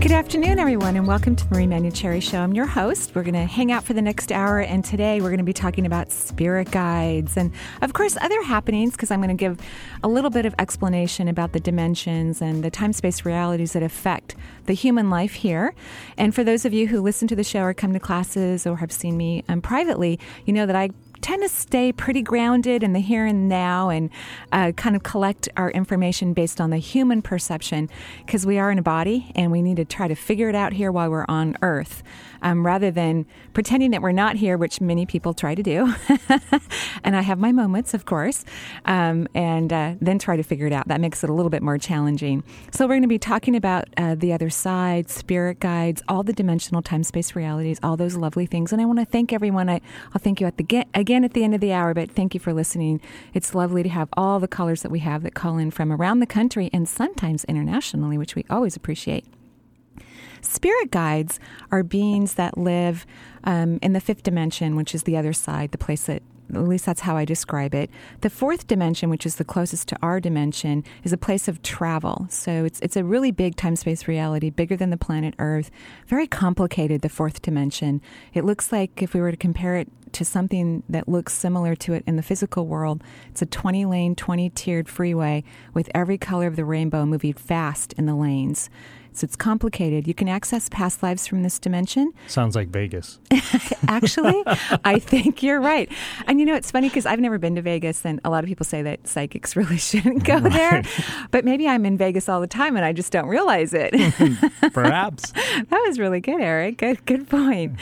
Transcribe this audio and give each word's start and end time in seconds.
Good 0.00 0.12
afternoon, 0.12 0.60
everyone, 0.60 0.94
and 0.94 1.08
welcome 1.08 1.34
to 1.34 1.44
Marie 1.50 1.66
Manuchehri 1.66 2.22
Show. 2.22 2.38
I'm 2.38 2.52
your 2.52 2.66
host. 2.66 3.16
We're 3.16 3.24
going 3.24 3.34
to 3.34 3.46
hang 3.46 3.72
out 3.72 3.82
for 3.82 3.94
the 3.94 4.00
next 4.00 4.30
hour, 4.30 4.60
and 4.60 4.84
today 4.84 5.20
we're 5.20 5.30
going 5.30 5.38
to 5.38 5.44
be 5.44 5.52
talking 5.52 5.84
about 5.84 6.12
spirit 6.12 6.70
guides 6.70 7.36
and, 7.36 7.52
of 7.82 7.94
course, 7.94 8.16
other 8.20 8.40
happenings 8.44 8.92
because 8.92 9.10
I'm 9.10 9.18
going 9.18 9.36
to 9.36 9.40
give 9.40 9.58
a 10.04 10.08
little 10.08 10.30
bit 10.30 10.46
of 10.46 10.54
explanation 10.60 11.26
about 11.26 11.52
the 11.52 11.58
dimensions 11.58 12.40
and 12.40 12.62
the 12.62 12.70
time 12.70 12.92
space 12.92 13.24
realities 13.24 13.72
that 13.72 13.82
affect 13.82 14.36
the 14.66 14.72
human 14.72 15.10
life 15.10 15.32
here. 15.32 15.74
And 16.16 16.32
for 16.32 16.44
those 16.44 16.64
of 16.64 16.72
you 16.72 16.86
who 16.86 17.00
listen 17.00 17.26
to 17.26 17.36
the 17.36 17.42
show 17.42 17.62
or 17.62 17.74
come 17.74 17.92
to 17.92 18.00
classes 18.00 18.68
or 18.68 18.76
have 18.76 18.92
seen 18.92 19.16
me 19.16 19.42
um, 19.48 19.60
privately, 19.60 20.20
you 20.46 20.52
know 20.52 20.64
that 20.64 20.76
I 20.76 20.90
tend 21.20 21.42
to 21.42 21.48
stay 21.48 21.92
pretty 21.92 22.22
grounded 22.22 22.82
in 22.82 22.92
the 22.92 23.00
here 23.00 23.26
and 23.26 23.48
now 23.48 23.88
and 23.88 24.10
uh, 24.52 24.72
kind 24.72 24.96
of 24.96 25.02
collect 25.02 25.48
our 25.56 25.70
information 25.70 26.32
based 26.32 26.60
on 26.60 26.70
the 26.70 26.78
human 26.78 27.22
perception 27.22 27.88
because 28.24 28.46
we 28.46 28.58
are 28.58 28.70
in 28.70 28.78
a 28.78 28.82
body 28.82 29.32
and 29.34 29.50
we 29.52 29.62
need 29.62 29.76
to 29.76 29.84
try 29.84 30.08
to 30.08 30.14
figure 30.14 30.48
it 30.48 30.54
out 30.54 30.72
here 30.72 30.90
while 30.90 31.10
we're 31.10 31.26
on 31.28 31.56
earth 31.62 32.02
um, 32.42 32.64
rather 32.64 32.90
than 32.90 33.26
pretending 33.54 33.90
that 33.92 34.02
we're 34.02 34.12
not 34.12 34.36
here, 34.36 34.56
which 34.56 34.80
many 34.80 35.06
people 35.06 35.34
try 35.34 35.54
to 35.54 35.62
do. 35.62 35.94
and 37.04 37.16
I 37.16 37.22
have 37.22 37.38
my 37.38 37.52
moments, 37.52 37.94
of 37.94 38.04
course, 38.04 38.44
um, 38.84 39.28
and 39.34 39.72
uh, 39.72 39.94
then 40.00 40.18
try 40.18 40.36
to 40.36 40.42
figure 40.42 40.66
it 40.66 40.72
out. 40.72 40.88
That 40.88 41.00
makes 41.00 41.24
it 41.24 41.30
a 41.30 41.32
little 41.32 41.50
bit 41.50 41.62
more 41.62 41.78
challenging. 41.78 42.42
So, 42.70 42.86
we're 42.86 42.94
going 42.94 43.02
to 43.02 43.08
be 43.08 43.18
talking 43.18 43.56
about 43.56 43.88
uh, 43.96 44.14
the 44.14 44.32
other 44.32 44.50
side, 44.50 45.10
spirit 45.10 45.60
guides, 45.60 46.02
all 46.08 46.22
the 46.22 46.32
dimensional 46.32 46.82
time 46.82 47.02
space 47.04 47.34
realities, 47.34 47.78
all 47.82 47.96
those 47.96 48.16
lovely 48.16 48.46
things. 48.46 48.72
And 48.72 48.80
I 48.80 48.84
want 48.84 48.98
to 48.98 49.04
thank 49.04 49.32
everyone. 49.32 49.68
I, 49.68 49.80
will 50.12 50.20
thank 50.20 50.40
you 50.40 50.46
at 50.46 50.56
the 50.56 50.86
again 50.94 51.24
at 51.24 51.32
the 51.32 51.44
end 51.44 51.54
of 51.54 51.60
the 51.60 51.72
hour, 51.72 51.94
but 51.94 52.10
thank 52.10 52.34
you 52.34 52.40
for 52.40 52.52
listening. 52.52 53.00
It's 53.34 53.54
lovely 53.54 53.82
to 53.82 53.88
have 53.88 54.08
all 54.14 54.40
the 54.40 54.48
callers 54.48 54.82
that 54.82 54.90
we 54.90 55.00
have 55.00 55.22
that 55.22 55.34
call 55.34 55.58
in 55.58 55.70
from 55.70 55.92
around 55.92 56.20
the 56.20 56.26
country 56.26 56.70
and 56.72 56.88
sometimes 56.88 57.44
internationally, 57.44 58.18
which 58.18 58.34
we 58.34 58.44
always 58.50 58.76
appreciate. 58.76 59.24
Spirit 60.40 60.90
guides 60.90 61.40
are 61.70 61.82
beings 61.82 62.34
that 62.34 62.58
live 62.58 63.06
um, 63.44 63.78
in 63.82 63.92
the 63.92 64.00
fifth 64.00 64.22
dimension, 64.22 64.76
which 64.76 64.94
is 64.94 65.04
the 65.04 65.16
other 65.16 65.32
side, 65.32 65.72
the 65.72 65.78
place 65.78 66.04
that 66.04 66.22
at 66.54 66.66
least 66.66 66.86
that's 66.86 67.02
how 67.02 67.16
I 67.16 67.24
describe 67.24 67.74
it. 67.74 67.90
The 68.22 68.30
fourth 68.30 68.66
dimension, 68.66 69.10
which 69.10 69.26
is 69.26 69.36
the 69.36 69.44
closest 69.44 69.88
to 69.88 69.98
our 70.02 70.20
dimension, 70.20 70.84
is 71.04 71.12
a 71.12 71.18
place 71.18 71.48
of 71.48 71.62
travel. 71.62 72.26
So 72.30 72.64
it's 72.64 72.80
it's 72.80 72.96
a 72.96 73.04
really 73.04 73.30
big 73.30 73.56
time 73.56 73.76
space 73.76 74.08
reality, 74.08 74.50
bigger 74.50 74.76
than 74.76 74.90
the 74.90 74.96
planet 74.96 75.34
Earth. 75.38 75.70
Very 76.06 76.26
complicated. 76.26 77.02
The 77.02 77.08
fourth 77.08 77.42
dimension. 77.42 78.00
It 78.32 78.44
looks 78.44 78.72
like 78.72 79.02
if 79.02 79.14
we 79.14 79.20
were 79.20 79.30
to 79.30 79.36
compare 79.36 79.76
it 79.76 79.88
to 80.12 80.24
something 80.24 80.82
that 80.88 81.08
looks 81.08 81.34
similar 81.34 81.76
to 81.76 81.92
it 81.92 82.02
in 82.06 82.16
the 82.16 82.22
physical 82.22 82.66
world, 82.66 83.02
it's 83.28 83.42
a 83.42 83.46
20 83.46 83.84
lane, 83.84 84.14
20 84.14 84.48
tiered 84.50 84.88
freeway 84.88 85.44
with 85.74 85.90
every 85.94 86.16
color 86.16 86.46
of 86.46 86.56
the 86.56 86.64
rainbow 86.64 87.04
moving 87.04 87.34
fast 87.34 87.92
in 87.94 88.06
the 88.06 88.14
lanes. 88.14 88.70
So 89.18 89.24
it's 89.24 89.34
complicated. 89.34 90.06
You 90.06 90.14
can 90.14 90.28
access 90.28 90.68
past 90.68 91.02
lives 91.02 91.26
from 91.26 91.42
this 91.42 91.58
dimension. 91.58 92.12
Sounds 92.28 92.54
like 92.54 92.68
Vegas. 92.68 93.18
Actually, 93.88 94.40
I 94.84 95.00
think 95.00 95.42
you're 95.42 95.60
right. 95.60 95.90
And 96.28 96.38
you 96.38 96.46
know, 96.46 96.54
it's 96.54 96.70
funny 96.70 96.88
because 96.88 97.04
I've 97.04 97.18
never 97.18 97.36
been 97.36 97.56
to 97.56 97.62
Vegas, 97.62 98.04
and 98.04 98.20
a 98.24 98.30
lot 98.30 98.44
of 98.44 98.48
people 98.48 98.64
say 98.64 98.80
that 98.82 99.08
psychics 99.08 99.56
really 99.56 99.76
shouldn't 99.76 100.22
go 100.22 100.38
right. 100.38 100.52
there. 100.52 100.82
But 101.32 101.44
maybe 101.44 101.66
I'm 101.66 101.84
in 101.84 101.96
Vegas 101.96 102.28
all 102.28 102.40
the 102.40 102.46
time 102.46 102.76
and 102.76 102.84
I 102.84 102.92
just 102.92 103.10
don't 103.10 103.26
realize 103.26 103.74
it. 103.74 103.90
Perhaps. 104.72 105.32
that 105.32 105.84
was 105.88 105.98
really 105.98 106.20
good, 106.20 106.40
Eric. 106.40 106.78
Good, 106.78 107.04
good 107.04 107.28
point. 107.28 107.74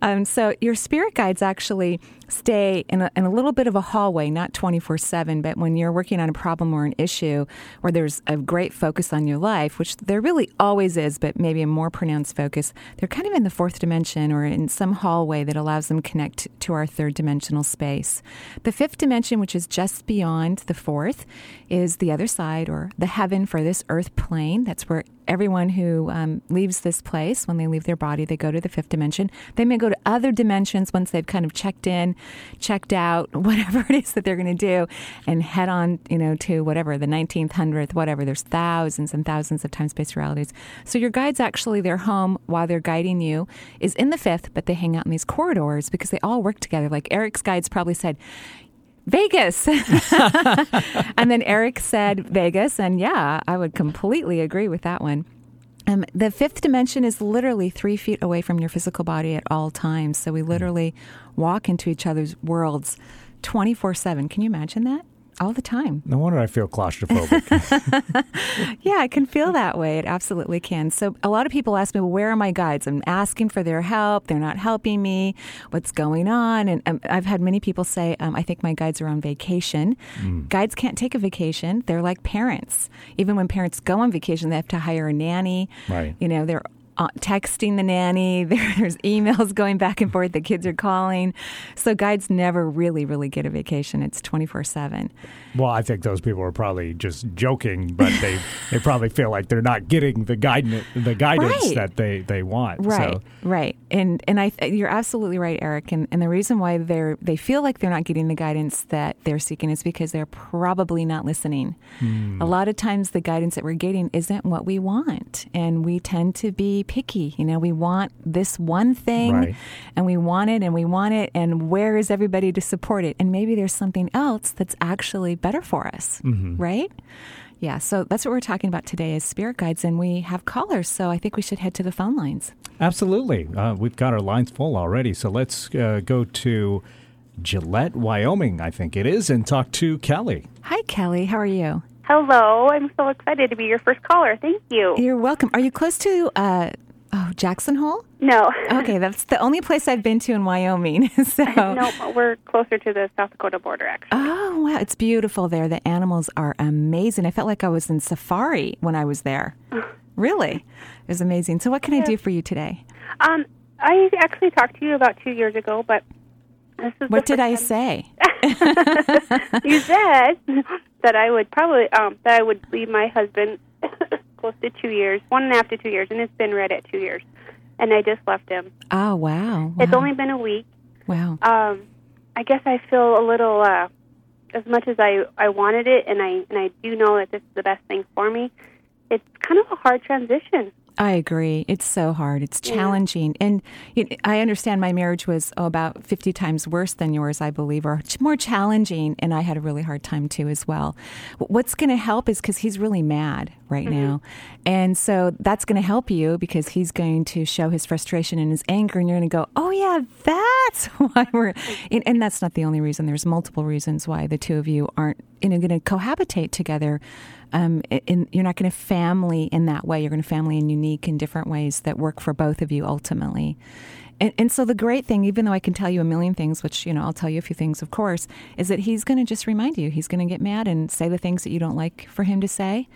Um, 0.00 0.24
so 0.24 0.54
your 0.60 0.76
spirit 0.76 1.14
guides 1.14 1.42
actually 1.42 2.00
stay 2.34 2.84
in 2.88 3.02
a, 3.02 3.10
in 3.16 3.24
a 3.24 3.30
little 3.30 3.52
bit 3.52 3.66
of 3.66 3.74
a 3.74 3.80
hallway, 3.80 4.30
not 4.30 4.52
24 4.52 4.98
7, 4.98 5.42
but 5.42 5.56
when 5.56 5.76
you're 5.76 5.92
working 5.92 6.20
on 6.20 6.28
a 6.28 6.32
problem 6.32 6.72
or 6.72 6.84
an 6.84 6.94
issue 6.98 7.46
where 7.80 7.92
there's 7.92 8.22
a 8.26 8.36
great 8.36 8.72
focus 8.72 9.12
on 9.12 9.26
your 9.26 9.38
life, 9.38 9.78
which 9.78 9.96
there 9.98 10.20
really 10.20 10.50
always 10.58 10.96
is, 10.96 11.18
but 11.18 11.38
maybe 11.38 11.62
a 11.62 11.66
more 11.66 11.90
pronounced 11.90 12.36
focus, 12.36 12.72
they're 12.96 13.08
kind 13.08 13.26
of 13.26 13.32
in 13.32 13.44
the 13.44 13.50
fourth 13.50 13.78
dimension 13.78 14.32
or 14.32 14.44
in 14.44 14.68
some 14.68 14.92
hallway 14.92 15.44
that 15.44 15.56
allows 15.56 15.88
them 15.88 16.00
to 16.00 16.08
connect 16.08 16.48
to 16.60 16.72
our 16.72 16.86
third 16.86 17.14
dimensional 17.14 17.62
space. 17.62 18.22
The 18.62 18.72
fifth 18.72 18.98
dimension, 18.98 19.40
which 19.40 19.54
is 19.54 19.66
just 19.66 20.06
beyond 20.06 20.58
the 20.66 20.74
fourth, 20.74 21.26
is 21.68 21.96
the 21.96 22.12
other 22.12 22.26
side 22.26 22.68
or 22.68 22.90
the 22.98 23.06
heaven 23.06 23.46
for 23.46 23.62
this 23.62 23.84
earth 23.88 24.14
plane. 24.16 24.64
That's 24.64 24.88
where 24.88 25.04
everyone 25.28 25.70
who 25.70 26.10
um, 26.10 26.42
leaves 26.48 26.80
this 26.80 27.00
place, 27.00 27.46
when 27.46 27.56
they 27.56 27.66
leave 27.66 27.84
their 27.84 27.96
body, 27.96 28.24
they 28.24 28.36
go 28.36 28.50
to 28.50 28.60
the 28.60 28.68
fifth 28.68 28.88
dimension. 28.88 29.30
They 29.56 29.64
may 29.64 29.76
go 29.76 29.88
to 29.88 29.96
other 30.04 30.32
dimensions 30.32 30.92
once 30.92 31.10
they've 31.10 31.26
kind 31.26 31.44
of 31.44 31.52
checked 31.52 31.86
in, 31.86 32.16
checked 32.58 32.92
out, 32.92 33.34
whatever 33.34 33.84
it 33.88 34.04
is 34.04 34.12
that 34.12 34.24
they're 34.24 34.36
going 34.36 34.56
to 34.56 34.66
do, 34.66 34.86
and 35.26 35.42
head 35.42 35.68
on, 35.68 35.98
you 36.08 36.18
know, 36.18 36.34
to 36.36 36.62
whatever 36.62 36.98
the 36.98 37.06
19th, 37.06 37.52
100th, 37.52 37.94
whatever. 37.94 38.24
There's 38.24 38.42
thousands 38.42 39.14
and 39.14 39.24
thousands 39.24 39.64
of 39.64 39.70
time 39.70 39.88
space 39.88 40.16
realities. 40.16 40.52
So 40.84 40.98
your 40.98 41.10
guides 41.10 41.40
actually, 41.40 41.80
their 41.80 41.98
home 41.98 42.38
while 42.46 42.66
they're 42.66 42.80
guiding 42.80 43.20
you 43.20 43.46
is 43.80 43.94
in 43.94 44.10
the 44.10 44.18
fifth, 44.18 44.52
but 44.54 44.66
they 44.66 44.74
hang 44.74 44.96
out 44.96 45.04
in 45.04 45.10
these 45.10 45.24
corridors 45.24 45.90
because 45.90 46.10
they 46.10 46.20
all 46.22 46.42
work 46.42 46.60
together. 46.60 46.88
Like 46.88 47.08
Eric's 47.10 47.42
guides 47.42 47.68
probably 47.68 47.94
said, 47.94 48.16
Vegas. 49.06 49.68
and 51.16 51.30
then 51.30 51.42
Eric 51.42 51.78
said 51.78 52.28
Vegas. 52.28 52.80
And 52.80 52.98
yeah, 52.98 53.40
I 53.46 53.56
would 53.56 53.74
completely 53.74 54.40
agree 54.40 54.68
with 54.68 54.82
that 54.82 55.02
one. 55.02 55.26
Um, 55.86 56.04
the 56.14 56.30
fifth 56.30 56.60
dimension 56.60 57.04
is 57.04 57.20
literally 57.20 57.68
three 57.70 57.96
feet 57.96 58.22
away 58.22 58.40
from 58.40 58.58
your 58.58 58.68
physical 58.68 59.04
body 59.04 59.34
at 59.34 59.42
all 59.50 59.70
times. 59.70 60.18
So 60.18 60.32
we 60.32 60.42
literally 60.42 60.94
walk 61.36 61.68
into 61.68 61.90
each 61.90 62.06
other's 62.06 62.36
worlds 62.42 62.96
24 63.42 63.94
7. 63.94 64.28
Can 64.28 64.42
you 64.42 64.46
imagine 64.46 64.84
that? 64.84 65.04
All 65.40 65.52
the 65.52 65.62
time. 65.62 66.02
No 66.06 66.18
wonder 66.18 66.38
I 66.38 66.46
feel 66.46 66.68
claustrophobic. 66.68 68.24
yeah, 68.82 68.98
I 68.98 69.08
can 69.08 69.26
feel 69.26 69.52
that 69.52 69.76
way. 69.78 69.98
It 69.98 70.04
absolutely 70.04 70.60
can. 70.60 70.90
So, 70.90 71.16
a 71.22 71.28
lot 71.28 71.46
of 71.46 71.52
people 71.52 71.76
ask 71.76 71.94
me, 71.94 72.00
well, 72.00 72.10
where 72.10 72.30
are 72.30 72.36
my 72.36 72.50
guides? 72.50 72.86
I'm 72.86 73.02
asking 73.06 73.48
for 73.48 73.62
their 73.62 73.82
help. 73.82 74.26
They're 74.26 74.38
not 74.38 74.56
helping 74.56 75.02
me. 75.02 75.34
What's 75.70 75.92
going 75.92 76.28
on? 76.28 76.68
And 76.68 76.82
um, 76.86 77.00
I've 77.08 77.26
had 77.26 77.40
many 77.40 77.60
people 77.60 77.84
say, 77.84 78.16
um, 78.20 78.36
I 78.36 78.42
think 78.42 78.62
my 78.62 78.74
guides 78.74 79.00
are 79.00 79.06
on 79.06 79.20
vacation. 79.20 79.96
Mm. 80.20 80.48
Guides 80.48 80.74
can't 80.74 80.96
take 80.96 81.14
a 81.14 81.18
vacation. 81.18 81.82
They're 81.86 82.02
like 82.02 82.22
parents. 82.22 82.88
Even 83.16 83.36
when 83.36 83.48
parents 83.48 83.80
go 83.80 84.00
on 84.00 84.10
vacation, 84.10 84.50
they 84.50 84.56
have 84.56 84.68
to 84.68 84.78
hire 84.78 85.08
a 85.08 85.12
nanny. 85.12 85.68
Right. 85.88 86.14
You 86.20 86.28
know, 86.28 86.44
they're 86.44 86.62
uh, 86.96 87.08
texting 87.20 87.76
the 87.76 87.82
nanny. 87.82 88.44
There, 88.54 88.74
there's 88.78 88.96
emails 88.98 89.52
going 89.52 89.78
back 89.78 90.00
and 90.00 90.12
forth. 90.12 90.32
The 90.32 90.40
kids 90.40 90.64
are 90.64 90.72
calling. 90.72 91.34
So 91.74 91.94
guides 91.94 92.30
never 92.30 92.68
really, 92.70 93.04
really 93.04 93.28
get 93.28 93.46
a 93.46 93.50
vacation. 93.50 94.00
It's 94.02 94.20
24 94.20 94.62
7. 94.62 95.10
Well, 95.56 95.70
I 95.70 95.82
think 95.82 96.02
those 96.02 96.20
people 96.20 96.42
are 96.42 96.52
probably 96.52 96.94
just 96.94 97.26
joking, 97.34 97.94
but 97.94 98.12
they, 98.20 98.38
they 98.70 98.78
probably 98.78 99.08
feel 99.08 99.30
like 99.30 99.48
they're 99.48 99.62
not 99.62 99.88
getting 99.88 100.24
the 100.24 100.36
guidance 100.36 100.84
the 100.94 101.14
guidance 101.14 101.66
right. 101.66 101.74
that 101.74 101.96
they, 101.96 102.20
they 102.20 102.42
want. 102.42 102.84
Right, 102.84 103.14
so. 103.14 103.22
right, 103.42 103.76
and 103.90 104.22
and 104.28 104.40
I 104.40 104.52
you're 104.62 104.88
absolutely 104.88 105.38
right, 105.38 105.58
Eric. 105.62 105.92
And 105.92 106.08
and 106.10 106.20
the 106.20 106.28
reason 106.28 106.58
why 106.58 106.78
they're 106.78 107.18
they 107.20 107.36
feel 107.36 107.62
like 107.62 107.78
they're 107.78 107.90
not 107.90 108.04
getting 108.04 108.28
the 108.28 108.34
guidance 108.34 108.82
that 108.84 109.16
they're 109.24 109.38
seeking 109.38 109.70
is 109.70 109.82
because 109.82 110.12
they're 110.12 110.26
probably 110.26 111.04
not 111.04 111.24
listening. 111.24 111.76
Hmm. 111.98 112.40
A 112.40 112.46
lot 112.46 112.68
of 112.68 112.76
times, 112.76 113.10
the 113.10 113.20
guidance 113.20 113.54
that 113.54 113.64
we're 113.64 113.74
getting 113.74 114.10
isn't 114.12 114.44
what 114.44 114.66
we 114.66 114.78
want, 114.78 115.46
and 115.54 115.84
we 115.84 116.00
tend 116.00 116.34
to 116.36 116.52
be 116.52 116.83
picky. 116.86 117.34
You 117.36 117.44
know, 117.44 117.58
we 117.58 117.72
want 117.72 118.12
this 118.24 118.58
one 118.58 118.94
thing, 118.94 119.34
right. 119.34 119.54
and 119.96 120.06
we 120.06 120.16
want 120.16 120.50
it, 120.50 120.62
and 120.62 120.72
we 120.74 120.84
want 120.84 121.14
it, 121.14 121.30
and 121.34 121.70
where 121.70 121.96
is 121.96 122.10
everybody 122.10 122.52
to 122.52 122.60
support 122.60 123.04
it? 123.04 123.16
And 123.18 123.32
maybe 123.32 123.54
there's 123.54 123.72
something 123.72 124.10
else 124.14 124.50
that's 124.50 124.76
actually 124.80 125.34
better 125.34 125.62
for 125.62 125.86
us, 125.88 126.20
mm-hmm. 126.24 126.56
right? 126.56 126.90
Yeah, 127.60 127.78
so 127.78 128.04
that's 128.04 128.24
what 128.24 128.32
we're 128.32 128.40
talking 128.40 128.68
about 128.68 128.84
today 128.84 129.14
is 129.14 129.24
spirit 129.24 129.56
guides, 129.56 129.84
and 129.84 129.98
we 129.98 130.20
have 130.20 130.44
callers, 130.44 130.88
so 130.88 131.10
I 131.10 131.18
think 131.18 131.36
we 131.36 131.42
should 131.42 131.60
head 131.60 131.74
to 131.74 131.82
the 131.82 131.92
phone 131.92 132.14
lines. 132.16 132.52
Absolutely. 132.80 133.48
Uh, 133.56 133.74
we've 133.74 133.96
got 133.96 134.12
our 134.12 134.20
lines 134.20 134.50
full 134.50 134.76
already, 134.76 135.14
so 135.14 135.30
let's 135.30 135.74
uh, 135.74 136.00
go 136.04 136.24
to 136.24 136.82
Gillette, 137.40 137.96
Wyoming, 137.96 138.60
I 138.60 138.70
think 138.70 138.96
it 138.96 139.06
is, 139.06 139.30
and 139.30 139.46
talk 139.46 139.72
to 139.72 139.98
Kelly. 139.98 140.46
Hi, 140.62 140.82
Kelly. 140.82 141.24
How 141.26 141.38
are 141.38 141.46
you? 141.46 141.82
Hello. 142.06 142.68
I'm 142.68 142.90
so 142.96 143.08
excited 143.08 143.50
to 143.50 143.56
be 143.56 143.64
your 143.64 143.78
first 143.78 144.02
caller. 144.02 144.36
Thank 144.40 144.62
you. 144.70 144.94
You're 144.98 145.16
welcome. 145.16 145.50
Are 145.54 145.60
you 145.60 145.70
close 145.70 145.98
to 145.98 146.30
uh, 146.36 146.70
Oh, 147.16 147.30
Jackson 147.36 147.76
Hole? 147.76 148.04
No. 148.18 148.50
okay, 148.72 148.98
that's 148.98 149.22
the 149.24 149.38
only 149.38 149.60
place 149.60 149.86
I've 149.86 150.02
been 150.02 150.18
to 150.20 150.32
in 150.32 150.44
Wyoming. 150.44 151.10
so 151.24 151.44
no, 151.56 152.12
we're 152.14 152.34
closer 152.44 152.76
to 152.76 152.92
the 152.92 153.08
South 153.16 153.30
Dakota 153.30 153.60
border, 153.60 153.86
actually. 153.86 154.08
Oh 154.20 154.60
wow, 154.62 154.78
it's 154.80 154.96
beautiful 154.96 155.48
there. 155.48 155.68
The 155.68 155.86
animals 155.86 156.28
are 156.36 156.56
amazing. 156.58 157.24
I 157.24 157.30
felt 157.30 157.46
like 157.46 157.62
I 157.62 157.68
was 157.68 157.88
in 157.88 158.00
safari 158.00 158.76
when 158.80 158.96
I 158.96 159.04
was 159.04 159.22
there. 159.22 159.56
Really? 160.16 160.56
It 160.56 161.08
was 161.08 161.20
amazing. 161.20 161.60
So, 161.60 161.70
what 161.70 161.82
can 161.82 161.94
I 161.94 162.00
do 162.00 162.16
for 162.16 162.30
you 162.30 162.42
today? 162.42 162.84
Um, 163.20 163.44
I 163.78 164.10
actually 164.18 164.50
talked 164.50 164.80
to 164.80 164.84
you 164.84 164.96
about 164.96 165.16
two 165.22 165.30
years 165.30 165.54
ago, 165.54 165.84
but 165.86 166.02
this 166.78 166.92
is 167.00 167.10
What 167.10 167.26
did 167.26 167.38
I 167.38 167.54
first 167.54 167.68
say? 167.68 168.10
you 169.64 169.80
said 169.80 170.38
that 171.02 171.16
I 171.16 171.30
would 171.30 171.50
probably 171.50 171.90
um 171.92 172.18
that 172.24 172.40
I 172.40 172.42
would 172.42 172.64
leave 172.72 172.88
my 172.88 173.08
husband 173.08 173.58
close 174.36 174.54
to 174.62 174.70
two 174.70 174.90
years, 174.90 175.20
one 175.28 175.44
and 175.44 175.52
a 175.52 175.56
half 175.56 175.68
to 175.68 175.76
two 175.76 175.88
years, 175.88 176.08
and 176.10 176.20
it's 176.20 176.32
been 176.36 176.52
right 176.52 176.70
at 176.70 176.84
two 176.84 176.98
years, 176.98 177.22
and 177.78 177.92
I 177.92 178.02
just 178.02 178.20
left 178.26 178.48
him. 178.48 178.72
Oh, 178.90 179.14
wow. 179.14 179.72
It's 179.78 179.92
only 179.92 180.12
been 180.12 180.30
a 180.30 180.38
week. 180.38 180.66
Wow. 181.06 181.38
Um, 181.42 181.86
I 182.36 182.42
guess 182.42 182.60
I 182.66 182.78
feel 182.90 183.18
a 183.18 183.24
little 183.26 183.62
uh, 183.62 183.88
as 184.52 184.66
much 184.66 184.86
as 184.86 184.96
I 184.98 185.24
I 185.38 185.48
wanted 185.48 185.86
it, 185.86 186.04
and 186.06 186.20
I 186.22 186.44
and 186.50 186.58
I 186.58 186.70
do 186.82 186.96
know 186.96 187.16
that 187.16 187.30
this 187.30 187.40
is 187.40 187.54
the 187.54 187.62
best 187.62 187.82
thing 187.84 188.04
for 188.14 188.30
me. 188.30 188.50
It's 189.10 189.24
kind 189.40 189.60
of 189.60 189.70
a 189.70 189.76
hard 189.76 190.02
transition. 190.02 190.72
I 190.96 191.12
agree. 191.12 191.64
It's 191.66 191.84
so 191.84 192.12
hard. 192.12 192.42
It's 192.42 192.60
challenging. 192.60 193.34
And 193.40 193.62
you 193.94 194.04
know, 194.04 194.16
I 194.22 194.40
understand 194.40 194.80
my 194.80 194.92
marriage 194.92 195.26
was 195.26 195.52
oh, 195.56 195.66
about 195.66 196.04
50 196.04 196.32
times 196.32 196.68
worse 196.68 196.94
than 196.94 197.12
yours, 197.12 197.40
I 197.40 197.50
believe, 197.50 197.84
or 197.84 198.00
more 198.20 198.36
challenging. 198.36 199.16
And 199.18 199.34
I 199.34 199.40
had 199.40 199.56
a 199.56 199.60
really 199.60 199.82
hard 199.82 200.04
time 200.04 200.28
too, 200.28 200.48
as 200.48 200.68
well. 200.68 200.96
What's 201.38 201.74
going 201.74 201.90
to 201.90 201.96
help 201.96 202.28
is 202.28 202.40
because 202.40 202.58
he's 202.58 202.78
really 202.78 203.02
mad 203.02 203.52
right 203.68 203.88
mm-hmm. 203.88 204.00
now. 204.00 204.22
And 204.64 204.96
so 204.96 205.34
that's 205.40 205.64
going 205.64 205.80
to 205.80 205.86
help 205.86 206.10
you 206.10 206.38
because 206.38 206.68
he's 206.68 206.92
going 206.92 207.24
to 207.26 207.44
show 207.44 207.70
his 207.70 207.84
frustration 207.84 208.38
and 208.38 208.52
his 208.52 208.62
anger. 208.68 209.00
And 209.00 209.08
you're 209.08 209.18
going 209.18 209.28
to 209.28 209.36
go, 209.36 209.48
oh, 209.56 209.70
yeah, 209.70 210.00
that's 210.22 210.86
why 210.98 211.26
we're. 211.32 211.54
And, 211.90 212.02
and 212.06 212.22
that's 212.22 212.40
not 212.40 212.54
the 212.54 212.64
only 212.64 212.80
reason. 212.80 213.06
There's 213.06 213.26
multiple 213.26 213.64
reasons 213.64 214.06
why 214.06 214.28
the 214.28 214.38
two 214.38 214.58
of 214.58 214.68
you 214.68 214.88
aren't 214.96 215.20
you 215.42 215.50
know, 215.50 215.58
going 215.58 215.78
to 215.78 215.80
cohabitate 215.80 216.52
together. 216.52 217.00
Um, 217.54 217.82
and 218.08 218.28
you're 218.32 218.42
not 218.42 218.56
going 218.56 218.68
to 218.68 218.76
family 218.76 219.44
in 219.44 219.66
that 219.66 219.86
way. 219.86 220.00
You're 220.00 220.10
going 220.10 220.20
to 220.20 220.28
family 220.28 220.58
in 220.58 220.68
unique 220.68 221.06
and 221.06 221.20
different 221.20 221.46
ways 221.46 221.80
that 221.82 221.96
work 221.96 222.20
for 222.20 222.34
both 222.34 222.60
of 222.60 222.72
you 222.72 222.84
ultimately. 222.84 223.56
And, 224.20 224.32
and 224.38 224.52
so 224.52 224.64
the 224.64 224.74
great 224.74 225.06
thing, 225.06 225.24
even 225.24 225.44
though 225.44 225.52
I 225.52 225.60
can 225.60 225.72
tell 225.72 225.88
you 225.88 226.00
a 226.00 226.04
million 226.04 226.34
things, 226.34 226.62
which 226.62 226.84
you 226.84 226.92
know 226.92 227.02
I'll 227.02 227.12
tell 227.12 227.30
you 227.30 227.38
a 227.38 227.42
few 227.42 227.54
things, 227.54 227.80
of 227.80 227.90
course, 227.90 228.26
is 228.56 228.68
that 228.68 228.80
he's 228.80 229.04
going 229.04 229.18
to 229.18 229.24
just 229.24 229.46
remind 229.46 229.78
you. 229.78 229.90
He's 229.90 230.08
going 230.08 230.26
to 230.26 230.32
get 230.32 230.40
mad 230.40 230.68
and 230.68 230.90
say 230.90 231.08
the 231.08 231.18
things 231.18 231.44
that 231.44 231.50
you 231.50 231.58
don't 231.58 231.76
like 231.76 232.08
for 232.10 232.24
him 232.24 232.40
to 232.40 232.48
say, 232.48 232.88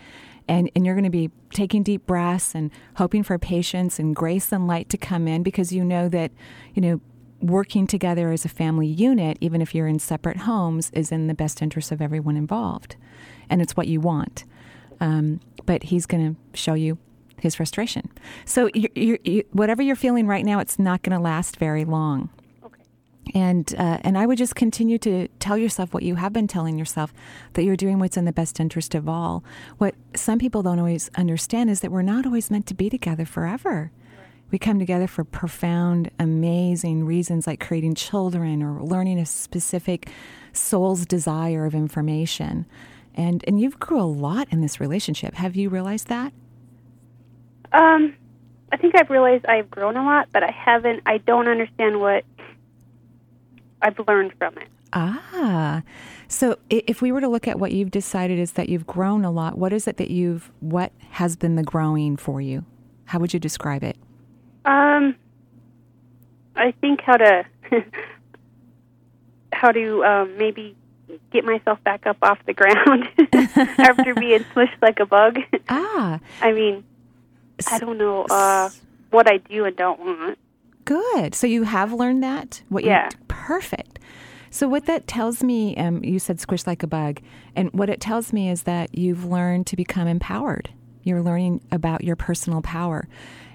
and 0.49 0.71
and 0.75 0.85
you're 0.85 0.95
going 0.95 1.05
to 1.05 1.11
be 1.11 1.31
taking 1.51 1.83
deep 1.83 2.07
breaths 2.07 2.55
and 2.55 2.71
hoping 2.97 3.23
for 3.23 3.39
patience 3.39 3.99
and 3.99 4.15
grace 4.15 4.53
and 4.53 4.67
light 4.67 4.89
to 4.91 4.97
come 4.97 5.29
in 5.29 5.43
because 5.43 5.73
you 5.73 5.85
know 5.85 6.09
that 6.09 6.31
you 6.75 6.83
know 6.83 7.01
working 7.41 7.87
together 7.87 8.33
as 8.33 8.45
a 8.45 8.49
family 8.49 8.87
unit, 8.87 9.39
even 9.41 9.63
if 9.63 9.75
you're 9.75 9.87
in 9.87 9.99
separate 9.99 10.39
homes, 10.39 10.91
is 10.93 11.13
in 11.13 11.29
the 11.29 11.35
best 11.35 11.63
interest 11.63 11.93
of 11.93 12.03
everyone 12.03 12.37
involved. 12.37 12.97
And 13.51 13.63
it's 13.63 13.77
what 13.77 13.89
you 13.89 14.01
want. 14.01 14.45
Um, 15.01 15.41
but 15.67 15.85
he's 15.85 16.07
going 16.07 16.35
to 16.35 16.59
show 16.59 16.75
you 16.75 16.99
his 17.41 17.55
frustration. 17.55 18.11
So, 18.45 18.69
you 18.75 18.89
you 18.95 19.19
you 19.25 19.45
whatever 19.53 19.83
you're 19.83 19.97
feeling 19.97 20.27
right 20.27 20.45
now, 20.45 20.59
it's 20.59 20.79
not 20.79 21.03
going 21.03 21.17
to 21.17 21.23
last 21.23 21.57
very 21.57 21.85
long. 21.85 22.31
Okay. 22.65 22.83
And 23.35 23.73
uh, 23.79 23.99
and 24.03 24.19
I 24.19 24.27
would 24.27 24.39
just 24.39 24.57
continue 24.57 24.99
to 24.99 25.29
tell 25.39 25.57
yourself 25.57 25.95
what 25.95 26.03
you 26.03 26.17
have 26.17 26.33
been 26.33 26.49
telling 26.49 26.79
yourself 26.79 27.13
that 27.53 27.63
you're 27.63 27.77
doing 27.77 27.99
what's 28.01 28.17
in 28.17 28.25
the 28.25 28.33
best 28.33 28.59
interest 28.59 28.95
of 28.95 29.09
all. 29.09 29.45
What 29.79 29.95
some 30.17 30.39
people 30.39 30.63
don't 30.63 30.79
always 30.79 31.11
understand 31.17 31.71
is 31.71 31.81
that 31.81 31.93
we're 31.93 32.03
not 32.03 32.27
always 32.27 32.51
meant 32.51 32.67
to 32.67 32.75
be 32.75 32.91
together 32.91 33.25
forever. 33.25 33.93
We 34.51 34.59
come 34.59 34.79
together 34.79 35.07
for 35.07 35.25
profound, 35.25 36.11
amazing 36.19 37.05
reasons 37.05 37.47
like 37.47 37.61
creating 37.61 37.95
children 37.95 38.63
or 38.63 38.83
learning 38.83 39.19
a 39.19 39.27
specific 39.27 40.09
soul's 40.53 41.05
desire 41.05 41.67
of 41.67 41.75
information. 41.75 42.65
And 43.15 43.45
and 43.47 43.61
you've 43.61 43.79
grew 43.79 44.01
a 44.01 44.03
lot 44.03 44.49
in 44.51 44.61
this 44.61 44.81
relationship. 44.81 45.35
Have 45.35 45.57
you 45.57 45.69
realized 45.69 46.09
that? 46.09 46.33
Um, 47.73 48.15
I 48.73 48.77
think 48.77 48.95
I've 48.97 49.11
realized 49.11 49.47
I've 49.47 49.71
grown 49.71 49.97
a 49.97 50.05
lot, 50.05 50.29
but 50.33 50.43
I 50.43 50.51
haven't. 50.51 51.03
I 51.07 51.19
don't 51.19 51.49
understand 51.49 52.01
what 52.01 52.25
I've 53.83 53.99
learned 54.07 54.33
from 54.39 54.57
it. 54.59 54.69
Ah, 54.93 55.83
so 56.29 56.57
if 56.71 57.03
we 57.03 57.13
were 57.13 57.21
to 57.21 57.29
look 57.29 57.47
at 57.47 57.59
what 57.59 57.73
you've 57.73 57.91
decided 57.91 58.39
is 58.39 58.53
that 58.53 58.69
you've 58.69 58.87
grown 58.87 59.25
a 59.25 59.31
lot, 59.31 59.59
what 59.59 59.73
is 59.73 59.87
it 59.87 59.99
that 59.99 60.11
you've, 60.11 60.51
what 60.61 60.93
has 61.11 61.37
been 61.37 61.57
the 61.57 61.63
growing 61.63 62.17
for 62.17 62.41
you? 62.41 62.65
How 63.05 63.19
would 63.19 63.35
you 63.35 63.41
describe 63.41 63.83
it? 63.85 63.97
Um, 64.65 65.15
I 66.57 66.73
think 66.81 67.01
how 67.03 67.17
to 67.17 67.45
how 69.53 69.73
to 69.73 70.05
um, 70.05 70.37
maybe 70.37 70.77
get 71.33 71.45
myself 71.45 71.83
back 71.85 72.07
up 72.07 72.17
off 72.23 72.39
the 72.47 72.55
ground 72.55 73.09
after 73.79 74.15
being 74.15 74.41
smushed 74.55 74.81
like 74.83 75.01
a 75.01 75.07
bug. 75.07 75.39
Ah, 75.69 76.21
I 76.41 76.53
mean, 76.53 76.85
I 77.71 77.79
don't 77.79 77.99
know 77.99 78.25
uh, 78.25 78.71
what 79.11 79.31
I 79.31 79.39
do 79.39 79.65
and 79.65 79.77
don't 79.77 80.01
want. 80.01 80.39
good. 80.85 81.35
So 81.35 81.47
you 81.47 81.65
have 81.65 81.93
learned 81.93 82.23
that? 82.23 82.63
What 82.69 82.85
you- 82.85 82.91
Yeah. 82.91 83.09
perfect. 83.29 83.99
So 84.51 84.67
what 84.67 84.87
that 84.87 85.07
tells 85.07 85.43
me, 85.43 85.77
um, 85.77 86.03
you 86.03 86.19
said 86.19 86.41
squish 86.41 86.67
like 86.67 86.83
a 86.83 86.87
bug, 86.87 87.21
and 87.55 87.71
what 87.73 87.91
it 87.91 88.01
tells 88.01 88.33
me 88.33 88.49
is 88.49 88.63
that 88.63 88.97
you've 88.97 89.25
learned 89.27 89.67
to 89.67 89.77
become 89.77 90.09
empowered. 90.09 90.71
You're 91.03 91.23
learning 91.23 91.61
about 91.71 92.03
your 92.05 92.17
personal 92.17 92.63
power. 92.63 93.09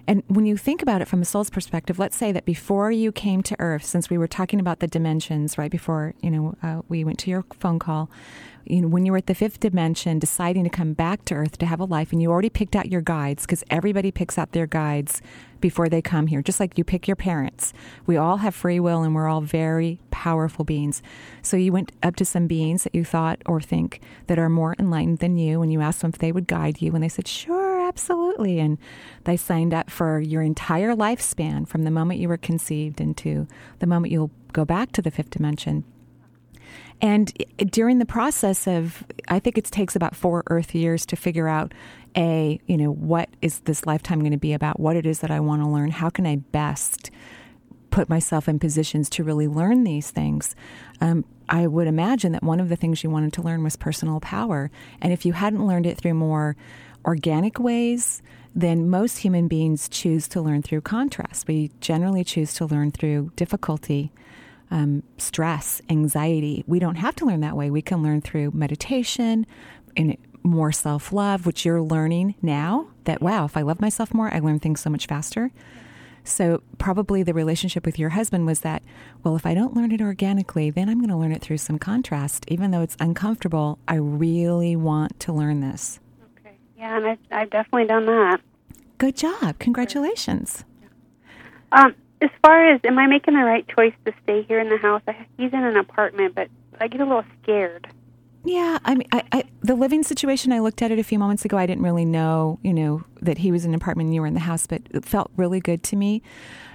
And 0.06 0.24
when 0.28 0.46
you 0.46 0.58
think 0.58 0.82
about 0.82 1.02
it 1.02 1.08
from 1.08 1.22
a 1.22 1.26
soul's 1.26 1.50
perspective, 1.50 1.98
let's 1.98 2.18
say 2.18 2.32
that 2.34 2.46
before 2.46 2.92
you 2.92 3.12
came 3.12 3.42
to 3.44 3.56
Earth, 3.60 3.86
since 3.86 4.10
we 4.10 4.18
were 4.18 4.28
talking 4.28 4.60
about 4.60 4.80
the 4.80 4.88
dimensions 4.88 5.58
right 5.58 5.72
before 5.72 6.14
you 6.22 6.30
know 6.30 6.56
uh, 6.62 6.82
we 6.90 7.04
went 7.04 7.20
to 7.20 7.32
your 7.32 7.46
phone 7.54 7.80
call, 7.80 8.10
you 8.66 8.82
know 8.82 8.88
when 8.90 9.06
you 9.06 9.14
were 9.14 9.20
at 9.20 9.28
the 9.28 9.36
fifth 9.36 9.62
dimension, 9.62 10.20
deciding 10.20 10.66
to 10.66 10.70
come 10.70 10.94
back 10.94 11.24
to 11.26 11.36
Earth 11.36 11.58
to 11.60 11.66
have 11.66 11.80
a 11.80 11.86
life, 11.86 12.12
and 12.12 12.22
you 12.22 12.32
already 12.32 12.50
picked 12.50 12.76
out 12.76 12.92
your 12.92 13.02
guides 13.02 13.44
because 13.44 13.64
everybody 13.70 14.12
picks 14.12 14.38
out 14.38 14.52
their 14.52 14.68
guides 14.68 15.22
before 15.62 15.88
they 15.88 16.02
come 16.02 16.28
here, 16.28 16.42
just 16.42 16.60
like 16.60 16.78
you 16.78 16.84
pick 16.84 17.08
your 17.08 17.16
parents. 17.16 17.72
We 18.06 18.18
all 18.18 18.38
have 18.38 18.54
free 18.54 18.82
will, 18.82 19.04
and 19.04 19.16
we're 19.16 19.30
all 19.30 19.40
very 19.40 20.00
powerful 20.12 20.66
beings. 20.66 21.02
So 21.42 21.56
you 21.56 21.72
went 21.72 21.94
up 22.04 22.18
to 22.18 22.26
some 22.26 22.48
beings 22.48 22.84
that 22.84 22.94
you 22.94 23.06
thought 23.06 23.42
or 23.46 23.62
think 23.62 24.02
that 24.28 24.38
are 24.38 24.50
more 24.50 24.76
enlightened 24.78 25.20
than 25.20 25.38
you, 25.38 25.62
and 25.62 25.72
you 25.72 25.80
asked 25.80 26.02
them 26.02 26.12
if 26.14 26.20
they 26.20 26.34
would 26.34 26.48
guide 26.48 26.82
you, 26.82 26.94
and 26.94 27.02
they 27.02 27.08
said 27.08 27.28
sure 27.28 27.73
absolutely. 27.94 28.60
And 28.60 28.80
they 29.25 29.38
signed 29.38 29.74
up 29.74 29.90
for 29.90 30.19
your 30.19 30.42
entire 30.42 30.95
lifespan 30.95 31.68
from 31.68 31.84
the 31.84 31.92
moment 31.92 32.19
you 32.19 32.28
were 32.28 32.38
conceived 32.38 33.00
into 33.00 33.48
the 33.80 33.86
moment 33.86 34.12
you'll 34.12 34.31
go 34.51 34.66
back 34.66 34.92
to 34.94 35.01
the 35.01 35.12
fifth 35.12 35.30
dimension. 35.30 35.84
And 37.01 37.31
during 37.57 38.00
the 38.00 38.06
process 38.06 38.68
of, 38.68 39.04
I 39.28 39.38
think 39.38 39.57
it 39.57 39.66
takes 39.66 39.95
about 39.95 40.16
four 40.16 40.44
Earth 40.48 40.74
years 40.74 41.06
to 41.07 41.16
figure 41.16 41.48
out 41.48 41.74
a, 42.16 42.60
you 42.66 42.78
know, 42.78 42.92
what 42.92 43.30
is 43.42 43.60
this 43.62 43.86
lifetime 43.86 44.19
going 44.22 44.31
to 44.31 44.38
be 44.38 44.54
about? 44.54 44.80
What 44.80 44.95
it 44.95 45.06
is 45.06 45.19
that 45.19 45.30
I 45.30 45.40
want 45.40 45.62
to 45.62 45.68
learn? 45.68 45.92
How 45.92 46.09
can 46.09 46.26
I 46.26 46.38
best 46.38 47.12
put 47.92 48.09
myself 48.09 48.47
in 48.47 48.57
positions 48.57 49.07
to 49.12 49.23
really 49.23 49.47
learn 49.47 49.83
these 49.83 50.09
things? 50.09 50.56
Um, 51.00 51.26
I 51.50 51.68
would 51.68 51.88
imagine 51.88 52.31
that 52.31 52.44
one 52.44 52.59
of 52.59 52.69
the 52.69 52.76
things 52.76 53.04
you 53.04 53.09
wanted 53.09 53.33
to 53.33 53.42
learn 53.42 53.64
was 53.64 53.76
personal 53.76 54.19
power. 54.19 54.71
And 55.02 55.14
if 55.14 55.26
you 55.26 55.33
hadn't 55.33 55.68
learned 55.68 55.85
it 55.85 55.97
through 55.97 56.16
more 56.16 56.56
organic 57.06 57.60
ways, 57.60 58.22
then 58.56 58.90
most 58.90 59.19
human 59.19 59.48
beings 59.48 59.90
choose 59.90 60.28
to 60.30 60.42
learn 60.42 60.62
through 60.62 60.81
contrast. 60.81 61.48
We 61.48 61.72
generally 61.81 62.24
choose 62.24 62.54
to 62.56 62.66
learn 62.66 62.92
through 62.92 63.31
difficulty 63.36 64.12
um, 64.72 65.04
stress, 65.18 65.81
anxiety. 65.90 66.64
We 66.66 66.80
don't 66.80 66.95
have 66.95 67.16
to 67.18 67.26
learn 67.26 67.42
that 67.42 67.56
way. 67.56 67.69
We 67.69 67.83
can 67.83 68.02
learn 68.02 68.22
through 68.22 68.52
meditation 68.52 69.45
and 69.95 70.18
more 70.42 70.72
self 70.72 71.14
love, 71.14 71.45
which 71.45 71.64
you're 71.64 71.81
learning 71.81 72.36
now 72.42 72.88
that, 73.06 73.22
wow, 73.22 73.45
if 73.45 73.56
I 73.56 73.62
love 73.62 73.80
myself 73.80 74.14
more, 74.14 74.33
I 74.33 74.40
learn 74.40 74.60
things 74.60 74.81
so 74.81 74.90
much 74.90 75.06
faster. 75.06 75.52
So, 76.26 76.64
probably 76.78 77.22
the 77.22 77.33
relationship 77.33 77.86
with 77.86 78.00
your 78.00 78.10
husband 78.10 78.45
was 78.45 78.62
that, 78.62 78.81
well, 79.24 79.36
if 79.36 79.45
I 79.45 79.54
don't 79.54 79.76
learn 79.76 79.92
it 79.92 80.02
organically, 80.02 80.69
then 80.69 80.90
I'm 80.90 81.00
going 81.00 81.10
to 81.10 81.18
learn 81.18 81.33
it 81.33 81.42
through 81.42 81.57
some 81.57 81.78
contrast. 81.78 82.45
Even 82.48 82.72
though 82.72 82.81
it's 82.81 82.98
uncomfortable, 83.00 83.78
I 83.88 83.95
really 83.95 84.76
want 84.76 85.19
to 85.22 85.33
learn 85.33 85.60
this. 85.60 86.00
Yeah, 86.83 86.97
and 86.97 87.07
I, 87.07 87.18
I've 87.31 87.49
definitely 87.49 87.85
done 87.85 88.07
that. 88.07 88.42
Good 88.97 89.16
job. 89.16 89.57
Congratulations. 89.59 90.66
Um, 91.71 91.95
as 92.21 92.30
far 92.42 92.73
as 92.73 92.81
am 92.83 92.99
I 92.99 93.07
making 93.07 93.35
the 93.35 93.40
right 93.45 93.66
choice 93.73 93.94
to 94.04 94.11
stay 94.21 94.44
here 94.44 94.59
in 94.59 94.68
the 94.68 94.75
house? 94.75 95.02
I, 95.07 95.25
he's 95.37 95.54
in 95.54 95.63
an 95.63 95.78
apartment, 95.78 96.35
but 96.35 96.49
I 96.81 96.90
get 96.90 96.99
a 96.99 97.06
little 97.06 97.23
scared. 97.42 97.87
Yeah, 98.44 98.80
I 98.83 98.95
mean, 98.95 99.07
I, 99.13 99.23
I, 99.31 99.44
the 99.61 99.75
living 99.75 100.04
situation. 100.04 100.52
I 100.52 100.59
looked 100.59 100.81
at 100.81 100.92
it 100.92 100.99
a 100.99 101.06
few 101.06 101.18
moments 101.18 101.45
ago. 101.45 101.57
I 101.57 101.66
didn't 101.66 101.85
really 101.85 102.04
know, 102.04 102.59
you 102.63 102.73
know, 102.73 103.06
that 103.21 103.37
he 103.37 103.54
was 103.54 103.63
in 103.63 103.71
an 103.71 103.75
apartment 103.75 104.07
and 104.07 104.16
you 104.16 104.19
were 104.19 104.28
in 104.28 104.33
the 104.33 104.42
house, 104.42 104.68
but 104.68 104.81
it 104.92 105.06
felt 105.06 105.31
really 105.37 105.61
good 105.61 105.83
to 105.83 105.95
me. 105.95 106.21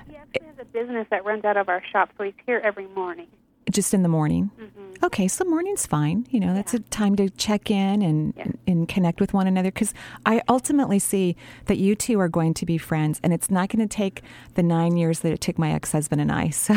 He 0.08 0.16
actually 0.16 0.46
has 0.46 0.56
a 0.58 0.64
business 0.64 1.06
that 1.10 1.26
runs 1.26 1.44
out 1.44 1.58
of 1.58 1.68
our 1.68 1.82
shop, 1.92 2.12
so 2.16 2.24
he's 2.24 2.32
here 2.46 2.62
every 2.64 2.86
morning. 2.86 3.26
Just 3.70 3.94
in 3.94 4.02
the 4.02 4.08
morning. 4.08 4.50
Mm-hmm. 4.60 5.04
Okay, 5.04 5.28
so 5.28 5.44
morning's 5.44 5.86
fine. 5.86 6.26
You 6.30 6.40
know, 6.40 6.54
that's 6.54 6.74
a 6.74 6.80
time 6.80 7.14
to 7.16 7.30
check 7.30 7.70
in 7.70 8.02
and 8.02 8.34
Yeah. 8.36 8.46
and 8.66 8.88
connect 8.88 9.20
with 9.20 9.32
one 9.32 9.46
another 9.46 9.70
because 9.70 9.94
I 10.26 10.42
ultimately 10.48 10.98
see 10.98 11.36
that 11.66 11.78
you 11.78 11.94
two 11.94 12.18
are 12.18 12.28
going 12.28 12.52
to 12.54 12.66
be 12.66 12.78
friends, 12.78 13.20
and 13.22 13.32
it's 13.32 13.48
not 13.48 13.68
going 13.68 13.86
to 13.86 13.96
take 13.96 14.22
the 14.54 14.62
nine 14.64 14.96
years 14.96 15.20
that 15.20 15.30
it 15.32 15.40
took 15.40 15.56
my 15.56 15.70
ex 15.72 15.92
husband 15.92 16.20
and 16.20 16.32
I. 16.32 16.48
So, 16.68 16.74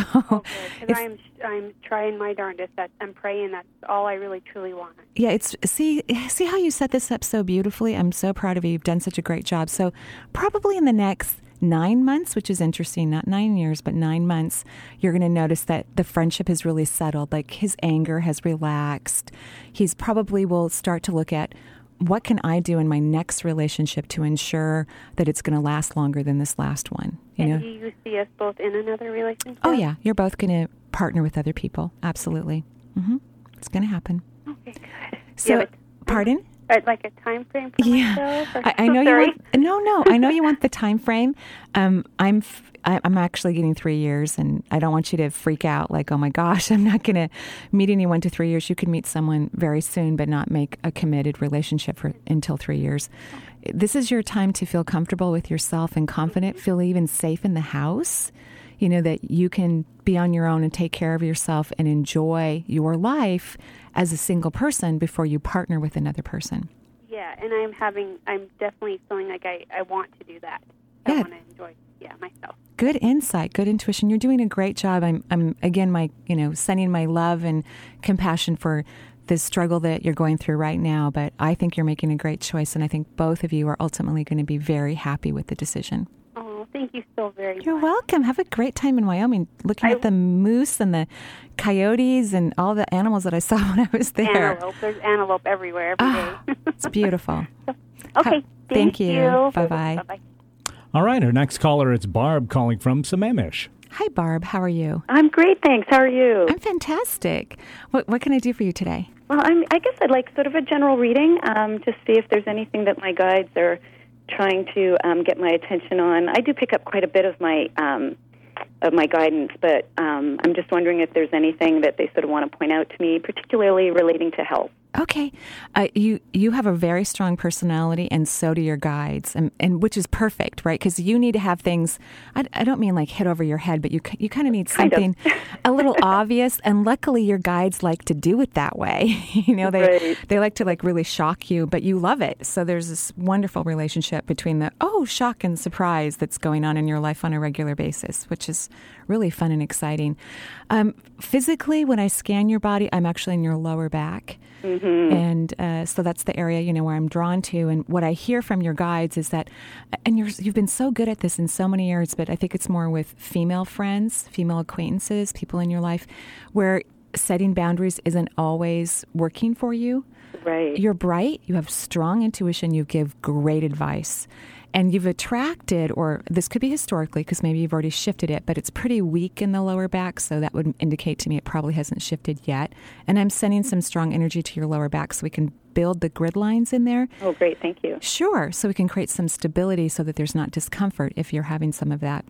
it's- 0.81 0.97
I'm 0.97 1.17
I'm 1.43 1.73
trying 1.81 2.19
my 2.19 2.33
darndest. 2.35 2.75
That 2.75 2.91
I'm 3.01 3.13
praying. 3.13 3.51
That's 3.51 3.67
all 3.89 4.05
I 4.05 4.13
really 4.13 4.41
truly 4.41 4.73
want. 4.75 4.93
yeah, 5.15 5.29
it's 5.31 5.55
see 5.65 6.03
see 6.29 6.45
how 6.45 6.57
you 6.57 6.69
set 6.69 6.91
this 6.91 7.09
up 7.09 7.23
so 7.23 7.41
beautifully. 7.41 7.95
I'm 7.95 8.11
so 8.11 8.33
proud 8.33 8.55
of 8.57 8.63
you. 8.65 8.71
You've 8.73 8.83
done 8.83 8.99
such 8.99 9.17
a 9.17 9.23
great 9.23 9.45
job. 9.45 9.67
So, 9.69 9.91
probably 10.33 10.77
in 10.77 10.85
the 10.85 10.93
next 10.93 11.37
nine 11.61 12.03
months, 12.03 12.35
which 12.35 12.49
is 12.49 12.59
interesting, 12.59 13.09
not 13.09 13.27
nine 13.27 13.55
years, 13.55 13.81
but 13.81 13.93
nine 13.93 14.25
months, 14.27 14.63
you're 14.99 15.11
going 15.11 15.21
to 15.21 15.29
notice 15.29 15.63
that 15.63 15.85
the 15.95 16.03
friendship 16.03 16.47
has 16.47 16.65
really 16.65 16.85
settled. 16.85 17.31
Like 17.31 17.51
his 17.51 17.75
anger 17.81 18.21
has 18.21 18.43
relaxed. 18.43 19.31
He's 19.71 19.93
probably 19.93 20.45
will 20.45 20.69
start 20.69 21.03
to 21.03 21.11
look 21.11 21.31
at 21.31 21.53
what 21.99 22.23
can 22.23 22.39
I 22.43 22.59
do 22.59 22.79
in 22.79 22.87
my 22.87 22.97
next 22.97 23.43
relationship 23.43 24.07
to 24.09 24.23
ensure 24.23 24.87
that 25.17 25.27
it's 25.27 25.41
going 25.43 25.55
to 25.55 25.61
last 25.61 25.95
longer 25.95 26.23
than 26.23 26.39
this 26.39 26.57
last 26.57 26.91
one. 26.91 27.19
You 27.35 27.45
know? 27.45 27.57
do 27.59 27.65
you 27.67 27.93
see 28.03 28.17
us 28.17 28.27
both 28.37 28.59
in 28.59 28.75
another 28.75 29.11
relationship? 29.11 29.59
Oh 29.63 29.71
yeah, 29.71 29.95
you're 30.01 30.15
both 30.15 30.37
going 30.37 30.65
to 30.65 30.73
partner 30.91 31.21
with 31.23 31.37
other 31.37 31.53
people. 31.53 31.91
Absolutely. 32.03 32.63
hmm 32.95 33.17
It's 33.57 33.67
going 33.67 33.83
to 33.83 33.89
happen. 33.89 34.21
Okay, 34.47 34.73
good. 34.73 35.19
So, 35.35 35.59
yeah, 35.59 35.65
pardon? 36.07 36.43
Like 36.85 37.03
a 37.05 37.09
time 37.21 37.45
frame 37.45 37.71
for 37.71 37.85
Yeah, 37.85 38.15
myself? 38.15 38.55
or- 38.55 38.61
I, 38.67 38.75
I 38.79 38.87
know 38.87 39.01
you 39.01 39.11
want. 39.11 39.41
No, 39.57 39.79
no, 39.79 40.03
I 40.07 40.17
know 40.17 40.29
you 40.29 40.43
want 40.43 40.61
the 40.61 40.69
time 40.69 40.97
frame. 40.99 41.35
Um, 41.75 42.05
I'm, 42.19 42.37
f- 42.37 42.63
I'm 42.83 43.17
actually 43.17 43.53
getting 43.53 43.75
three 43.75 43.97
years, 43.97 44.37
and 44.37 44.63
I 44.71 44.79
don't 44.79 44.91
want 44.91 45.11
you 45.11 45.17
to 45.17 45.29
freak 45.29 45.65
out. 45.65 45.91
Like, 45.91 46.11
oh 46.11 46.17
my 46.17 46.29
gosh, 46.29 46.71
I'm 46.71 46.83
not 46.83 47.03
going 47.03 47.15
to 47.15 47.29
meet 47.71 47.89
anyone 47.89 48.21
to 48.21 48.29
three 48.29 48.49
years. 48.49 48.69
You 48.69 48.75
could 48.75 48.89
meet 48.89 49.05
someone 49.05 49.49
very 49.53 49.81
soon, 49.81 50.15
but 50.15 50.27
not 50.27 50.49
make 50.49 50.77
a 50.83 50.91
committed 50.91 51.41
relationship 51.41 51.97
for 51.99 52.13
until 52.27 52.57
three 52.57 52.77
years. 52.79 53.09
This 53.73 53.95
is 53.95 54.09
your 54.09 54.23
time 54.23 54.53
to 54.53 54.65
feel 54.65 54.83
comfortable 54.83 55.31
with 55.31 55.51
yourself 55.51 55.95
and 55.95 56.07
confident. 56.07 56.59
Feel 56.59 56.81
even 56.81 57.05
safe 57.05 57.45
in 57.45 57.53
the 57.53 57.59
house. 57.61 58.31
You 58.81 58.89
know 58.89 59.01
that 59.01 59.29
you 59.29 59.47
can 59.47 59.85
be 60.03 60.17
on 60.17 60.33
your 60.33 60.47
own 60.47 60.63
and 60.63 60.73
take 60.73 60.91
care 60.91 61.13
of 61.15 61.21
yourself 61.23 61.71
and 61.77 61.87
enjoy 61.87 62.63
your 62.67 62.97
life 62.97 63.55
as 63.95 64.11
a 64.11 64.17
single 64.17 64.51
person 64.51 64.97
before 64.97 65.25
you 65.25 65.39
partner 65.39 65.79
with 65.79 65.95
another 65.95 66.23
person. 66.23 66.67
Yeah, 67.07 67.35
and 67.41 67.53
I'm 67.53 67.71
having. 67.73 68.17
I'm 68.25 68.47
definitely 68.59 68.99
feeling 69.07 69.29
like 69.29 69.45
I 69.45 69.65
I 69.73 69.83
want 69.83 70.17
to 70.19 70.25
do 70.25 70.39
that. 70.41 70.61
I 71.05 71.09
Good. 71.11 71.17
want 71.29 71.33
to 71.33 71.51
enjoy. 71.51 71.75
Yeah, 71.99 72.13
myself. 72.19 72.55
good 72.77 72.97
insight 72.99 73.53
good 73.53 73.67
intuition 73.67 74.09
you're 74.09 74.17
doing 74.17 74.41
a 74.41 74.47
great 74.47 74.75
job 74.75 75.03
i'm 75.03 75.23
i'm 75.29 75.55
again 75.61 75.91
my 75.91 76.09
you 76.25 76.35
know 76.35 76.51
sending 76.51 76.89
my 76.89 77.05
love 77.05 77.43
and 77.43 77.63
compassion 78.01 78.55
for 78.55 78.83
the 79.27 79.37
struggle 79.37 79.79
that 79.81 80.03
you're 80.03 80.15
going 80.15 80.35
through 80.35 80.55
right 80.55 80.79
now 80.79 81.11
but 81.11 81.31
i 81.37 81.53
think 81.53 81.77
you're 81.77 81.85
making 81.85 82.11
a 82.11 82.15
great 82.15 82.41
choice 82.41 82.73
and 82.73 82.83
i 82.83 82.87
think 82.87 83.05
both 83.15 83.43
of 83.43 83.53
you 83.53 83.67
are 83.67 83.77
ultimately 83.79 84.23
going 84.23 84.39
to 84.39 84.43
be 84.43 84.57
very 84.57 84.95
happy 84.95 85.31
with 85.31 85.45
the 85.45 85.53
decision 85.53 86.07
thank 86.73 86.93
you 86.93 87.03
so 87.15 87.29
very 87.35 87.55
much. 87.57 87.65
you're 87.65 87.79
welcome 87.79 88.23
have 88.23 88.39
a 88.39 88.43
great 88.45 88.75
time 88.75 88.97
in 88.97 89.05
wyoming 89.05 89.47
looking 89.63 89.89
I- 89.89 89.93
at 89.93 90.01
the 90.01 90.11
moose 90.11 90.79
and 90.79 90.93
the 90.93 91.07
coyotes 91.57 92.33
and 92.33 92.53
all 92.57 92.73
the 92.75 92.91
animals 92.93 93.23
that 93.23 93.33
i 93.33 93.39
saw 93.39 93.57
when 93.75 93.79
i 93.79 93.89
was 93.97 94.11
there 94.13 94.53
Antelope. 94.53 94.75
There's 94.81 94.97
antelope 95.03 95.41
everywhere 95.45 95.95
every 95.99 96.13
day. 96.13 96.35
Ah, 96.37 96.43
it's 96.67 96.87
beautiful 96.89 97.45
okay. 98.17 98.43
thank 98.69 98.99
you. 98.99 99.51
Bye 99.53 99.65
Bye-bye. 99.67 100.03
bye. 100.07 100.19
All 100.93 101.03
right, 101.03 101.23
our 101.23 101.31
next 101.31 101.59
caller 101.59 101.93
is 101.93 102.05
Barb 102.05 102.49
calling 102.49 102.77
from 102.79 103.03
Sammamish. 103.03 103.67
hi 103.91 104.07
barb 104.09 104.43
how 104.45 104.61
are 104.61 104.69
you 104.69 105.03
I'm 105.09 105.27
great, 105.29 105.61
thanks. 105.63 105.87
How 105.89 105.97
are 105.99 106.07
you? 106.07 106.45
i'm 106.49 106.59
fantastic 106.59 107.59
what, 107.91 108.07
what 108.07 108.21
can 108.21 108.31
i 108.33 108.39
do 108.39 108.53
for 108.53 108.63
you 108.63 108.71
today 108.71 109.09
well, 109.29 109.39
I'm, 109.45 109.63
I 109.71 109.79
guess 109.79 109.93
I'd 110.01 110.11
like 110.11 110.29
sort 110.35 110.45
of 110.45 110.55
a 110.55 110.61
general 110.61 110.97
reading 110.97 111.37
um, 111.43 111.79
to 111.83 111.93
see 112.05 112.17
if 112.19 112.27
there's 112.29 112.43
anything 112.47 112.83
that 112.83 112.97
my 112.99 113.13
guides 113.13 113.47
are 113.55 113.79
trying 114.35 114.65
to 114.73 114.97
um, 115.07 115.23
get 115.23 115.37
my 115.37 115.49
attention 115.49 115.99
on. 115.99 116.29
I 116.29 116.41
do 116.41 116.53
pick 116.53 116.73
up 116.73 116.85
quite 116.85 117.03
a 117.03 117.07
bit 117.07 117.25
of 117.25 117.39
my 117.39 117.67
um, 117.77 118.17
of 118.81 118.93
my 118.93 119.05
guidance, 119.05 119.51
but 119.61 119.87
um, 119.97 120.39
I'm 120.43 120.53
just 120.53 120.71
wondering 120.71 120.99
if 120.99 121.13
there's 121.13 121.29
anything 121.33 121.81
that 121.81 121.97
they 121.97 122.09
sort 122.13 122.23
of 122.23 122.29
want 122.29 122.51
to 122.51 122.57
point 122.57 122.71
out 122.71 122.89
to 122.89 122.95
me, 122.99 123.19
particularly 123.19 123.91
relating 123.91 124.31
to 124.31 124.43
health. 124.43 124.71
Okay, 124.99 125.31
uh, 125.73 125.87
you 125.95 126.19
you 126.33 126.51
have 126.51 126.65
a 126.65 126.73
very 126.73 127.05
strong 127.05 127.37
personality, 127.37 128.09
and 128.11 128.27
so 128.27 128.53
do 128.53 128.61
your 128.61 128.75
guides, 128.75 129.35
and, 129.37 129.49
and 129.57 129.81
which 129.81 129.95
is 129.95 130.05
perfect, 130.05 130.65
right? 130.65 130.77
Because 130.77 130.99
you 130.99 131.17
need 131.17 131.31
to 131.31 131.39
have 131.39 131.61
things. 131.61 131.97
I, 132.35 132.45
I 132.53 132.65
don't 132.65 132.79
mean 132.79 132.93
like 132.93 133.07
hit 133.09 133.25
over 133.25 133.41
your 133.41 133.57
head, 133.57 133.81
but 133.81 133.91
you 133.91 134.01
you 134.19 134.27
kind 134.27 134.47
of 134.47 134.51
need 134.51 134.67
something 134.67 135.15
a 135.63 135.71
little 135.71 135.95
obvious. 136.03 136.59
And 136.65 136.83
luckily, 136.83 137.23
your 137.23 137.37
guides 137.37 137.81
like 137.83 138.03
to 138.05 138.13
do 138.13 138.41
it 138.41 138.53
that 138.55 138.77
way. 138.77 139.17
you 139.33 139.55
know, 139.55 139.71
they 139.71 139.81
Right. 139.81 140.17
they 140.27 140.39
like 140.39 140.55
to 140.55 140.65
like 140.65 140.83
really 140.83 141.03
shock 141.03 141.49
you, 141.49 141.67
but 141.67 141.83
you 141.83 141.97
love 141.97 142.21
it. 142.21 142.45
So 142.45 142.65
there's 142.65 142.89
this 142.89 143.13
wonderful 143.15 143.63
relationship 143.63 144.25
between 144.25 144.59
the 144.59 144.71
oh 144.81 145.05
shock 145.05 145.45
and 145.45 145.57
surprise 145.57 146.17
that's 146.17 146.37
going 146.37 146.65
on 146.65 146.75
in 146.75 146.89
your 146.89 146.99
life 146.99 147.23
on 147.23 147.31
a 147.31 147.39
regular 147.39 147.75
basis, 147.75 148.25
which 148.29 148.49
is 148.49 148.69
really 149.07 149.29
fun 149.29 149.51
and 149.51 149.63
exciting. 149.63 150.17
Um, 150.69 150.95
physically, 151.21 151.85
when 151.85 151.99
I 151.99 152.07
scan 152.07 152.49
your 152.49 152.59
body, 152.59 152.89
I'm 152.91 153.05
actually 153.05 153.35
in 153.35 153.43
your 153.43 153.55
lower 153.55 153.87
back. 153.87 154.37
And 155.11 155.53
uh, 155.59 155.85
so 155.85 156.03
that's 156.03 156.23
the 156.23 156.37
area, 156.37 156.61
you 156.61 156.73
know, 156.73 156.83
where 156.83 156.95
I'm 156.95 157.07
drawn 157.07 157.41
to. 157.43 157.69
And 157.69 157.87
what 157.87 158.03
I 158.03 158.13
hear 158.13 158.41
from 158.41 158.61
your 158.61 158.73
guides 158.73 159.17
is 159.17 159.29
that, 159.29 159.49
and 160.05 160.17
you're, 160.17 160.27
you've 160.27 160.55
been 160.55 160.67
so 160.67 160.91
good 160.91 161.09
at 161.09 161.19
this 161.19 161.39
in 161.39 161.47
so 161.47 161.67
many 161.67 161.87
years, 161.89 162.13
but 162.13 162.29
I 162.29 162.35
think 162.35 162.55
it's 162.55 162.69
more 162.69 162.89
with 162.89 163.13
female 163.17 163.65
friends, 163.65 164.27
female 164.31 164.59
acquaintances, 164.59 165.31
people 165.33 165.59
in 165.59 165.69
your 165.69 165.81
life, 165.81 166.07
where 166.53 166.83
setting 167.15 167.53
boundaries 167.53 167.99
isn't 168.05 168.29
always 168.37 169.05
working 169.13 169.53
for 169.55 169.73
you. 169.73 170.05
Right. 170.43 170.77
You're 170.77 170.93
bright, 170.93 171.41
you 171.45 171.55
have 171.55 171.69
strong 171.69 172.23
intuition, 172.23 172.73
you 172.73 172.85
give 172.85 173.21
great 173.21 173.63
advice. 173.63 174.27
And 174.73 174.93
you've 174.93 175.05
attracted, 175.05 175.91
or 175.95 176.21
this 176.29 176.47
could 176.47 176.61
be 176.61 176.69
historically, 176.69 177.23
because 177.23 177.43
maybe 177.43 177.59
you've 177.59 177.73
already 177.73 177.89
shifted 177.89 178.29
it, 178.29 178.43
but 178.45 178.57
it's 178.57 178.69
pretty 178.69 179.01
weak 179.01 179.41
in 179.41 179.51
the 179.51 179.61
lower 179.61 179.87
back, 179.87 180.19
so 180.19 180.39
that 180.39 180.53
would 180.53 180.73
indicate 180.79 181.19
to 181.19 181.29
me 181.29 181.37
it 181.37 181.43
probably 181.43 181.73
hasn't 181.73 182.01
shifted 182.01 182.39
yet. 182.45 182.73
And 183.07 183.19
I'm 183.19 183.29
sending 183.29 183.63
some 183.63 183.81
strong 183.81 184.13
energy 184.13 184.41
to 184.41 184.55
your 184.55 184.67
lower 184.67 184.87
back 184.87 185.13
so 185.13 185.23
we 185.23 185.29
can 185.29 185.51
build 185.73 186.01
the 186.01 186.09
grid 186.09 186.35
lines 186.35 186.73
in 186.73 186.85
there. 186.85 187.07
oh, 187.21 187.33
great. 187.33 187.61
Thank 187.61 187.79
you. 187.83 187.97
Sure, 188.01 188.51
so 188.51 188.67
we 188.67 188.73
can 188.73 188.87
create 188.87 189.09
some 189.09 189.27
stability 189.27 189.89
so 189.89 190.03
that 190.03 190.15
there's 190.15 190.35
not 190.35 190.51
discomfort 190.51 191.13
if 191.15 191.33
you're 191.33 191.43
having 191.43 191.71
some 191.71 191.91
of 191.91 191.99
that. 191.99 192.25